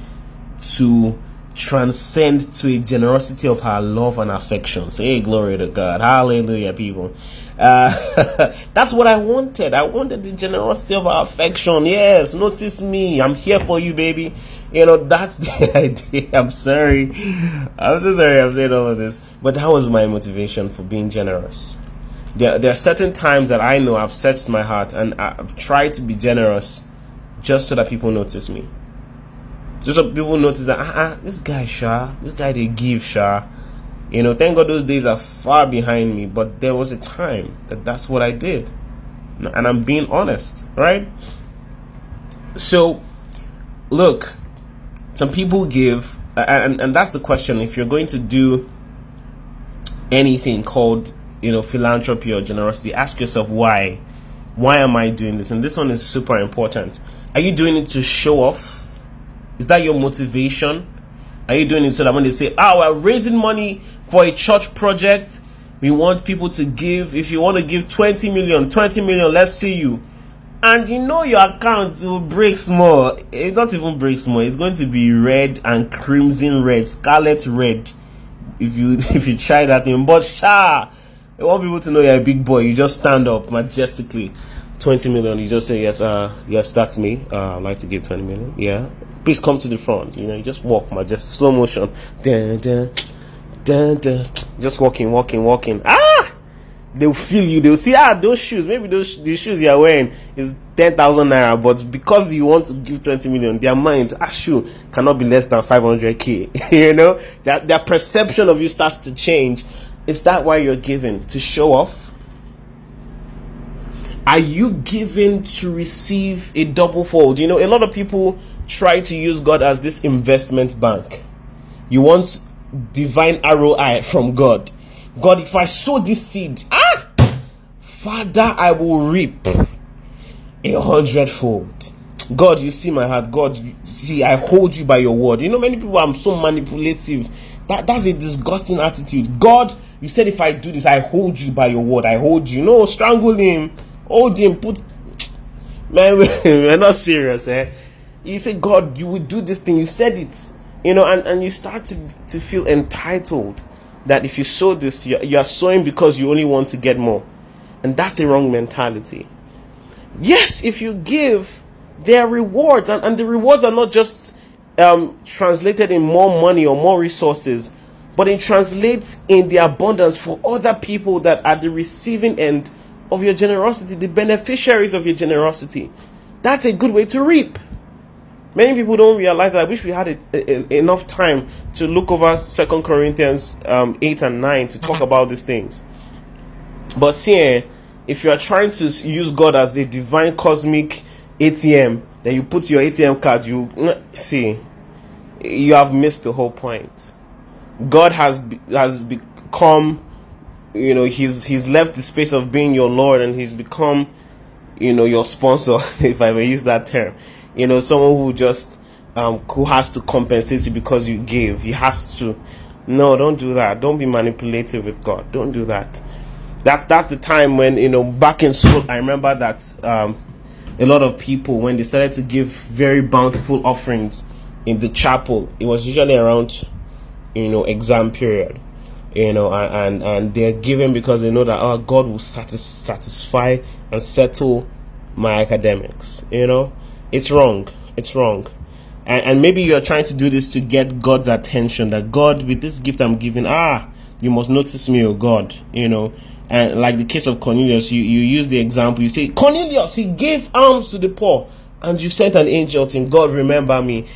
to 0.75 1.19
transcend 1.55 2.53
to 2.55 2.69
a 2.69 2.79
generosity 2.79 3.49
of 3.49 3.61
her 3.61 3.81
love 3.81 4.19
and 4.19 4.31
affection. 4.31 4.89
Say 4.89 5.21
glory 5.21 5.59
to 5.59 5.69
God. 5.69 6.01
Hallelujah, 6.01 6.73
people. 6.73 7.13
Uh, 7.59 7.91
that's 8.75 8.93
what 8.93 9.07
I 9.07 9.17
wanted. 9.17 9.75
I 9.75 9.83
wanted 9.83 10.23
the 10.23 10.33
generosity 10.33 10.95
of 10.95 11.05
her 11.05 11.23
affection. 11.23 11.87
Yes, 11.87 12.35
notice 12.35 12.81
me. 12.81 13.21
I'm 13.21 13.35
here 13.35 13.59
for 13.59 13.81
you, 13.81 13.93
baby. 13.95 14.33
You 14.73 14.87
know, 14.87 14.97
that's 14.97 15.39
the 15.39 15.77
idea. 15.77 16.29
I'm 16.33 16.51
sorry. 16.51 17.11
I'm 17.79 18.01
so 18.01 18.13
sorry 18.13 18.41
I'm 18.41 18.53
saying 18.53 18.73
all 18.73 18.89
of 18.89 18.99
this. 18.99 19.21
But 19.43 19.57
that 19.57 19.69
was 19.69 19.89
my 19.89 20.07
motivation 20.07 20.69
for 20.69 20.83
being 20.83 21.11
generous. 21.11 21.79
There, 22.37 22.59
there 22.59 22.73
are 22.73 22.77
certain 22.77 23.13
times 23.13 23.49
that 23.49 23.61
I 23.61 23.79
know 23.79 23.97
I've 23.97 24.13
searched 24.13 24.49
my 24.49 24.63
heart 24.63 24.93
and 24.93 25.15
I've 25.15 25.57
tried 25.57 25.95
to 25.95 26.03
be 26.03 26.15
generous 26.15 26.83
just 27.41 27.69
so 27.69 27.75
that 27.75 27.89
people 27.89 28.11
notice 28.11 28.49
me. 28.49 28.69
Just 29.83 29.97
so 29.97 30.11
people 30.11 30.37
notice 30.39 30.67
that, 30.67 30.79
ah, 30.79 30.83
uh-uh, 30.83 31.21
this 31.23 31.41
guy, 31.41 31.65
Sha, 31.65 32.13
this 32.23 32.33
guy, 32.33 32.53
they 32.53 32.67
give, 32.67 33.03
Sha 33.03 33.45
you 34.11 34.23
know, 34.23 34.35
thank 34.35 34.57
God 34.57 34.69
those 34.69 34.85
days 34.85 35.05
are 35.05 35.17
far 35.17 35.67
behind 35.67 36.17
me, 36.17 36.27
but 36.27 36.61
there 36.61 36.75
was 36.75 36.93
a 36.93 36.99
time 36.99 37.57
that 37.69 37.85
that's 37.85 38.09
what 38.09 38.23
I 38.23 38.31
did. 38.31 38.71
And 39.39 39.69
I'm 39.69 39.85
being 39.85 40.11
honest, 40.11 40.67
right? 40.75 41.07
So, 42.57 43.03
look, 43.91 44.33
some 45.15 45.31
people 45.31 45.67
give, 45.67 46.17
and, 46.37 46.81
and 46.81 46.95
that's 46.95 47.11
the 47.11 47.21
question. 47.21 47.61
If 47.61 47.77
you're 47.77 47.87
going 47.87 48.07
to 48.09 48.19
do 48.19 48.69
anything 50.11 50.65
called, 50.65 51.13
you 51.43 51.53
know, 51.53 51.63
philanthropy 51.63 52.33
or 52.33 52.41
generosity, 52.41 52.95
ask 52.95 53.21
yourself 53.21 53.51
why. 53.51 54.01
Why 54.57 54.79
am 54.79 54.97
I 54.97 55.11
doing 55.11 55.37
this? 55.37 55.51
And 55.51 55.63
this 55.63 55.77
one 55.77 55.91
is 55.91 56.05
super 56.05 56.39
important. 56.39 56.99
Are 57.35 57.41
you 57.41 57.53
doing 57.53 57.77
it 57.77 57.89
to 57.89 58.03
show 58.03 58.43
off? 58.43 58.78
Is 59.59 59.67
that 59.67 59.83
your 59.83 59.99
motivation? 59.99 60.87
Are 61.49 61.55
you 61.55 61.65
doing 61.67 61.85
it 61.85 61.93
so 61.93 62.05
that 62.05 62.13
when 62.13 62.25
they 62.25 62.31
say, 62.31 62.55
oh, 62.59 62.79
we're 62.79 62.93
raising 62.99 63.37
money 63.37 63.81
for 64.09 64.25
a 64.25 64.33
church 64.33 64.75
project. 64.75 65.41
We 65.81 65.91
want 65.91 66.25
people 66.25 66.49
to 66.51 66.65
give. 66.65 67.15
If 67.15 67.31
you 67.31 67.41
want 67.41 67.59
to 67.59 67.63
give 67.63 67.89
20 67.89 68.31
million, 68.31 68.69
20 68.69 69.01
million, 69.03 69.33
let's 69.33 69.53
see 69.53 69.75
you. 69.75 70.03
And 70.61 70.89
you 70.89 70.99
know 70.99 71.23
your 71.23 71.41
account 71.41 72.01
will 72.01 72.19
break 72.21 72.57
small. 72.57 73.17
It's 73.31 73.55
not 73.55 73.73
even 73.75 73.97
break 73.99 74.19
small. 74.19 74.41
It's 74.41 74.57
going 74.57 74.75
to 74.75 74.87
be 74.87 75.13
red 75.13 75.61
and 75.65 75.91
crimson 75.93 76.65
red, 76.65 76.89
scarlet 76.89 77.47
red. 77.47 77.93
If 78.59 78.77
you 78.77 78.95
if 78.99 79.29
you 79.29 79.39
try 79.39 79.67
that 79.67 79.85
thing, 79.85 80.05
but 80.05 80.25
sha, 80.25 80.91
I 81.39 81.45
want 81.45 81.63
people 81.63 81.79
to 81.79 81.91
know 81.93 82.01
you're 82.01 82.17
a 82.17 82.21
big 82.21 82.45
boy. 82.45 82.61
You 82.61 82.75
just 82.75 82.97
stand 82.97 83.29
up 83.29 83.53
majestically. 83.53 84.33
20 84.81 85.11
million, 85.13 85.39
you 85.41 85.49
just 85.49 85.67
say, 85.67 85.83
Yes, 85.83 86.01
uh, 86.01 86.33
yes, 86.49 86.73
that's 86.73 86.99
me. 86.99 87.21
Uh, 87.33 87.57
I'd 87.57 87.63
like 87.63 87.79
to 87.81 87.87
give 87.87 88.05
20 88.05 88.23
million. 88.23 88.55
Yeah. 88.57 88.89
Please 89.29 89.41
come 89.41 89.59
to 89.59 89.69
the 89.69 89.77
front. 89.77 90.17
You 90.17 90.27
know, 90.27 90.37
you 90.37 90.43
just 90.43 90.65
walk, 90.65 90.91
my 90.91 91.05
just 91.05 91.35
slow 91.35 91.53
motion. 91.53 91.93
Dun, 92.23 92.57
dun, 92.61 92.91
dun, 93.63 93.97
dun. 93.99 94.25
Just 94.59 94.81
walking, 94.81 95.13
walking, 95.13 95.45
walking. 95.45 95.83
Ah! 95.85 96.35
They'll 96.95 97.13
feel 97.13 97.45
you. 97.45 97.61
They'll 97.61 97.77
see, 97.77 97.95
ah, 97.95 98.15
those 98.15 98.39
shoes, 98.39 98.67
maybe 98.67 98.89
those 98.89 99.23
the 99.23 99.37
shoes 99.37 99.61
you're 99.61 99.79
wearing 99.79 100.13
is 100.35 100.57
10,000 100.79 101.29
naira, 101.29 101.63
but 101.63 101.85
because 101.91 102.33
you 102.33 102.47
want 102.47 102.65
to 102.69 102.75
give 102.77 103.03
20 103.03 103.29
million, 103.29 103.59
their 103.59 103.77
mind, 103.77 104.15
ah, 104.19 104.31
shoe 104.31 104.67
cannot 104.91 105.19
be 105.19 105.27
less 105.27 105.45
than 105.45 105.61
500k. 105.61 106.73
you 106.73 106.95
know, 106.95 107.21
that 107.45 107.69
their 107.69 107.81
perception 107.81 108.49
of 108.49 108.63
you 108.63 108.69
starts 108.69 108.97
to 108.97 109.15
change. 109.15 109.63
Is 110.07 110.23
that 110.23 110.43
why 110.43 110.57
you're 110.57 110.75
giving? 110.75 111.27
To 111.27 111.39
show 111.39 111.75
off? 111.75 112.15
Are 114.27 114.39
you 114.39 114.73
giving 114.73 115.43
to 115.43 115.71
receive 115.71 116.51
a 116.55 116.65
double 116.65 117.05
fold? 117.05 117.39
You 117.39 117.47
know, 117.47 117.59
a 117.59 117.67
lot 117.67 117.83
of 117.83 117.93
people 117.93 118.39
try 118.69 119.01
to 119.01 119.17
use 119.17 119.41
God 119.41 119.63
as 119.63 119.81
this 119.81 120.05
investment 120.05 120.79
bank. 120.79 121.25
You 121.89 122.03
want 122.03 122.41
divine 122.93 123.41
ROI 123.43 124.03
from 124.03 124.35
God. 124.35 124.71
God, 125.21 125.41
if 125.41 125.57
I 125.57 125.65
sow 125.65 125.99
this 125.99 126.25
seed, 126.25 126.63
ah, 126.71 127.09
Father, 127.81 128.55
I 128.57 128.71
will 128.73 129.11
reap 129.11 129.47
a 130.63 130.81
hundredfold. 130.81 131.93
God, 132.37 132.61
you 132.61 132.71
see 132.71 132.91
my 132.91 133.07
heart. 133.07 133.31
God, 133.31 133.59
see, 133.83 134.23
I 134.23 134.37
hold 134.37 134.77
you 134.77 134.85
by 134.85 134.99
your 134.99 135.17
word. 135.17 135.41
You 135.41 135.49
know, 135.49 135.59
many 135.59 135.77
people 135.77 135.97
I'm 135.97 136.15
so 136.15 136.37
manipulative. 136.37 137.29
That 137.69 137.87
that's 137.87 138.07
a 138.07 138.13
disgusting 138.13 138.79
attitude. 138.79 139.41
God, 139.41 139.75
you 140.01 140.09
said 140.09 140.29
if 140.29 140.41
I 140.41 140.53
do 140.53 140.71
this, 140.71 140.87
I 140.87 141.01
hold 141.01 141.41
you 141.41 141.53
by 141.53 141.69
your 141.69 141.83
word. 141.83 142.05
I 142.05 142.17
hold 142.19 142.49
you. 142.49 142.65
No, 142.65 142.85
strangle 142.85 143.35
him, 143.35 143.73
hold 144.07 144.39
him, 144.39 144.57
put. 144.57 144.83
Man, 145.91 146.19
we're 146.45 146.77
not 146.77 146.95
serious, 146.95 147.49
eh? 147.49 147.71
You 148.25 148.39
say, 148.39 148.55
God, 148.55 148.99
you 148.99 149.07
would 149.07 149.29
do 149.29 149.41
this 149.41 149.59
thing. 149.59 149.77
You 149.79 149.87
said 149.87 150.15
it, 150.15 150.53
you 150.85 150.95
know, 150.95 151.07
and 151.07 151.27
and 151.27 151.43
you 151.43 151.51
start 151.51 151.85
to 151.87 151.97
to 152.29 152.41
feel 152.41 152.67
entitled 152.67 153.61
that 154.07 154.25
if 154.25 154.39
you 154.39 154.45
sow 154.45 154.75
this, 154.75 155.07
you're, 155.07 155.23
you're 155.23 155.45
sowing 155.45 155.85
because 155.85 156.19
you 156.19 156.31
only 156.31 156.45
want 156.45 156.69
to 156.69 156.77
get 156.77 156.99
more, 156.99 157.25
and 157.83 157.97
that's 157.97 158.21
a 158.21 158.27
wrong 158.27 158.51
mentality. 158.51 159.27
Yes, 160.21 160.65
if 160.65 160.83
you 160.83 160.95
give, 160.95 161.63
there 162.03 162.25
are 162.25 162.29
rewards, 162.29 162.89
and, 162.89 163.05
and 163.05 163.19
the 163.19 163.27
rewards 163.27 163.65
are 163.65 163.71
not 163.71 163.93
just 163.93 164.35
um, 164.79 165.19
translated 165.25 165.91
in 165.91 166.03
more 166.03 166.41
money 166.41 166.67
or 166.67 166.75
more 166.77 166.99
resources, 166.99 167.73
but 168.17 168.27
it 168.27 168.41
translates 168.41 169.25
in 169.29 169.49
the 169.49 169.59
abundance 169.59 170.19
for 170.19 170.41
other 170.45 170.75
people 170.75 171.21
that 171.21 171.45
are 171.47 171.57
the 171.57 171.71
receiving 171.71 172.39
end 172.39 172.71
of 173.13 173.23
your 173.23 173.35
generosity, 173.35 173.95
the 173.95 174.09
beneficiaries 174.09 174.95
of 174.95 175.07
your 175.07 175.15
generosity. 175.15 175.91
That's 176.43 176.65
a 176.65 176.73
good 176.73 176.93
way 176.93 177.05
to 177.07 177.23
reap. 177.23 177.59
Many 178.55 178.81
people 178.81 178.97
don't 178.97 179.19
realize 179.19 179.53
that. 179.53 179.67
I 179.67 179.69
wish 179.69 179.85
we 179.85 179.91
had 179.91 180.09
a, 180.09 180.19
a, 180.33 180.79
enough 180.79 181.07
time 181.07 181.49
to 181.75 181.87
look 181.87 182.11
over 182.11 182.37
Second 182.37 182.83
Corinthians 182.83 183.61
um, 183.67 183.99
8 184.01 184.23
and 184.23 184.41
9 184.41 184.69
to 184.69 184.81
talk 184.81 185.01
about 185.01 185.29
these 185.29 185.43
things. 185.43 185.83
But 186.97 187.13
see, 187.13 187.65
if 188.07 188.25
you 188.25 188.31
are 188.31 188.39
trying 188.39 188.71
to 188.73 188.87
use 188.87 189.31
God 189.31 189.55
as 189.55 189.77
a 189.77 189.85
divine 189.85 190.37
cosmic 190.37 191.03
ATM, 191.39 192.03
then 192.23 192.35
you 192.35 192.43
put 192.43 192.69
your 192.71 192.83
ATM 192.83 193.21
card, 193.23 193.45
you 193.45 193.71
see, 194.13 194.59
you 195.43 195.75
have 195.75 195.95
missed 195.95 196.25
the 196.25 196.33
whole 196.33 196.51
point. 196.51 197.13
God 197.89 198.13
has 198.13 198.45
has 198.71 199.05
become, 199.05 200.05
you 200.75 200.95
know, 200.95 201.05
he's 201.05 201.45
he's 201.45 201.69
left 201.69 201.95
the 201.95 202.03
space 202.03 202.33
of 202.33 202.51
being 202.51 202.75
your 202.75 202.89
Lord, 202.89 203.21
and 203.21 203.35
he's 203.35 203.53
become, 203.53 204.09
you 204.81 204.93
know, 204.93 205.05
your 205.05 205.25
sponsor, 205.25 205.79
if 206.01 206.21
I 206.21 206.33
may 206.33 206.47
use 206.47 206.65
that 206.65 206.87
term. 206.87 207.15
You 207.59 207.67
know, 207.67 207.81
someone 207.81 208.17
who 208.17 208.33
just 208.33 208.79
um, 209.15 209.41
who 209.51 209.67
has 209.67 209.91
to 209.91 210.01
compensate 210.01 210.65
you 210.65 210.73
because 210.73 211.09
you 211.09 211.19
gave. 211.19 211.61
He 211.63 211.73
has 211.73 212.19
to. 212.19 212.39
No, 212.87 213.17
don't 213.17 213.39
do 213.39 213.53
that. 213.55 213.81
Don't 213.81 213.99
be 213.99 214.07
manipulative 214.07 214.87
with 214.87 215.05
God. 215.05 215.31
Don't 215.33 215.53
do 215.53 215.67
that 215.67 216.01
that's 216.65 216.85
that's 216.87 217.09
the 217.09 217.17
time 217.17 217.57
when 217.57 217.77
you 217.77 217.89
know 217.89 218.05
back 218.05 218.43
in 218.43 218.53
school 218.53 218.85
i 218.89 218.97
remember 218.97 219.35
that 219.35 219.85
um, 219.85 220.17
a 220.79 220.87
lot 220.87 221.03
of 221.03 221.19
people 221.19 221.61
when 221.61 221.77
they 221.77 221.83
started 221.83 222.13
to 222.13 222.23
give 222.23 222.49
very 222.49 223.01
bountiful 223.01 223.67
offerings 223.67 224.25
in 224.67 224.79
the 224.79 224.89
chapel 224.89 225.49
it 225.61 225.67
was 225.67 225.87
usually 225.87 226.15
around 226.17 226.69
you 227.35 227.49
know 227.49 227.65
exam 227.65 228.11
period 228.11 228.61
you 229.15 229.33
know 229.33 229.53
and 229.53 229.75
and, 229.75 230.03
and 230.03 230.35
they're 230.35 230.53
giving 230.53 230.93
because 230.93 231.23
they 231.23 231.31
know 231.31 231.45
that 231.45 231.59
oh 231.61 231.79
god 231.79 232.07
will 232.07 232.19
satis- 232.19 232.63
satisfy 232.65 233.57
and 233.93 234.03
settle 234.03 234.67
my 235.17 235.41
academics 235.41 236.25
you 236.31 236.47
know 236.47 236.73
it's 237.13 237.31
wrong. 237.31 237.69
It's 237.97 238.15
wrong. 238.15 238.47
And, 239.07 239.25
and 239.25 239.43
maybe 239.43 239.63
you're 239.63 239.81
trying 239.81 240.05
to 240.07 240.15
do 240.15 240.29
this 240.31 240.53
to 240.53 240.61
get 240.61 241.01
god's 241.01 241.29
attention 241.29 241.89
that 241.91 242.11
god 242.11 242.43
with 242.43 242.61
this 242.61 242.79
gift 242.79 243.01
i'm 243.01 243.17
giving 243.17 243.47
ah 243.47 243.89
you 244.21 244.31
must 244.31 244.51
notice 244.51 244.87
me 244.91 245.03
oh 245.05 245.15
god 245.15 245.55
you 245.73 245.89
know. 245.89 246.13
And 246.51 246.81
like 246.81 246.97
the 246.97 247.05
case 247.05 247.27
of 247.27 247.41
Cornelius, 247.41 247.93
you, 247.93 248.01
you 248.01 248.21
use 248.21 248.49
the 248.49 248.59
example, 248.59 249.03
you 249.03 249.11
say, 249.11 249.29
Cornelius, 249.29 249.95
he 249.95 250.07
gave 250.07 250.49
alms 250.55 250.89
to 250.91 250.99
the 250.99 251.09
poor, 251.09 251.49
and 251.83 252.01
you 252.01 252.09
sent 252.09 252.35
an 252.35 252.47
angel 252.47 252.87
to 252.87 252.99
him, 252.99 253.09
God 253.09 253.31
remember 253.31 253.83
me. 253.83 254.07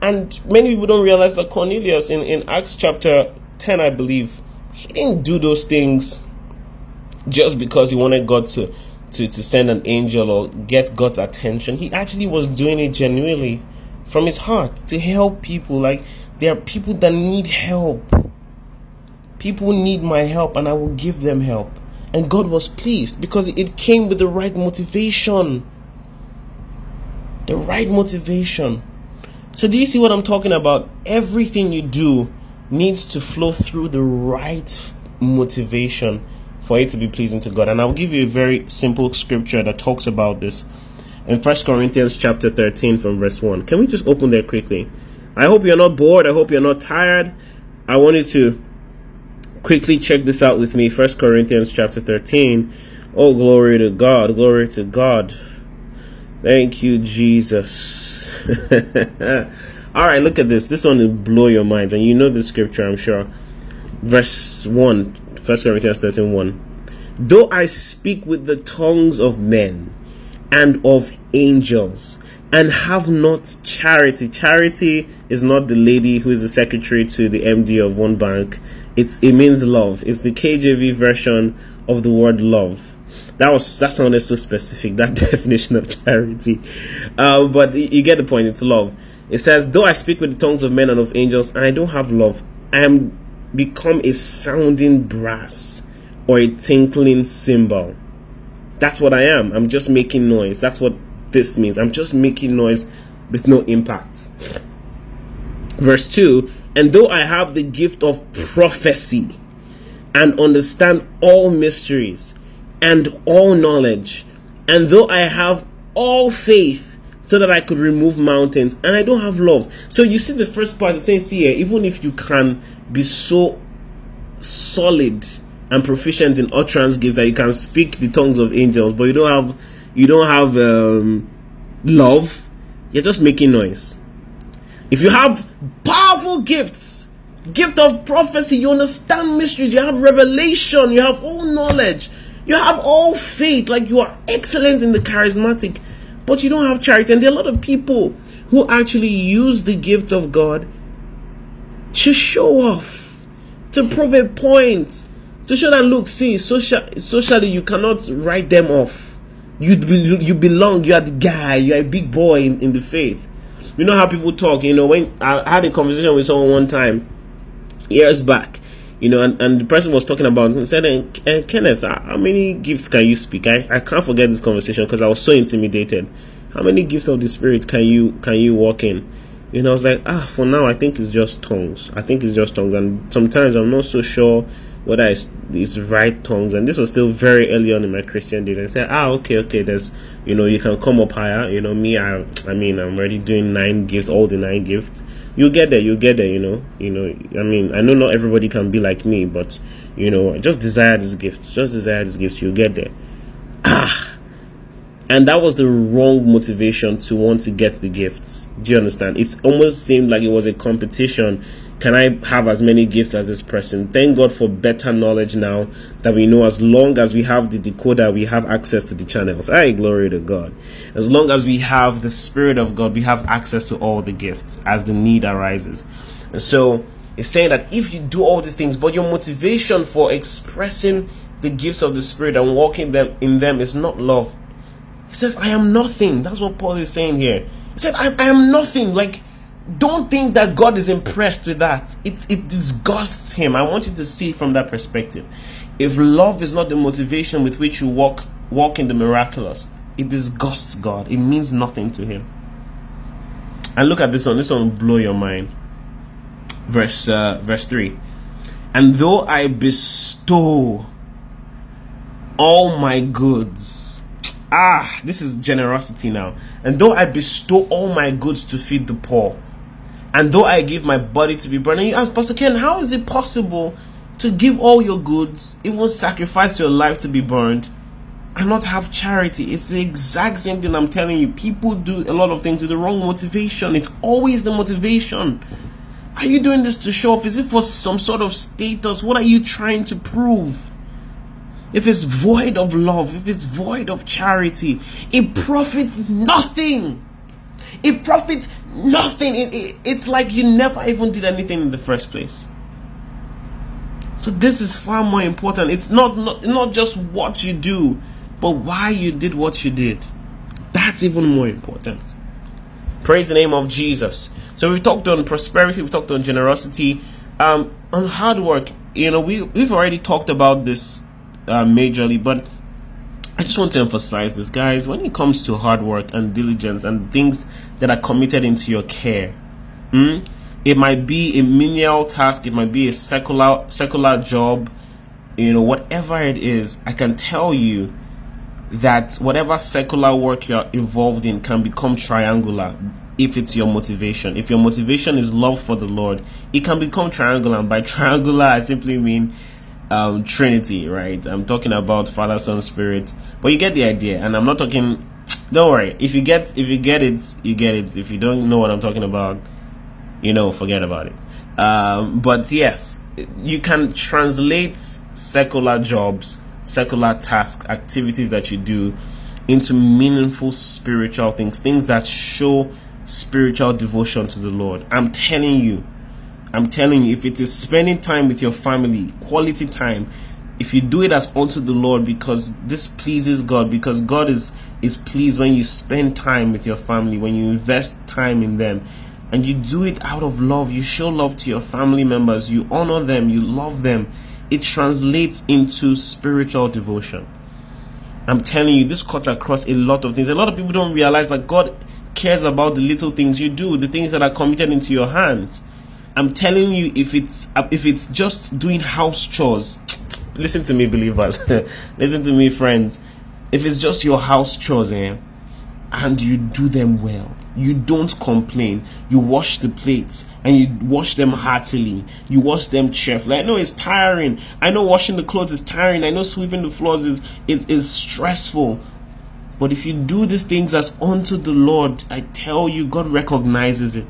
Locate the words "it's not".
305.70-306.16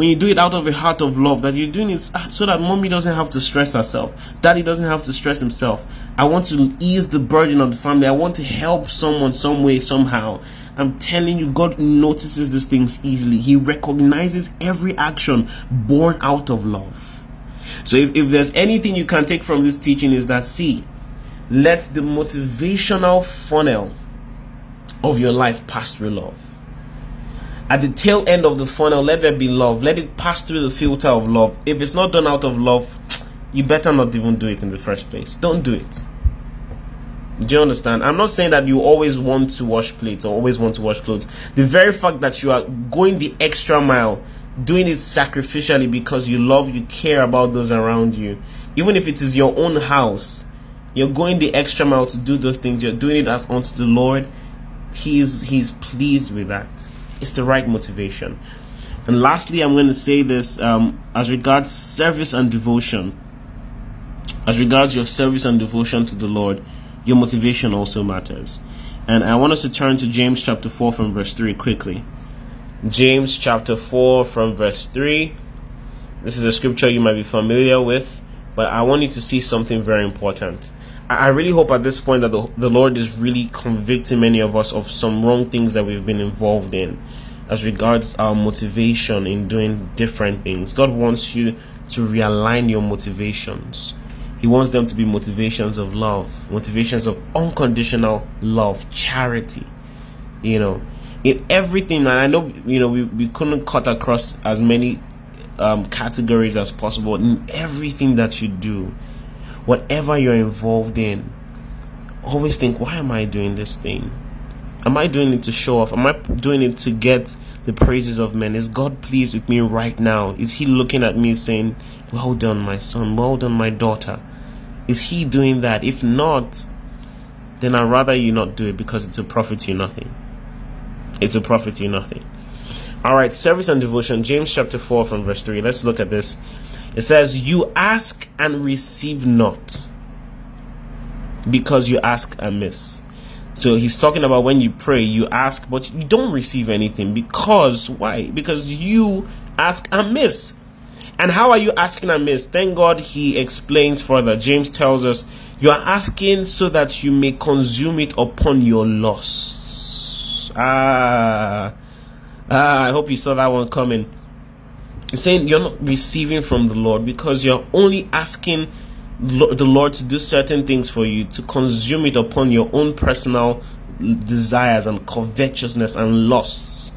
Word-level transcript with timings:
When 0.00 0.08
you 0.08 0.16
do 0.16 0.28
it 0.28 0.38
out 0.38 0.54
of 0.54 0.66
a 0.66 0.72
heart 0.72 1.02
of 1.02 1.18
love, 1.18 1.42
that 1.42 1.52
you're 1.52 1.70
doing 1.70 1.90
it 1.90 1.98
so 1.98 2.46
that 2.46 2.58
mommy 2.58 2.88
doesn't 2.88 3.14
have 3.14 3.28
to 3.28 3.38
stress 3.38 3.74
herself, 3.74 4.14
daddy 4.40 4.62
doesn't 4.62 4.86
have 4.86 5.02
to 5.02 5.12
stress 5.12 5.40
himself. 5.40 5.84
I 6.16 6.24
want 6.24 6.46
to 6.46 6.74
ease 6.80 7.10
the 7.10 7.18
burden 7.18 7.60
of 7.60 7.72
the 7.72 7.76
family. 7.76 8.06
I 8.06 8.12
want 8.12 8.34
to 8.36 8.42
help 8.42 8.86
someone 8.86 9.34
some 9.34 9.62
way, 9.62 9.78
somehow. 9.78 10.40
I'm 10.78 10.98
telling 10.98 11.38
you, 11.38 11.52
God 11.52 11.78
notices 11.78 12.50
these 12.50 12.64
things 12.64 12.98
easily. 13.02 13.36
He 13.36 13.56
recognizes 13.56 14.54
every 14.58 14.96
action 14.96 15.50
born 15.70 16.16
out 16.22 16.48
of 16.48 16.64
love. 16.64 17.26
So 17.84 17.98
if, 17.98 18.16
if 18.16 18.30
there's 18.30 18.54
anything 18.54 18.96
you 18.96 19.04
can 19.04 19.26
take 19.26 19.42
from 19.42 19.64
this 19.64 19.76
teaching 19.76 20.14
is 20.14 20.28
that 20.28 20.46
see, 20.46 20.82
let 21.50 21.92
the 21.92 22.00
motivational 22.00 23.22
funnel 23.22 23.92
of 25.04 25.18
your 25.18 25.32
life 25.32 25.66
pass 25.66 25.94
through 25.94 26.12
love. 26.12 26.49
At 27.70 27.82
the 27.82 27.88
tail 27.88 28.24
end 28.26 28.44
of 28.44 28.58
the 28.58 28.66
funnel, 28.66 29.00
let 29.00 29.22
there 29.22 29.30
be 29.32 29.46
love. 29.46 29.84
Let 29.84 29.96
it 29.96 30.16
pass 30.16 30.42
through 30.42 30.62
the 30.62 30.72
filter 30.72 31.06
of 31.06 31.28
love. 31.28 31.56
If 31.64 31.80
it's 31.80 31.94
not 31.94 32.10
done 32.10 32.26
out 32.26 32.42
of 32.42 32.58
love, 32.58 32.98
you 33.52 33.62
better 33.62 33.92
not 33.92 34.12
even 34.16 34.40
do 34.40 34.48
it 34.48 34.64
in 34.64 34.70
the 34.70 34.76
first 34.76 35.08
place. 35.08 35.36
Don't 35.36 35.62
do 35.62 35.74
it. 35.74 36.02
Do 37.38 37.54
you 37.54 37.62
understand? 37.62 38.02
I'm 38.02 38.16
not 38.16 38.30
saying 38.30 38.50
that 38.50 38.66
you 38.66 38.80
always 38.80 39.20
want 39.20 39.50
to 39.52 39.64
wash 39.64 39.92
plates 39.92 40.24
or 40.24 40.34
always 40.34 40.58
want 40.58 40.74
to 40.74 40.82
wash 40.82 40.98
clothes. 40.98 41.28
The 41.54 41.64
very 41.64 41.92
fact 41.92 42.20
that 42.22 42.42
you 42.42 42.50
are 42.50 42.64
going 42.64 43.18
the 43.18 43.36
extra 43.38 43.80
mile, 43.80 44.20
doing 44.64 44.88
it 44.88 44.94
sacrificially 44.94 45.88
because 45.88 46.28
you 46.28 46.40
love, 46.40 46.74
you 46.74 46.82
care 46.86 47.22
about 47.22 47.54
those 47.54 47.70
around 47.70 48.16
you, 48.16 48.42
even 48.74 48.96
if 48.96 49.06
it 49.06 49.22
is 49.22 49.36
your 49.36 49.56
own 49.56 49.76
house, 49.76 50.44
you're 50.92 51.08
going 51.08 51.38
the 51.38 51.54
extra 51.54 51.86
mile 51.86 52.04
to 52.06 52.18
do 52.18 52.36
those 52.36 52.58
things. 52.58 52.82
You're 52.82 52.92
doing 52.92 53.16
it 53.16 53.28
as 53.28 53.48
unto 53.48 53.76
the 53.76 53.84
Lord. 53.86 54.28
He's 54.92 55.42
He's 55.42 55.70
pleased 55.70 56.34
with 56.34 56.48
that. 56.48 56.66
It's 57.20 57.32
the 57.32 57.44
right 57.44 57.68
motivation. 57.68 58.38
And 59.06 59.20
lastly, 59.20 59.60
I'm 59.60 59.74
going 59.74 59.86
to 59.86 59.94
say 59.94 60.22
this 60.22 60.60
um, 60.60 61.02
as 61.14 61.30
regards 61.30 61.70
service 61.70 62.32
and 62.32 62.50
devotion. 62.50 63.18
As 64.46 64.58
regards 64.58 64.94
your 64.94 65.04
service 65.04 65.44
and 65.44 65.58
devotion 65.58 66.06
to 66.06 66.14
the 66.14 66.28
Lord 66.28 66.62
your 67.04 67.16
motivation 67.16 67.72
also 67.72 68.02
matters. 68.02 68.58
And 69.08 69.24
I 69.24 69.36
want 69.36 69.52
us 69.52 69.62
to 69.62 69.70
turn 69.70 69.96
to 69.98 70.08
James 70.08 70.42
chapter 70.42 70.68
4 70.68 70.92
from 70.92 71.12
verse 71.12 71.34
3 71.34 71.54
quickly. 71.54 72.04
James 72.88 73.36
chapter 73.36 73.76
4 73.76 74.24
from 74.24 74.54
verse 74.54 74.86
3. 74.86 75.34
This 76.22 76.36
is 76.36 76.44
a 76.44 76.52
scripture 76.52 76.88
you 76.88 77.00
might 77.00 77.14
be 77.14 77.22
familiar 77.22 77.80
with, 77.80 78.22
but 78.54 78.66
I 78.66 78.82
want 78.82 79.02
you 79.02 79.08
to 79.08 79.20
see 79.20 79.40
something 79.40 79.82
very 79.82 80.04
important. 80.04 80.70
I 81.10 81.26
really 81.26 81.50
hope 81.50 81.72
at 81.72 81.82
this 81.82 82.00
point 82.00 82.22
that 82.22 82.30
the, 82.30 82.48
the 82.56 82.70
Lord 82.70 82.96
is 82.96 83.18
really 83.18 83.50
convicting 83.52 84.20
many 84.20 84.38
of 84.38 84.54
us 84.54 84.72
of 84.72 84.88
some 84.88 85.24
wrong 85.24 85.50
things 85.50 85.74
that 85.74 85.84
we've 85.84 86.06
been 86.06 86.20
involved 86.20 86.72
in 86.72 87.02
as 87.48 87.64
regards 87.64 88.14
our 88.14 88.32
motivation 88.32 89.26
in 89.26 89.48
doing 89.48 89.90
different 89.96 90.44
things. 90.44 90.72
God 90.72 90.90
wants 90.90 91.34
you 91.34 91.56
to 91.88 92.06
realign 92.06 92.70
your 92.70 92.80
motivations. 92.80 93.92
He 94.40 94.46
wants 94.46 94.70
them 94.70 94.86
to 94.86 94.94
be 94.94 95.04
motivations 95.04 95.78
of 95.78 95.94
love, 95.96 96.48
motivations 96.52 97.08
of 97.08 97.20
unconditional 97.34 98.24
love, 98.40 98.88
charity. 98.88 99.66
You 100.42 100.60
know, 100.60 100.82
in 101.24 101.44
everything, 101.50 102.06
and 102.06 102.08
I 102.10 102.28
know, 102.28 102.52
you 102.64 102.78
know, 102.78 102.86
we, 102.86 103.02
we 103.02 103.26
couldn't 103.30 103.66
cut 103.66 103.88
across 103.88 104.38
as 104.44 104.62
many 104.62 105.02
um, 105.58 105.86
categories 105.86 106.56
as 106.56 106.70
possible 106.70 107.16
in 107.16 107.44
everything 107.50 108.14
that 108.14 108.40
you 108.40 108.46
do, 108.46 108.94
whatever 109.70 110.18
you're 110.18 110.34
involved 110.34 110.98
in. 110.98 111.32
Always 112.24 112.56
think, 112.56 112.80
why 112.80 112.96
am 112.96 113.12
I 113.12 113.24
doing 113.24 113.54
this 113.54 113.76
thing? 113.76 114.10
Am 114.84 114.96
I 114.96 115.06
doing 115.06 115.32
it 115.32 115.44
to 115.44 115.52
show 115.52 115.78
off? 115.78 115.92
Am 115.92 116.04
I 116.08 116.14
doing 116.14 116.60
it 116.60 116.76
to 116.78 116.90
get 116.90 117.36
the 117.66 117.72
praises 117.72 118.18
of 118.18 118.34
men? 118.34 118.56
Is 118.56 118.68
God 118.68 119.00
pleased 119.00 119.32
with 119.32 119.48
me 119.48 119.60
right 119.60 119.96
now? 120.00 120.30
Is 120.32 120.54
He 120.54 120.66
looking 120.66 121.04
at 121.04 121.16
me 121.16 121.36
saying, 121.36 121.76
Well 122.12 122.34
done, 122.34 122.58
my 122.58 122.78
son, 122.78 123.16
well 123.16 123.36
done, 123.36 123.52
my 123.52 123.70
daughter? 123.70 124.18
Is 124.88 125.10
he 125.10 125.24
doing 125.24 125.60
that? 125.60 125.84
If 125.84 126.02
not, 126.02 126.68
then 127.60 127.76
I'd 127.76 127.84
rather 127.84 128.12
you 128.12 128.32
not 128.32 128.56
do 128.56 128.66
it 128.66 128.76
because 128.76 129.06
it's 129.06 129.18
a 129.18 129.22
profit 129.22 129.68
you 129.68 129.74
nothing. 129.74 130.12
It's 131.20 131.36
a 131.36 131.40
profit 131.40 131.78
you 131.78 131.88
nothing. 131.88 132.28
All 133.04 133.14
right, 133.14 133.32
service 133.32 133.68
and 133.68 133.80
devotion, 133.80 134.24
James 134.24 134.52
chapter 134.52 134.78
4 134.78 135.04
from 135.04 135.22
verse 135.22 135.44
3. 135.44 135.62
Let's 135.62 135.84
look 135.84 136.00
at 136.00 136.10
this. 136.10 136.38
It 136.96 137.02
says, 137.02 137.46
You 137.46 137.72
ask 137.74 138.28
and 138.38 138.64
receive 138.64 139.26
not 139.26 139.88
because 141.48 141.88
you 141.88 141.98
ask 142.00 142.36
amiss. 142.38 143.02
So 143.54 143.76
he's 143.76 143.98
talking 143.98 144.24
about 144.24 144.44
when 144.44 144.60
you 144.60 144.70
pray, 144.70 145.02
you 145.02 145.26
ask, 145.28 145.68
but 145.68 145.92
you 145.92 146.04
don't 146.04 146.32
receive 146.32 146.68
anything. 146.68 147.12
Because, 147.12 147.90
why? 147.90 148.30
Because 148.30 148.72
you 148.72 149.28
ask 149.58 149.88
amiss 149.92 150.54
and 151.20 151.30
how 151.30 151.50
are 151.50 151.58
you 151.58 151.70
asking 151.76 152.08
amiss? 152.08 152.46
Thank 152.46 152.76
God 152.76 152.98
he 152.98 153.36
explains 153.36 154.00
further. 154.00 154.38
James 154.38 154.70
tells 154.70 155.04
us, 155.04 155.26
You 155.58 155.68
are 155.68 155.78
asking 155.80 156.46
so 156.46 156.70
that 156.70 157.04
you 157.04 157.12
may 157.12 157.32
consume 157.32 158.00
it 158.00 158.14
upon 158.16 158.62
your 158.62 158.86
lusts. 158.86 160.50
Ah, 160.56 161.74
ah, 162.50 162.84
I 162.84 162.90
hope 162.90 163.10
you 163.10 163.18
saw 163.18 163.34
that 163.34 163.48
one 163.48 163.68
coming. 163.68 164.10
He's 165.10 165.22
saying 165.22 165.48
you're 165.48 165.60
not 165.60 165.86
receiving 165.86 166.42
from 166.42 166.68
the 166.68 166.74
Lord 166.74 167.04
because 167.04 167.44
you're 167.44 167.66
only 167.72 168.08
asking 168.12 168.70
the 169.18 169.66
Lord 169.66 169.92
to 169.94 170.04
do 170.04 170.18
certain 170.18 170.66
things 170.66 170.88
for 170.88 171.04
you, 171.04 171.24
to 171.24 171.42
consume 171.42 172.06
it 172.06 172.16
upon 172.16 172.50
your 172.50 172.70
own 172.72 172.94
personal 172.94 173.62
desires 173.98 174.86
and 174.86 175.06
covetousness 175.06 175.94
and 175.94 176.28
lusts. 176.28 176.92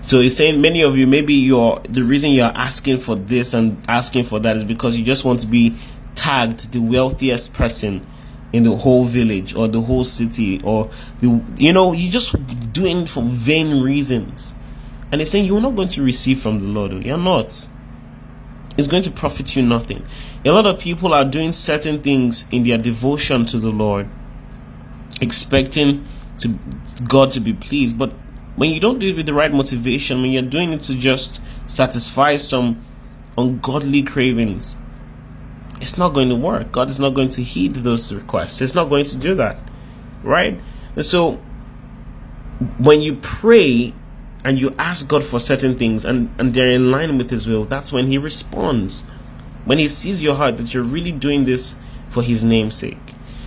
So 0.00 0.20
he's 0.20 0.36
saying 0.36 0.60
many 0.60 0.82
of 0.82 0.96
you, 0.96 1.06
maybe 1.06 1.34
you're 1.34 1.80
the 1.88 2.02
reason 2.02 2.30
you're 2.30 2.46
asking 2.46 2.98
for 2.98 3.14
this 3.14 3.52
and 3.52 3.82
asking 3.88 4.24
for 4.24 4.40
that 4.40 4.56
is 4.56 4.64
because 4.64 4.98
you 4.98 5.04
just 5.04 5.24
want 5.24 5.40
to 5.40 5.46
be 5.46 5.76
tagged 6.14 6.72
the 6.72 6.80
wealthiest 6.80 7.52
person 7.52 8.06
in 8.52 8.64
the 8.64 8.76
whole 8.76 9.04
village 9.04 9.54
or 9.54 9.68
the 9.68 9.80
whole 9.80 10.04
city 10.04 10.60
or 10.62 10.90
the 11.20 11.42
you 11.56 11.72
know 11.72 11.92
you're 11.92 12.12
just 12.12 12.34
doing 12.72 13.02
it 13.02 13.08
for 13.08 13.22
vain 13.22 13.82
reasons 13.82 14.52
and 15.12 15.20
he's 15.20 15.30
saying 15.30 15.44
you're 15.44 15.60
not 15.60 15.76
going 15.76 15.88
to 15.88 16.02
receive 16.02 16.40
from 16.40 16.58
the 16.58 16.66
lord 16.66 16.92
oh. 16.92 16.98
you're 16.98 17.16
not 17.16 17.68
it's 18.76 18.88
going 18.88 19.02
to 19.02 19.10
profit 19.10 19.54
you 19.54 19.62
nothing 19.62 20.04
a 20.44 20.50
lot 20.50 20.66
of 20.66 20.80
people 20.80 21.14
are 21.14 21.24
doing 21.24 21.52
certain 21.52 22.02
things 22.02 22.46
in 22.50 22.64
their 22.64 22.78
devotion 22.78 23.44
to 23.44 23.58
the 23.58 23.70
lord 23.70 24.08
expecting 25.20 26.04
to 26.38 26.58
god 27.06 27.30
to 27.30 27.38
be 27.38 27.52
pleased 27.52 27.96
but 27.96 28.12
when 28.56 28.70
you 28.70 28.80
don't 28.80 28.98
do 28.98 29.08
it 29.08 29.16
with 29.16 29.26
the 29.26 29.34
right 29.34 29.52
motivation, 29.52 30.20
when 30.20 30.30
you're 30.30 30.42
doing 30.42 30.72
it 30.72 30.82
to 30.82 30.94
just 30.94 31.42
satisfy 31.66 32.36
some 32.36 32.84
ungodly 33.38 34.02
cravings, 34.02 34.76
it's 35.80 35.96
not 35.96 36.10
going 36.10 36.28
to 36.28 36.36
work. 36.36 36.70
God 36.70 36.90
is 36.90 37.00
not 37.00 37.14
going 37.14 37.30
to 37.30 37.42
heed 37.42 37.74
those 37.76 38.12
requests. 38.14 38.60
It's 38.60 38.74
not 38.74 38.88
going 38.88 39.04
to 39.06 39.16
do 39.16 39.34
that. 39.36 39.58
Right? 40.22 40.60
And 40.94 41.04
so 41.04 41.36
when 42.78 43.00
you 43.00 43.16
pray 43.16 43.94
and 44.44 44.58
you 44.58 44.74
ask 44.78 45.08
God 45.08 45.24
for 45.24 45.38
certain 45.40 45.78
things 45.78 46.04
and, 46.04 46.34
and 46.38 46.54
they're 46.54 46.70
in 46.70 46.90
line 46.90 47.18
with 47.18 47.30
His 47.30 47.46
will, 47.46 47.64
that's 47.64 47.92
when 47.92 48.06
He 48.06 48.18
responds. 48.18 49.02
When 49.64 49.78
He 49.78 49.88
sees 49.88 50.22
your 50.22 50.34
heart 50.36 50.56
that 50.58 50.74
you're 50.74 50.82
really 50.82 51.12
doing 51.12 51.44
this 51.44 51.76
for 52.10 52.22
His 52.22 52.42
name's 52.42 52.74
sake 52.74 52.98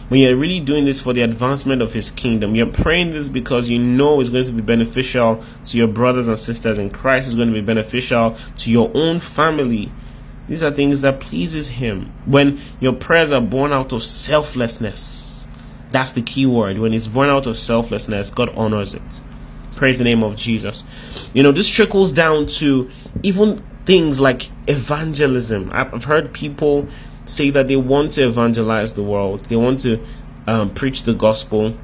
when 0.08 0.20
you're 0.20 0.36
really 0.36 0.60
doing 0.60 0.86
this 0.86 1.02
for 1.02 1.14
the 1.14 1.22
advancement 1.22 1.82
of 1.82 1.94
His 1.94 2.12
kingdom, 2.12 2.54
you're 2.54 2.68
praying 2.68 3.12
this 3.12 3.28
because 3.28 3.70
you 3.70 3.80
know 3.80 4.20
it's 4.22 4.30
going 4.30 4.46
to 4.46 4.52
be 4.52 4.62
beneficial 4.62 5.44
to 5.66 5.78
your 5.78 5.88
brothers 5.88 6.28
and 6.28 6.38
sisters 6.38 6.78
in 6.78 6.92
Christ, 6.92 7.30
is 7.30 7.36
going 7.36 7.48
to 7.48 7.54
be 7.54 7.62
beneficial 7.62 8.38
to 8.58 8.72
your 8.72 8.92
own 8.94 9.20
family. 9.20 9.92
These 10.48 10.62
are 10.62 10.70
things 10.70 11.02
that 11.02 11.20
pleases 11.20 11.70
Him. 11.70 12.14
When 12.26 12.60
your 12.80 12.94
prayers 12.94 13.32
are 13.32 13.42
born 13.42 13.74
out 13.74 13.92
of 13.94 14.04
selflessness, 14.04 15.48
that's 15.90 16.12
the 16.12 16.22
key 16.22 16.46
word. 16.46 16.78
When 16.78 16.94
it's 16.94 17.08
born 17.08 17.30
out 17.30 17.48
of 17.48 17.58
selflessness, 17.58 18.30
God 18.30 18.50
honors 18.50 18.94
it. 18.94 19.22
Praise 19.76 19.98
the 19.98 20.04
name 20.04 20.24
of 20.24 20.36
Jesus. 20.36 20.84
You 21.34 21.44
know, 21.44 21.52
this 21.52 21.70
trickles 21.70 22.14
down 22.14 22.48
to 22.48 22.90
even 23.24 23.64
things 23.86 24.20
like 24.20 24.50
evangelism. 24.68 25.70
I've 25.74 26.06
heard 26.06 26.34
people 26.34 26.88
say 27.26 27.50
that 27.50 27.68
they 27.68 27.76
want 27.76 28.14
to 28.14 28.28
evangelize 28.28 28.94
the 28.96 29.04
world. 29.04 29.46
They 29.46 29.56
want 29.56 29.80
to 29.82 30.04
um, 30.48 30.74
preach 30.74 31.04
the 31.04 31.14
gospel 31.14 31.78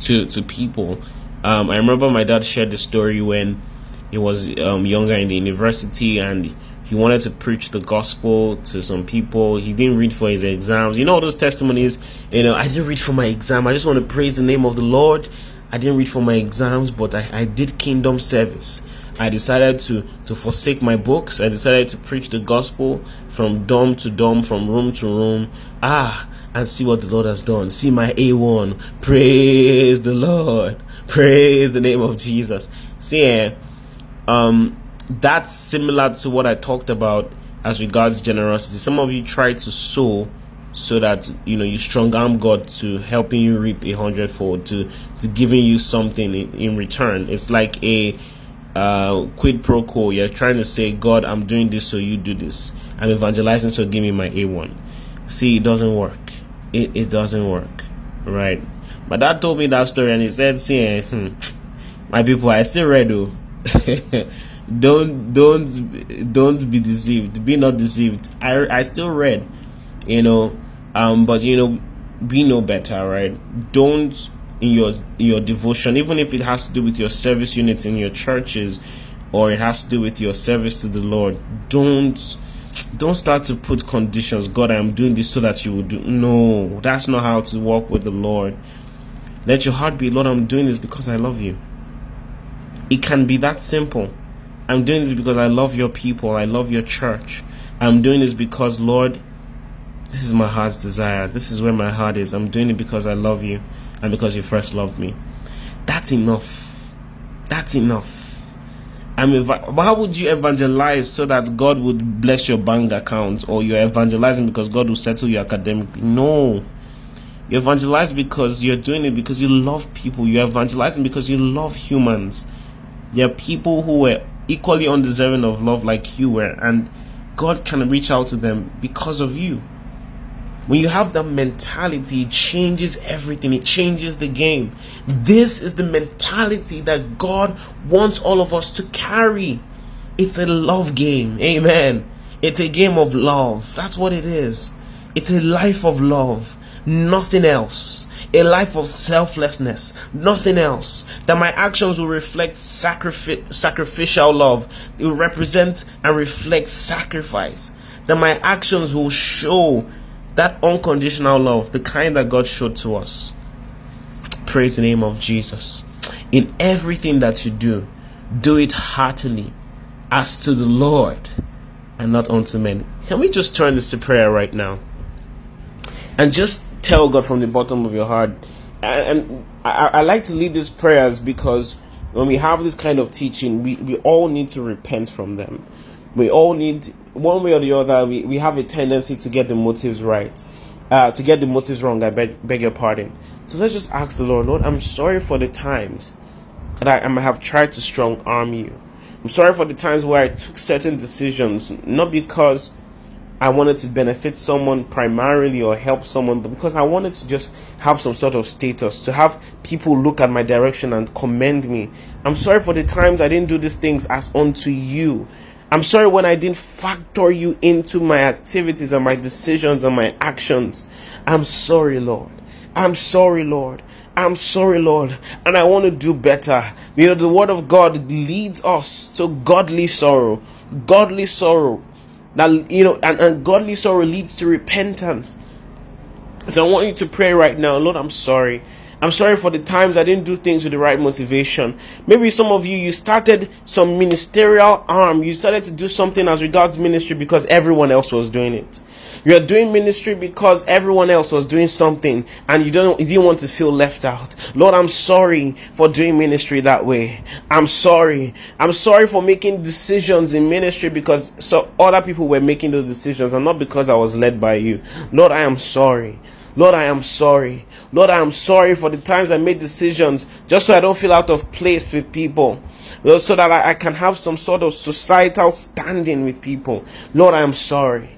to 0.00 0.26
to 0.26 0.42
people. 0.42 1.00
Um, 1.44 1.70
I 1.70 1.76
remember 1.76 2.10
my 2.10 2.24
dad 2.24 2.44
shared 2.44 2.70
the 2.70 2.78
story 2.78 3.20
when 3.20 3.62
he 4.10 4.18
was 4.18 4.58
um, 4.58 4.84
younger 4.84 5.14
in 5.14 5.28
the 5.28 5.36
university 5.36 6.18
and 6.18 6.54
he 6.84 6.94
wanted 6.96 7.20
to 7.22 7.30
preach 7.30 7.70
the 7.70 7.80
gospel 7.80 8.56
to 8.56 8.82
some 8.82 9.06
people. 9.06 9.56
He 9.56 9.72
didn't 9.72 9.96
read 9.96 10.12
for 10.12 10.28
his 10.28 10.42
exams. 10.42 10.98
You 10.98 11.04
know 11.04 11.20
those 11.20 11.36
testimonies. 11.36 11.98
You 12.32 12.42
know, 12.42 12.54
I 12.54 12.66
didn't 12.66 12.86
read 12.86 12.98
for 12.98 13.12
my 13.12 13.26
exam. 13.26 13.66
I 13.66 13.72
just 13.72 13.86
want 13.86 14.00
to 14.00 14.12
praise 14.12 14.36
the 14.36 14.42
name 14.42 14.66
of 14.66 14.74
the 14.76 14.82
Lord. 14.82 15.28
I 15.72 15.78
didn't 15.78 15.96
read 15.96 16.08
for 16.08 16.20
my 16.20 16.34
exams, 16.34 16.90
but 16.90 17.14
I, 17.14 17.28
I 17.32 17.44
did 17.44 17.78
kingdom 17.78 18.18
service. 18.18 18.82
I 19.18 19.28
decided 19.28 19.78
to 19.80 20.04
to 20.26 20.34
forsake 20.34 20.80
my 20.80 20.96
books. 20.96 21.40
I 21.40 21.48
decided 21.48 21.88
to 21.90 21.96
preach 21.98 22.30
the 22.30 22.38
gospel 22.38 23.02
from 23.28 23.66
dorm 23.66 23.94
to 23.96 24.10
dorm, 24.10 24.42
from 24.42 24.68
room 24.68 24.92
to 24.94 25.06
room. 25.06 25.50
Ah, 25.82 26.28
and 26.54 26.66
see 26.66 26.84
what 26.84 27.02
the 27.02 27.06
Lord 27.06 27.26
has 27.26 27.42
done. 27.42 27.70
See 27.70 27.90
my 27.90 28.12
A1. 28.12 28.80
Praise 29.00 30.02
the 30.02 30.14
Lord. 30.14 30.82
Praise 31.06 31.72
the 31.72 31.80
name 31.80 32.00
of 32.00 32.16
Jesus. 32.16 32.68
See, 32.98 33.22
eh, 33.22 33.54
um, 34.26 34.80
that's 35.08 35.54
similar 35.54 36.14
to 36.14 36.30
what 36.30 36.46
I 36.46 36.54
talked 36.54 36.90
about 36.90 37.30
as 37.62 37.80
regards 37.80 38.22
generosity. 38.22 38.78
Some 38.78 38.98
of 38.98 39.12
you 39.12 39.22
try 39.22 39.52
to 39.52 39.70
sow 39.70 40.28
so 40.72 41.00
that 41.00 41.32
you 41.44 41.56
know 41.56 41.64
you 41.64 41.78
strong 41.78 42.14
arm 42.14 42.38
God 42.38 42.68
to 42.68 42.98
helping 42.98 43.40
you 43.40 43.58
reap 43.58 43.84
a 43.84 43.92
hundredfold, 43.92 44.66
to 44.66 44.88
to 45.18 45.28
giving 45.28 45.64
you 45.64 45.78
something 45.78 46.34
in, 46.34 46.54
in 46.54 46.76
return. 46.76 47.28
It's 47.28 47.50
like 47.50 47.82
a 47.82 48.16
uh, 48.74 49.26
quid 49.36 49.62
pro 49.62 49.82
quo. 49.82 50.10
You're 50.10 50.28
trying 50.28 50.56
to 50.56 50.64
say, 50.64 50.92
God, 50.92 51.24
I'm 51.24 51.46
doing 51.46 51.70
this, 51.70 51.86
so 51.86 51.96
you 51.96 52.16
do 52.16 52.34
this. 52.34 52.72
I'm 52.98 53.10
evangelizing, 53.10 53.70
so 53.70 53.84
give 53.84 54.02
me 54.02 54.10
my 54.10 54.30
A1. 54.30 54.74
See, 55.26 55.56
it 55.56 55.62
doesn't 55.62 55.94
work. 55.94 56.18
It 56.72 56.90
it 56.94 57.10
doesn't 57.10 57.48
work, 57.48 57.84
right? 58.24 58.62
My 59.08 59.16
dad 59.16 59.42
told 59.42 59.58
me 59.58 59.66
that 59.68 59.88
story, 59.88 60.12
and 60.12 60.22
he 60.22 60.30
said, 60.30 60.60
"See, 60.60 60.78
eh, 60.78 61.02
hmm, 61.02 61.28
my 62.10 62.22
people, 62.22 62.50
I 62.50 62.62
still 62.62 62.86
read 62.86 63.08
though." 63.08 63.32
don't 64.78 65.32
don't 65.32 66.32
don't 66.32 66.70
be 66.70 66.78
deceived 66.78 67.44
be 67.44 67.56
not 67.56 67.76
deceived 67.76 68.34
i 68.40 68.78
i 68.78 68.82
still 68.82 69.10
read 69.10 69.46
you 70.10 70.22
know 70.22 70.56
um 70.94 71.24
but 71.26 71.40
you 71.42 71.56
know 71.56 71.80
be 72.26 72.44
no 72.44 72.60
better 72.60 73.08
right? 73.08 73.72
Don't 73.72 74.30
in 74.60 74.72
your 74.72 74.92
your 75.18 75.40
devotion 75.40 75.96
even 75.96 76.18
if 76.18 76.34
it 76.34 76.40
has 76.40 76.66
to 76.66 76.72
do 76.72 76.82
with 76.82 76.98
your 76.98 77.08
service 77.08 77.56
units 77.56 77.86
in 77.86 77.96
your 77.96 78.10
churches 78.10 78.80
or 79.32 79.50
it 79.50 79.58
has 79.58 79.84
to 79.84 79.88
do 79.88 80.00
with 80.00 80.20
your 80.20 80.34
service 80.34 80.82
to 80.82 80.88
the 80.88 81.00
lord 81.00 81.38
don't 81.70 82.36
don't 82.98 83.14
start 83.14 83.42
to 83.42 83.54
put 83.54 83.86
conditions 83.86 84.48
god 84.48 84.70
i'm 84.70 84.92
doing 84.92 85.14
this 85.14 85.30
so 85.30 85.40
that 85.40 85.64
you 85.64 85.72
will 85.72 85.82
do. 85.82 85.98
No 86.00 86.78
that's 86.80 87.08
not 87.08 87.22
how 87.22 87.40
to 87.40 87.58
walk 87.58 87.88
with 87.88 88.04
the 88.04 88.10
lord. 88.10 88.54
Let 89.46 89.64
your 89.64 89.72
heart 89.72 89.96
be 89.96 90.10
lord 90.10 90.26
i'm 90.26 90.46
doing 90.46 90.66
this 90.66 90.76
because 90.78 91.08
i 91.08 91.16
love 91.16 91.40
you. 91.40 91.56
It 92.90 93.02
can 93.02 93.24
be 93.24 93.36
that 93.38 93.60
simple. 93.60 94.10
I'm 94.68 94.84
doing 94.84 95.02
this 95.02 95.12
because 95.12 95.36
I 95.36 95.46
love 95.46 95.76
your 95.76 95.88
people. 95.88 96.30
I 96.30 96.44
love 96.44 96.72
your 96.72 96.82
church. 96.82 97.42
I'm 97.80 98.02
doing 98.02 98.20
this 98.20 98.34
because, 98.34 98.80
Lord, 98.80 99.20
this 100.10 100.22
is 100.22 100.34
my 100.34 100.48
heart's 100.48 100.82
desire. 100.82 101.28
This 101.28 101.50
is 101.50 101.62
where 101.62 101.72
my 101.72 101.90
heart 101.90 102.16
is. 102.16 102.32
I'm 102.32 102.50
doing 102.50 102.70
it 102.70 102.76
because 102.76 103.06
I 103.06 103.14
love 103.14 103.42
you 103.44 103.60
and 104.02 104.10
because 104.10 104.34
you 104.34 104.42
first 104.42 104.74
loved 104.74 104.98
me. 104.98 105.14
That's 105.86 106.12
enough. 106.12 106.92
That's 107.48 107.74
enough. 107.74 108.30
I 109.16 109.26
mean, 109.26 109.44
how 109.44 109.94
would 109.96 110.16
you 110.16 110.32
evangelize 110.32 111.12
so 111.12 111.26
that 111.26 111.56
God 111.56 111.78
would 111.80 112.20
bless 112.20 112.48
your 112.48 112.58
bank 112.58 112.90
account 112.92 113.48
or 113.48 113.62
you're 113.62 113.82
evangelizing 113.82 114.46
because 114.46 114.68
God 114.68 114.88
will 114.88 114.96
settle 114.96 115.28
you 115.28 115.38
academically? 115.38 116.02
No. 116.02 116.64
You 117.48 117.58
evangelize 117.58 118.12
because 118.12 118.64
you're 118.64 118.76
doing 118.76 119.04
it 119.04 119.14
because 119.14 119.40
you 119.40 119.48
love 119.48 119.92
people. 119.92 120.26
You're 120.26 120.46
evangelizing 120.46 121.02
because 121.02 121.28
you 121.28 121.36
love 121.36 121.76
humans. 121.76 122.46
There 123.12 123.26
are 123.26 123.34
people 123.34 123.82
who 123.82 123.98
were 123.98 124.24
equally 124.48 124.86
undeserving 124.86 125.44
of 125.44 125.62
love 125.62 125.84
like 125.84 126.18
you 126.18 126.30
were, 126.30 126.52
and 126.62 126.88
God 127.36 127.64
can 127.64 127.88
reach 127.88 128.10
out 128.10 128.28
to 128.28 128.36
them 128.36 128.72
because 128.80 129.20
of 129.20 129.36
you. 129.36 129.60
When 130.70 130.78
you 130.78 130.86
have 130.86 131.14
that 131.14 131.24
mentality, 131.24 132.22
it 132.22 132.30
changes 132.30 132.96
everything, 132.98 133.52
it 133.52 133.64
changes 133.64 134.18
the 134.18 134.28
game. 134.28 134.76
This 135.04 135.60
is 135.60 135.74
the 135.74 135.82
mentality 135.82 136.80
that 136.82 137.18
God 137.18 137.58
wants 137.88 138.20
all 138.20 138.40
of 138.40 138.54
us 138.54 138.70
to 138.76 138.84
carry. 138.84 139.58
It's 140.16 140.38
a 140.38 140.46
love 140.46 140.94
game. 140.94 141.40
Amen. 141.40 142.08
It's 142.40 142.60
a 142.60 142.68
game 142.68 142.98
of 142.98 143.16
love. 143.16 143.74
That's 143.74 143.98
what 143.98 144.12
it 144.12 144.24
is. 144.24 144.72
It's 145.16 145.32
a 145.32 145.40
life 145.40 145.84
of 145.84 146.00
love, 146.00 146.56
nothing 146.86 147.44
else 147.44 148.06
a 148.32 148.44
life 148.44 148.76
of 148.76 148.86
selflessness, 148.86 149.92
nothing 150.12 150.56
else. 150.56 151.04
That 151.26 151.36
my 151.36 151.50
actions 151.50 151.98
will 151.98 152.06
reflect 152.06 152.54
sacrific- 152.54 153.52
sacrificial 153.52 154.32
love, 154.32 154.72
it 154.98 155.04
will 155.04 155.16
represent 155.16 155.84
and 156.04 156.16
reflect 156.16 156.68
sacrifice. 156.68 157.72
That 158.06 158.16
my 158.16 158.38
actions 158.38 158.94
will 158.94 159.10
show 159.10 159.84
that 160.40 160.56
unconditional 160.64 161.38
love, 161.38 161.70
the 161.72 161.78
kind 161.78 162.16
that 162.16 162.30
God 162.30 162.46
showed 162.46 162.74
to 162.76 162.94
us. 162.94 163.34
Praise 164.46 164.76
the 164.76 164.80
name 164.80 165.02
of 165.04 165.20
Jesus. 165.20 165.84
In 166.32 166.54
everything 166.58 167.20
that 167.20 167.44
you 167.44 167.50
do, 167.50 167.86
do 168.40 168.56
it 168.56 168.72
heartily 168.72 169.52
as 170.10 170.42
to 170.44 170.54
the 170.54 170.64
Lord 170.64 171.28
and 171.98 172.10
not 172.10 172.30
unto 172.30 172.58
men. 172.58 172.86
Can 173.06 173.20
we 173.20 173.28
just 173.28 173.54
turn 173.54 173.74
this 173.74 173.90
to 173.90 173.98
prayer 173.98 174.30
right 174.30 174.50
now? 174.54 174.78
And 176.16 176.32
just 176.32 176.64
tell 176.80 177.10
God 177.10 177.26
from 177.26 177.40
the 177.40 177.46
bottom 177.46 177.84
of 177.84 177.92
your 177.92 178.06
heart. 178.06 178.30
And, 178.80 179.44
I, 179.62 180.00
like 180.00 180.24
to 180.24 180.34
lead 180.34 180.54
these 180.54 180.70
prayers 180.70 181.20
because 181.20 181.74
when 182.12 182.26
we 182.26 182.38
have 182.38 182.64
this 182.64 182.74
kind 182.74 182.98
of 182.98 183.10
teaching, 183.10 183.62
we, 183.62 183.76
we 183.76 183.98
all 183.98 184.28
need 184.28 184.48
to 184.50 184.62
repent 184.62 185.10
from 185.10 185.36
them. 185.36 185.66
We 186.16 186.30
all 186.30 186.54
need, 186.54 186.94
one 187.14 187.42
way 187.42 187.52
or 187.52 187.60
the 187.60 187.72
other, 187.72 188.06
we, 188.06 188.24
we 188.24 188.38
have 188.38 188.58
a 188.58 188.62
tendency 188.62 189.16
to 189.16 189.28
get 189.28 189.48
the 189.48 189.54
motives 189.54 190.02
right. 190.02 190.44
Uh, 190.90 191.10
to 191.12 191.22
get 191.22 191.40
the 191.40 191.46
motives 191.46 191.82
wrong, 191.82 192.02
I 192.02 192.10
beg, 192.10 192.46
beg 192.46 192.62
your 192.62 192.70
pardon. 192.72 193.16
So 193.46 193.58
let's 193.58 193.72
just 193.72 193.92
ask 193.92 194.18
the 194.18 194.24
Lord, 194.24 194.46
Lord, 194.46 194.62
I'm 194.62 194.80
sorry 194.80 195.20
for 195.20 195.38
the 195.38 195.48
times 195.48 196.14
that 196.78 196.88
I, 196.88 197.04
I 197.04 197.20
have 197.20 197.40
tried 197.40 197.72
to 197.72 197.80
strong 197.80 198.20
arm 198.26 198.52
you. 198.52 198.72
I'm 199.22 199.28
sorry 199.28 199.52
for 199.52 199.64
the 199.64 199.74
times 199.74 200.04
where 200.04 200.22
I 200.22 200.28
took 200.28 200.56
certain 200.58 200.96
decisions, 200.96 201.70
not 201.84 202.10
because 202.10 202.72
I 203.40 203.48
wanted 203.48 203.78
to 203.78 203.86
benefit 203.86 204.36
someone 204.36 204.84
primarily 204.84 205.62
or 205.62 205.76
help 205.76 206.04
someone, 206.04 206.40
but 206.40 206.50
because 206.50 206.74
I 206.74 206.82
wanted 206.82 207.14
to 207.14 207.26
just 207.26 207.54
have 207.78 208.00
some 208.00 208.12
sort 208.12 208.34
of 208.34 208.46
status, 208.46 209.04
to 209.06 209.12
have 209.12 209.42
people 209.62 209.98
look 209.98 210.20
at 210.20 210.28
my 210.28 210.42
direction 210.42 210.92
and 210.92 211.14
commend 211.14 211.68
me. 211.68 211.90
I'm 212.24 212.34
sorry 212.34 212.60
for 212.60 212.74
the 212.74 212.84
times 212.84 213.20
I 213.20 213.28
didn't 213.28 213.48
do 213.48 213.56
these 213.56 213.76
things 213.76 214.06
as 214.06 214.34
unto 214.34 214.70
you. 214.70 215.26
I'm 215.70 215.82
sorry 215.84 216.08
when 216.08 216.24
I 216.24 216.34
didn't 216.34 216.56
factor 216.56 217.30
you 217.30 217.56
into 217.62 218.00
my 218.00 218.18
activities 218.18 218.92
and 218.92 219.04
my 219.04 219.14
decisions 219.14 219.84
and 219.84 219.94
my 219.94 220.16
actions. 220.20 220.86
I'm 221.26 221.44
sorry, 221.44 222.00
Lord. 222.00 222.30
I'm 222.74 222.94
sorry, 222.94 223.44
Lord. 223.44 223.82
I'm 224.16 224.36
sorry, 224.36 224.80
Lord, 224.80 225.16
and 225.46 225.56
I 225.56 225.62
want 225.64 225.84
to 225.84 225.90
do 225.90 226.12
better. 226.12 226.72
You 226.96 227.06
know, 227.06 227.14
the 227.14 227.28
Word 227.28 227.48
of 227.48 227.68
God 227.68 228.08
leads 228.08 228.62
us 228.64 229.08
to 229.16 229.28
godly 229.28 229.86
sorrow, 229.86 230.42
godly 230.86 231.26
sorrow, 231.26 231.82
that 232.34 232.70
you 232.70 232.84
know, 232.84 232.98
and, 233.02 233.20
and 233.20 233.44
godly 233.44 233.76
sorrow 233.76 234.04
leads 234.04 234.36
to 234.36 234.46
repentance. 234.46 235.38
So 236.48 236.66
I 236.66 236.70
want 236.70 236.88
you 236.88 236.94
to 236.94 237.06
pray 237.06 237.32
right 237.32 237.58
now, 237.58 237.76
Lord. 237.76 237.96
I'm 237.96 238.10
sorry. 238.10 238.62
I'm 239.02 239.12
sorry 239.12 239.36
for 239.36 239.50
the 239.50 239.58
times 239.58 239.96
I 239.96 240.04
didn't 240.04 240.24
do 240.24 240.36
things 240.36 240.62
with 240.62 240.72
the 240.72 240.78
right 240.78 241.00
motivation. 241.00 241.78
Maybe 242.06 242.28
some 242.30 242.52
of 242.52 242.66
you, 242.66 242.76
you 242.76 242.92
started 242.92 243.48
some 243.64 243.98
ministerial 243.98 244.84
arm. 244.88 245.22
You 245.22 245.34
started 245.34 245.64
to 245.64 245.70
do 245.70 245.88
something 245.88 246.28
as 246.28 246.42
regards 246.42 246.78
ministry 246.78 247.16
because 247.16 247.46
everyone 247.46 247.90
else 247.90 248.12
was 248.12 248.28
doing 248.28 248.52
it. 248.52 248.80
You 249.24 249.36
are 249.36 249.46
doing 249.46 249.72
ministry 249.72 250.14
because 250.14 250.64
everyone 250.66 251.10
else 251.10 251.30
was 251.30 251.44
doing 251.44 251.68
something 251.68 252.24
and 252.48 252.64
you 252.64 252.70
don't 252.70 252.98
you 252.98 253.06
didn't 253.06 253.24
want 253.24 253.40
to 253.40 253.48
feel 253.48 253.70
left 253.70 254.06
out. 254.06 254.34
Lord, 254.56 254.74
I'm 254.74 254.88
sorry 254.88 255.52
for 255.74 255.88
doing 255.88 256.18
ministry 256.18 256.60
that 256.60 256.86
way. 256.86 257.22
I'm 257.50 257.66
sorry. 257.66 258.34
I'm 258.58 258.72
sorry 258.72 259.06
for 259.06 259.22
making 259.22 259.62
decisions 259.62 260.32
in 260.32 260.48
ministry 260.48 260.88
because 260.88 261.32
so 261.38 261.70
other 261.78 262.00
people 262.00 262.28
were 262.28 262.40
making 262.40 262.70
those 262.70 262.86
decisions 262.86 263.34
and 263.34 263.44
not 263.44 263.58
because 263.58 263.90
I 263.90 263.94
was 263.94 264.16
led 264.16 264.40
by 264.40 264.54
you. 264.54 264.80
Lord, 265.12 265.32
I 265.32 265.40
am 265.42 265.58
sorry. 265.58 266.18
Lord, 266.56 266.74
I 266.74 266.84
am 266.84 267.02
sorry. 267.02 267.66
Lord, 267.92 268.10
I 268.10 268.20
am 268.20 268.30
sorry 268.30 268.76
for 268.76 268.88
the 268.88 268.96
times 268.96 269.30
I 269.30 269.38
made 269.38 269.58
decisions 269.58 270.26
just 270.46 270.66
so 270.66 270.74
I 270.74 270.80
don't 270.80 270.96
feel 270.96 271.12
out 271.12 271.28
of 271.28 271.50
place 271.50 271.92
with 271.92 272.12
people. 272.12 272.62
Lord, 273.02 273.20
so 273.20 273.34
that 273.34 273.50
I, 273.50 273.70
I 273.70 273.74
can 273.74 273.94
have 273.94 274.18
some 274.18 274.36
sort 274.36 274.62
of 274.62 274.74
societal 274.74 275.50
standing 275.50 276.24
with 276.24 276.40
people. 276.40 276.84
Lord, 277.14 277.34
I 277.34 277.42
am 277.42 277.54
sorry. 277.54 278.10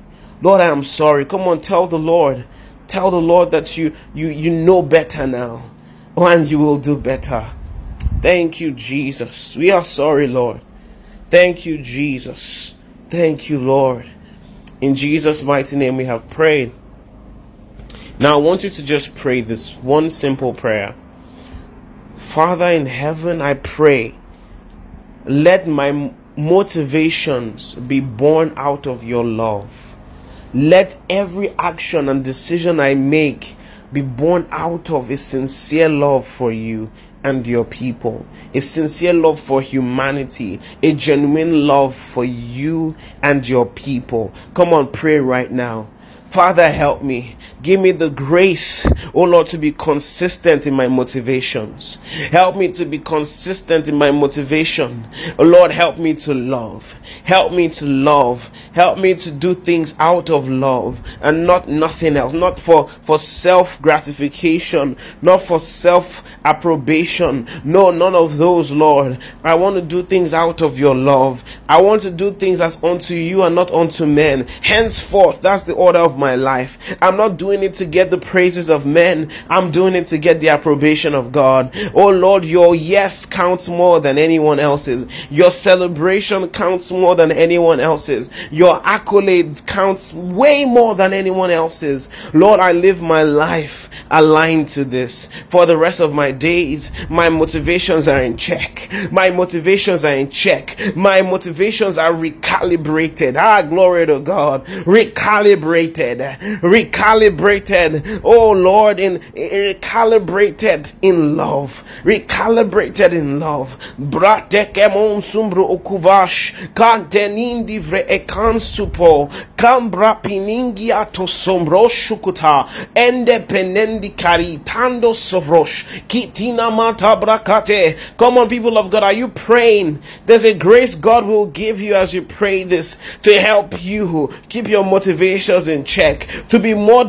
Lord, 0.42 0.60
I 0.60 0.66
am 0.66 0.82
sorry. 0.82 1.24
Come 1.24 1.42
on, 1.42 1.60
tell 1.60 1.86
the 1.86 1.98
Lord. 1.98 2.44
Tell 2.88 3.10
the 3.10 3.20
Lord 3.20 3.52
that 3.52 3.78
you 3.78 3.94
you 4.12 4.28
you 4.28 4.50
know 4.50 4.82
better 4.82 5.26
now. 5.26 5.70
Oh, 6.16 6.26
and 6.26 6.50
you 6.50 6.58
will 6.58 6.78
do 6.78 6.96
better. 6.96 7.48
Thank 8.20 8.60
you, 8.60 8.72
Jesus. 8.72 9.56
We 9.56 9.70
are 9.70 9.84
sorry, 9.84 10.28
Lord. 10.28 10.60
Thank 11.30 11.64
you, 11.64 11.78
Jesus. 11.78 12.74
Thank 13.08 13.48
you, 13.48 13.58
Lord. 13.58 14.04
In 14.82 14.94
Jesus' 14.94 15.42
mighty 15.42 15.76
name 15.76 15.96
we 15.96 16.04
have 16.04 16.28
prayed. 16.28 16.72
Now 18.22 18.34
I 18.34 18.40
want 18.40 18.62
you 18.62 18.70
to 18.70 18.84
just 18.84 19.16
pray 19.16 19.40
this 19.40 19.74
one 19.74 20.08
simple 20.08 20.54
prayer. 20.54 20.94
Father 22.14 22.66
in 22.66 22.86
heaven, 22.86 23.42
I 23.42 23.54
pray, 23.54 24.14
let 25.24 25.66
my 25.66 26.12
motivations 26.36 27.74
be 27.74 27.98
born 27.98 28.52
out 28.56 28.86
of 28.86 29.02
your 29.02 29.24
love. 29.24 29.96
Let 30.54 30.96
every 31.10 31.48
action 31.58 32.08
and 32.08 32.24
decision 32.24 32.78
I 32.78 32.94
make 32.94 33.56
be 33.92 34.02
born 34.02 34.46
out 34.52 34.88
of 34.92 35.10
a 35.10 35.16
sincere 35.16 35.88
love 35.88 36.24
for 36.24 36.52
you 36.52 36.92
and 37.24 37.44
your 37.44 37.64
people, 37.64 38.24
a 38.54 38.60
sincere 38.60 39.14
love 39.14 39.40
for 39.40 39.60
humanity, 39.60 40.60
a 40.80 40.94
genuine 40.94 41.66
love 41.66 41.96
for 41.96 42.24
you 42.24 42.94
and 43.20 43.48
your 43.48 43.66
people. 43.66 44.32
Come 44.54 44.72
on, 44.72 44.92
pray 44.92 45.18
right 45.18 45.50
now. 45.50 45.88
Father, 46.32 46.70
help 46.72 47.02
me. 47.02 47.36
Give 47.62 47.78
me 47.78 47.92
the 47.92 48.10
grace, 48.10 48.84
oh 49.14 49.22
Lord, 49.22 49.46
to 49.48 49.58
be 49.58 49.70
consistent 49.70 50.66
in 50.66 50.74
my 50.74 50.88
motivations. 50.88 51.94
Help 52.32 52.56
me 52.56 52.72
to 52.72 52.84
be 52.84 52.98
consistent 52.98 53.86
in 53.86 53.94
my 53.94 54.10
motivation. 54.10 55.06
Oh 55.38 55.44
Lord, 55.44 55.70
help 55.70 55.96
me 55.96 56.14
to 56.14 56.34
love. 56.34 56.96
Help 57.22 57.52
me 57.52 57.68
to 57.68 57.86
love. 57.86 58.50
Help 58.72 58.98
me 58.98 59.14
to 59.14 59.30
do 59.30 59.54
things 59.54 59.94
out 60.00 60.28
of 60.28 60.48
love 60.48 61.02
and 61.20 61.46
not 61.46 61.68
nothing 61.68 62.16
else. 62.16 62.32
Not 62.32 62.58
for, 62.58 62.88
for 63.04 63.16
self 63.16 63.80
gratification, 63.80 64.96
not 65.20 65.40
for 65.40 65.60
self 65.60 66.24
approbation. 66.44 67.46
No, 67.62 67.92
none 67.92 68.16
of 68.16 68.38
those, 68.38 68.72
Lord. 68.72 69.18
I 69.44 69.54
want 69.54 69.76
to 69.76 69.82
do 69.82 70.02
things 70.02 70.34
out 70.34 70.62
of 70.62 70.80
your 70.80 70.96
love. 70.96 71.44
I 71.68 71.80
want 71.80 72.02
to 72.02 72.10
do 72.10 72.32
things 72.32 72.60
as 72.60 72.82
unto 72.82 73.14
you 73.14 73.44
and 73.44 73.54
not 73.54 73.70
unto 73.70 74.04
men. 74.04 74.48
Henceforth, 74.62 75.42
that's 75.42 75.62
the 75.62 75.74
order 75.74 76.00
of 76.00 76.18
my 76.18 76.34
life. 76.34 76.76
I'm 77.00 77.16
not 77.16 77.36
doing 77.36 77.51
it 77.60 77.74
to 77.74 77.86
get 77.86 78.10
the 78.10 78.18
praises 78.18 78.70
of 78.70 78.86
men. 78.86 79.32
I'm 79.50 79.72
doing 79.72 79.96
it 79.96 80.06
to 80.06 80.18
get 80.18 80.40
the 80.40 80.50
approbation 80.50 81.14
of 81.14 81.32
God. 81.32 81.74
Oh 81.92 82.10
Lord, 82.10 82.44
your 82.44 82.74
yes 82.74 83.26
counts 83.26 83.68
more 83.68 84.00
than 84.00 84.18
anyone 84.18 84.60
else's. 84.60 85.06
Your 85.28 85.50
celebration 85.50 86.48
counts 86.50 86.92
more 86.92 87.16
than 87.16 87.32
anyone 87.32 87.80
else's. 87.80 88.30
Your 88.52 88.80
accolades 88.82 89.66
counts 89.66 90.14
way 90.14 90.64
more 90.64 90.94
than 90.94 91.12
anyone 91.12 91.50
else's. 91.50 92.08
Lord, 92.32 92.60
I 92.60 92.70
live 92.70 93.02
my 93.02 93.24
life 93.24 93.90
aligned 94.10 94.68
to 94.68 94.84
this. 94.84 95.28
For 95.48 95.66
the 95.66 95.76
rest 95.76 95.98
of 96.00 96.14
my 96.14 96.30
days, 96.30 96.92
my 97.10 97.28
motivations 97.28 98.06
are 98.06 98.22
in 98.22 98.36
check. 98.36 98.88
My 99.10 99.30
motivations 99.30 100.04
are 100.04 100.14
in 100.14 100.30
check. 100.30 100.78
My 100.94 101.22
motivations 101.22 101.98
are 101.98 102.12
recalibrated. 102.12 103.36
Ah, 103.36 103.62
glory 103.62 104.06
to 104.06 104.20
God. 104.20 104.64
Recalibrated 104.66 105.72
recalibrated, 106.12 107.41
oh 108.24 108.52
Lord, 108.52 109.00
in, 109.00 109.18
recalibrated 109.18 110.92
in 111.02 111.36
love, 111.36 111.84
recalibrated 112.04 113.12
in 113.12 113.40
love. 113.40 113.76
Bratekemon 113.98 115.20
sumbru 115.22 115.68
okuvash, 115.68 116.54
kantenindi 116.74 117.78
vre 117.80 118.04
ekansupo, 118.08 119.30
kambra 119.56 120.14
piningi 120.22 120.90
ato 120.90 121.26
sombro 121.26 121.88
shukuta, 121.88 122.68
penendi 122.94 124.16
kari 124.16 124.60
tando 124.64 125.12
sovrosh, 125.12 125.84
kitina 126.08 126.70
mata 126.74 127.16
brakate. 127.16 127.96
Come 128.16 128.38
on, 128.38 128.48
people 128.48 128.78
of 128.78 128.90
God, 128.90 129.02
are 129.02 129.12
you 129.12 129.28
praying? 129.28 130.02
There's 130.26 130.44
a 130.44 130.54
grace 130.54 130.94
God 130.94 131.26
will 131.26 131.46
give 131.46 131.80
you 131.80 131.94
as 131.94 132.14
you 132.14 132.22
pray 132.22 132.64
this 132.64 132.98
to 133.22 133.40
help 133.40 133.82
you. 133.82 134.30
Keep 134.48 134.68
your 134.68 134.84
motivations 134.84 135.68
in 135.68 135.84
check. 135.84 136.26
To 136.48 136.58
be 136.58 136.74
more 136.74 137.04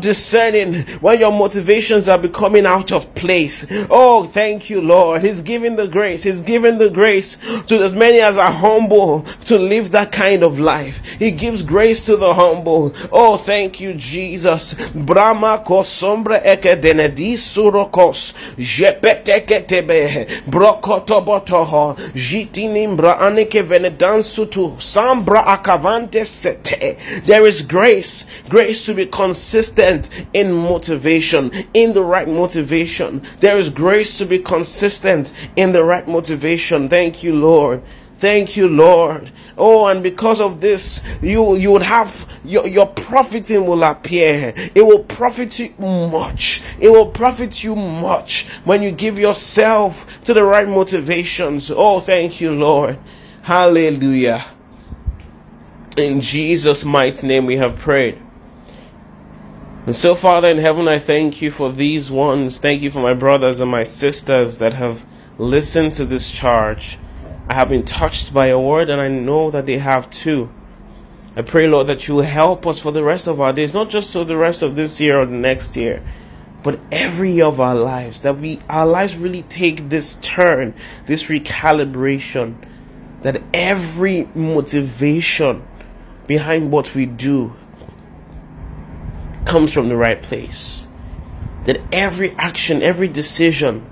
when 1.02 1.20
your 1.20 1.32
motivations 1.32 2.08
are 2.08 2.18
becoming 2.18 2.66
out 2.66 2.92
of 2.92 3.14
place. 3.16 3.68
Oh, 3.90 4.24
thank 4.24 4.70
you, 4.70 4.82
Lord. 4.82 5.24
He's 5.24 5.42
giving 5.42 5.76
the 5.76 5.88
grace. 5.88 6.24
He's 6.24 6.42
giving 6.42 6.78
the 6.78 6.90
grace 6.90 7.38
to 7.68 7.84
as 7.84 7.94
many 7.94 8.20
as 8.20 8.38
are 8.38 8.52
humble 8.52 9.22
to 9.46 9.58
live 9.58 9.92
that 9.92 10.12
kind 10.12 10.44
of 10.44 10.60
life. 10.60 11.02
He 11.20 11.32
gives 11.32 11.62
grace 11.64 12.06
to 12.06 12.16
the 12.18 12.34
humble. 12.34 12.94
Oh, 13.12 13.38
thank 13.38 13.80
you, 13.80 13.94
Jesus. 13.94 14.74
Brahma 14.94 15.64
kosombra 15.66 16.42
eke 16.46 16.82
denedi 16.82 17.34
surokos. 17.34 18.34
Jepeteketebe. 18.58 20.44
Brokotobotoho. 20.48 21.96
Jitinimbra 22.14 23.20
anike 23.20 23.62
venedansutu. 23.62 24.80
Sambra 24.80 25.44
akavante 25.46 26.26
sete. 26.26 26.98
There 27.26 27.48
is 27.48 27.62
grace. 27.62 28.26
Grace 28.50 28.86
to 28.86 28.94
be 28.94 29.06
consistent 29.06 30.10
in 30.34 30.52
motivation, 30.52 31.52
in 31.74 31.94
the 31.94 32.04
right 32.04 32.28
motivation. 32.28 33.22
There 33.40 33.58
is 33.58 33.70
grace 33.70 34.18
to 34.18 34.26
be 34.26 34.40
consistent 34.40 35.34
in 35.56 35.72
the 35.72 35.84
right 35.84 36.08
motivation. 36.08 36.90
Thank 36.90 37.24
you, 37.24 37.36
Lord. 37.36 37.84
Thank 38.24 38.56
you, 38.56 38.70
Lord. 38.70 39.32
Oh, 39.58 39.88
and 39.88 40.02
because 40.02 40.40
of 40.40 40.62
this, 40.62 41.04
you 41.22 41.58
you 41.58 41.72
would 41.72 41.82
have 41.82 42.26
your, 42.46 42.66
your 42.66 42.88
profiting 42.88 43.66
will 43.66 43.84
appear. 43.84 44.54
It 44.74 44.82
will 44.86 45.04
profit 45.04 45.60
you 45.60 45.74
much. 45.78 46.62
It 46.80 46.90
will 46.90 47.08
profit 47.08 47.66
you 47.66 47.76
much 47.76 48.48
when 48.64 48.82
you 48.82 48.92
give 48.92 49.20
yourself 49.20 50.24
to 50.24 50.34
the 50.34 50.46
right 50.46 50.70
motivations. 50.70 51.70
Oh, 51.70 52.00
thank 52.00 52.40
you, 52.40 52.56
Lord. 52.56 52.98
Hallelujah. 53.42 54.46
In 55.98 56.22
Jesus' 56.22 56.86
mighty 56.86 57.28
name 57.28 57.46
we 57.46 57.58
have 57.58 57.78
prayed. 57.78 58.23
And 59.86 59.94
so, 59.94 60.16
Father 60.16 60.48
in 60.48 60.60
heaven, 60.60 60.88
I 60.88 60.98
thank 60.98 61.42
you 61.42 61.52
for 61.52 61.70
these 61.70 62.10
ones. 62.10 62.58
Thank 62.58 62.82
you 62.82 62.90
for 62.90 63.02
my 63.02 63.14
brothers 63.14 63.60
and 63.60 63.70
my 63.70 63.84
sisters 63.84 64.60
that 64.60 64.74
have 64.76 65.06
listened 65.38 65.92
to 65.94 66.06
this 66.06 66.32
charge. 66.32 66.98
I 67.50 67.56
have 67.56 67.68
been 67.68 67.84
touched 67.84 68.34
by 68.34 68.48
your 68.48 68.66
word, 68.66 68.90
and 68.90 69.02
I 69.02 69.10
know 69.10 69.52
that 69.52 69.66
they 69.66 69.80
have 69.80 70.10
too. 70.10 70.50
I 71.36 71.42
pray, 71.42 71.68
Lord, 71.68 71.88
that 71.88 72.08
you 72.08 72.16
will 72.16 72.24
help 72.24 72.66
us 72.66 72.80
for 72.80 72.94
the 72.94 73.04
rest 73.04 73.28
of 73.28 73.42
our 73.42 73.52
days, 73.52 73.74
not 73.74 73.90
just 73.90 74.14
for 74.14 74.24
the 74.24 74.38
rest 74.38 74.62
of 74.62 74.78
this 74.78 75.02
year 75.02 75.20
or 75.20 75.26
the 75.26 75.34
next 75.34 75.76
year, 75.76 76.02
but 76.64 76.80
every 76.90 77.32
year 77.32 77.46
of 77.46 77.60
our 77.60 77.76
lives, 77.76 78.22
that 78.22 78.38
we 78.38 78.62
our 78.70 78.86
lives 78.86 79.18
really 79.18 79.42
take 79.44 79.90
this 79.90 80.16
turn, 80.22 80.76
this 81.08 81.24
recalibration, 81.24 82.56
that 83.24 83.42
every 83.54 84.30
motivation 84.34 85.68
behind 86.26 86.72
what 86.72 86.96
we 86.96 87.06
do 87.06 87.54
comes 89.46 89.72
from 89.72 89.90
the 89.90 89.96
right 89.96 90.22
place. 90.22 90.88
That 91.66 91.82
every 91.92 92.32
action, 92.32 92.82
every 92.82 93.08
decision 93.08 93.90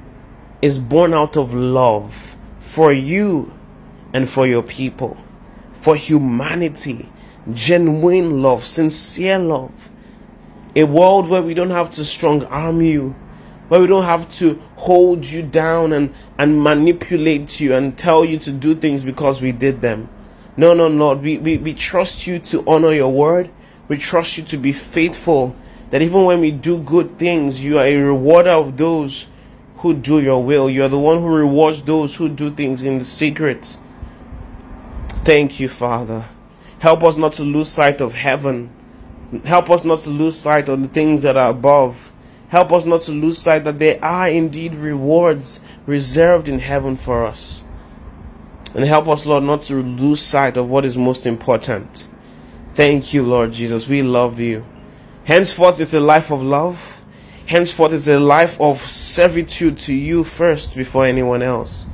is 0.62 0.78
born 0.78 1.14
out 1.14 1.38
of 1.38 1.54
love 1.54 2.36
for 2.60 2.92
you 2.92 3.54
and 4.14 4.30
for 4.30 4.46
your 4.46 4.64
people, 4.64 5.18
for 5.74 5.96
humanity, 5.96 7.10
genuine 7.54 8.42
love, 8.42 8.66
sincere 8.66 9.40
love. 9.40 9.90
A 10.76 10.84
world 10.84 11.28
where 11.28 11.42
we 11.42 11.54
don't 11.54 11.72
have 11.72 11.92
to 11.92 12.06
strong 12.06 12.44
arm 12.46 12.82
you, 12.82 13.16
where 13.68 13.82
we 13.82 13.88
don't 13.88 14.04
have 14.04 14.30
to 14.32 14.62
hold 14.78 15.26
you 15.26 15.42
down 15.42 15.94
and, 15.94 16.14
and 16.38 16.62
manipulate 16.62 17.60
you 17.60 17.74
and 17.74 17.98
tell 17.98 18.24
you 18.24 18.38
to 18.40 18.52
do 18.52 18.76
things 18.76 19.04
because 19.04 19.42
we 19.42 19.52
did 19.52 19.82
them. 19.82 20.10
No, 20.58 20.74
no, 20.74 20.88
Lord. 20.88 21.22
We, 21.22 21.38
we, 21.38 21.58
we 21.58 21.74
trust 21.74 22.28
you 22.28 22.40
to 22.40 22.64
honor 22.68 22.94
your 22.94 23.12
word 23.12 23.50
we 23.92 23.98
trust 23.98 24.38
you 24.38 24.44
to 24.46 24.56
be 24.56 24.72
faithful. 24.72 25.54
That 25.90 26.02
even 26.02 26.24
when 26.24 26.40
we 26.40 26.52
do 26.52 26.82
good 26.82 27.20
things, 27.20 27.62
you 27.62 27.78
are 27.78 27.86
a 27.86 27.98
rewarder 27.98 28.52
of 28.52 28.78
those 28.78 29.28
who 29.80 29.94
do 29.94 30.22
your 30.22 30.42
will. 30.42 30.70
You 30.70 30.86
are 30.86 30.88
the 30.88 30.98
one 30.98 31.20
who 31.20 31.28
rewards 31.28 31.84
those 31.84 32.16
who 32.16 32.30
do 32.30 32.52
things 32.52 32.84
in 32.84 33.00
the 33.00 33.04
secret. 33.04 33.76
Thank 35.26 35.60
you, 35.60 35.68
Father. 35.68 36.24
Help 36.80 37.04
us 37.04 37.18
not 37.18 37.34
to 37.34 37.44
lose 37.44 37.68
sight 37.68 38.00
of 38.00 38.14
heaven. 38.14 38.70
Help 39.44 39.70
us 39.70 39.84
not 39.84 40.00
to 40.00 40.10
lose 40.10 40.38
sight 40.38 40.70
of 40.70 40.82
the 40.82 40.88
things 40.88 41.24
that 41.24 41.36
are 41.36 41.50
above. 41.50 42.14
Help 42.48 42.72
us 42.72 42.86
not 42.86 43.02
to 43.02 43.12
lose 43.12 43.40
sight 43.40 43.66
that 43.66 43.80
there 43.80 44.02
are 44.02 44.30
indeed 44.30 44.74
rewards 44.74 45.60
reserved 45.86 46.48
in 46.48 46.60
heaven 46.60 46.96
for 46.96 47.26
us. 47.26 47.66
And 48.74 48.86
help 48.86 49.10
us, 49.10 49.26
Lord, 49.26 49.44
not 49.44 49.60
to 49.64 49.84
lose 49.84 50.22
sight 50.22 50.56
of 50.56 50.70
what 50.70 50.86
is 50.86 50.96
most 50.96 51.26
important. 51.26 52.08
Thank 52.74 53.14
you, 53.14 53.24
Lord 53.24 53.52
Jesus. 53.52 53.88
We 53.88 54.02
love 54.02 54.40
you. 54.40 54.66
Henceforth 55.26 55.80
is 55.80 55.94
a 55.94 56.00
life 56.00 56.32
of 56.32 56.42
love. 56.42 57.04
Henceforth 57.48 57.92
is 57.92 58.08
a 58.08 58.20
life 58.20 58.60
of 58.62 58.82
servitude 58.82 59.78
to 59.80 59.94
you 59.94 60.24
first 60.24 60.76
before 60.76 61.06
anyone 61.06 61.42
else. 61.42 61.88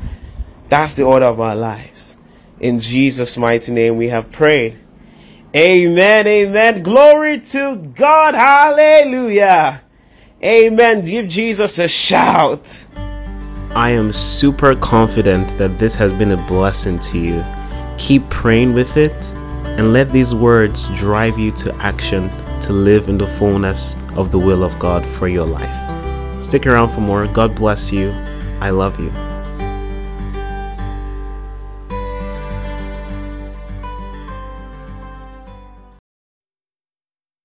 That's 0.70 0.94
the 0.94 1.04
order 1.04 1.26
of 1.26 1.40
our 1.40 1.56
lives. 1.56 2.18
In 2.60 2.80
Jesus' 2.80 3.38
mighty 3.38 3.72
name 3.72 3.98
we 3.98 4.10
have 4.10 4.32
prayed. 4.32 4.78
Amen. 5.56 6.28
Amen. 6.28 6.84
Glory 6.84 7.40
to 7.40 7.78
God. 7.78 8.36
Hallelujah. 8.36 9.82
Amen. 10.44 11.04
Give 11.06 11.28
Jesus 11.28 11.80
a 11.80 11.88
shout. 11.88 12.86
I 13.72 13.90
am 13.92 14.12
super 14.12 14.76
confident 14.76 15.58
that 15.58 15.80
this 15.80 15.96
has 15.96 16.14
been 16.14 16.32
a 16.32 16.48
blessing 16.48 17.00
to 17.00 17.18
you. 17.18 17.44
Keep 17.98 18.30
praying 18.30 18.74
with 18.74 18.98
it 18.98 19.34
and 19.78 19.94
let 19.94 20.12
these 20.12 20.34
words 20.34 20.88
drive 20.96 21.38
you 21.38 21.52
to 21.52 21.74
action 21.76 22.30
to 22.62 22.74
live 22.74 23.10
in 23.10 23.18
the 23.18 23.28
fullness 23.28 23.96
of 24.16 24.32
the 24.32 24.40
will 24.40 24.64
of 24.64 24.78
God 24.80 25.06
for 25.06 25.28
your 25.28 25.46
life. 25.46 26.44
Stick 26.44 26.66
around 26.66 26.90
for 26.90 27.02
more. 27.02 27.28
God 27.28 27.56
bless 27.56 27.92
you. 27.92 28.12
I 28.60 28.72
love 28.72 29.00
you. 29.00 29.12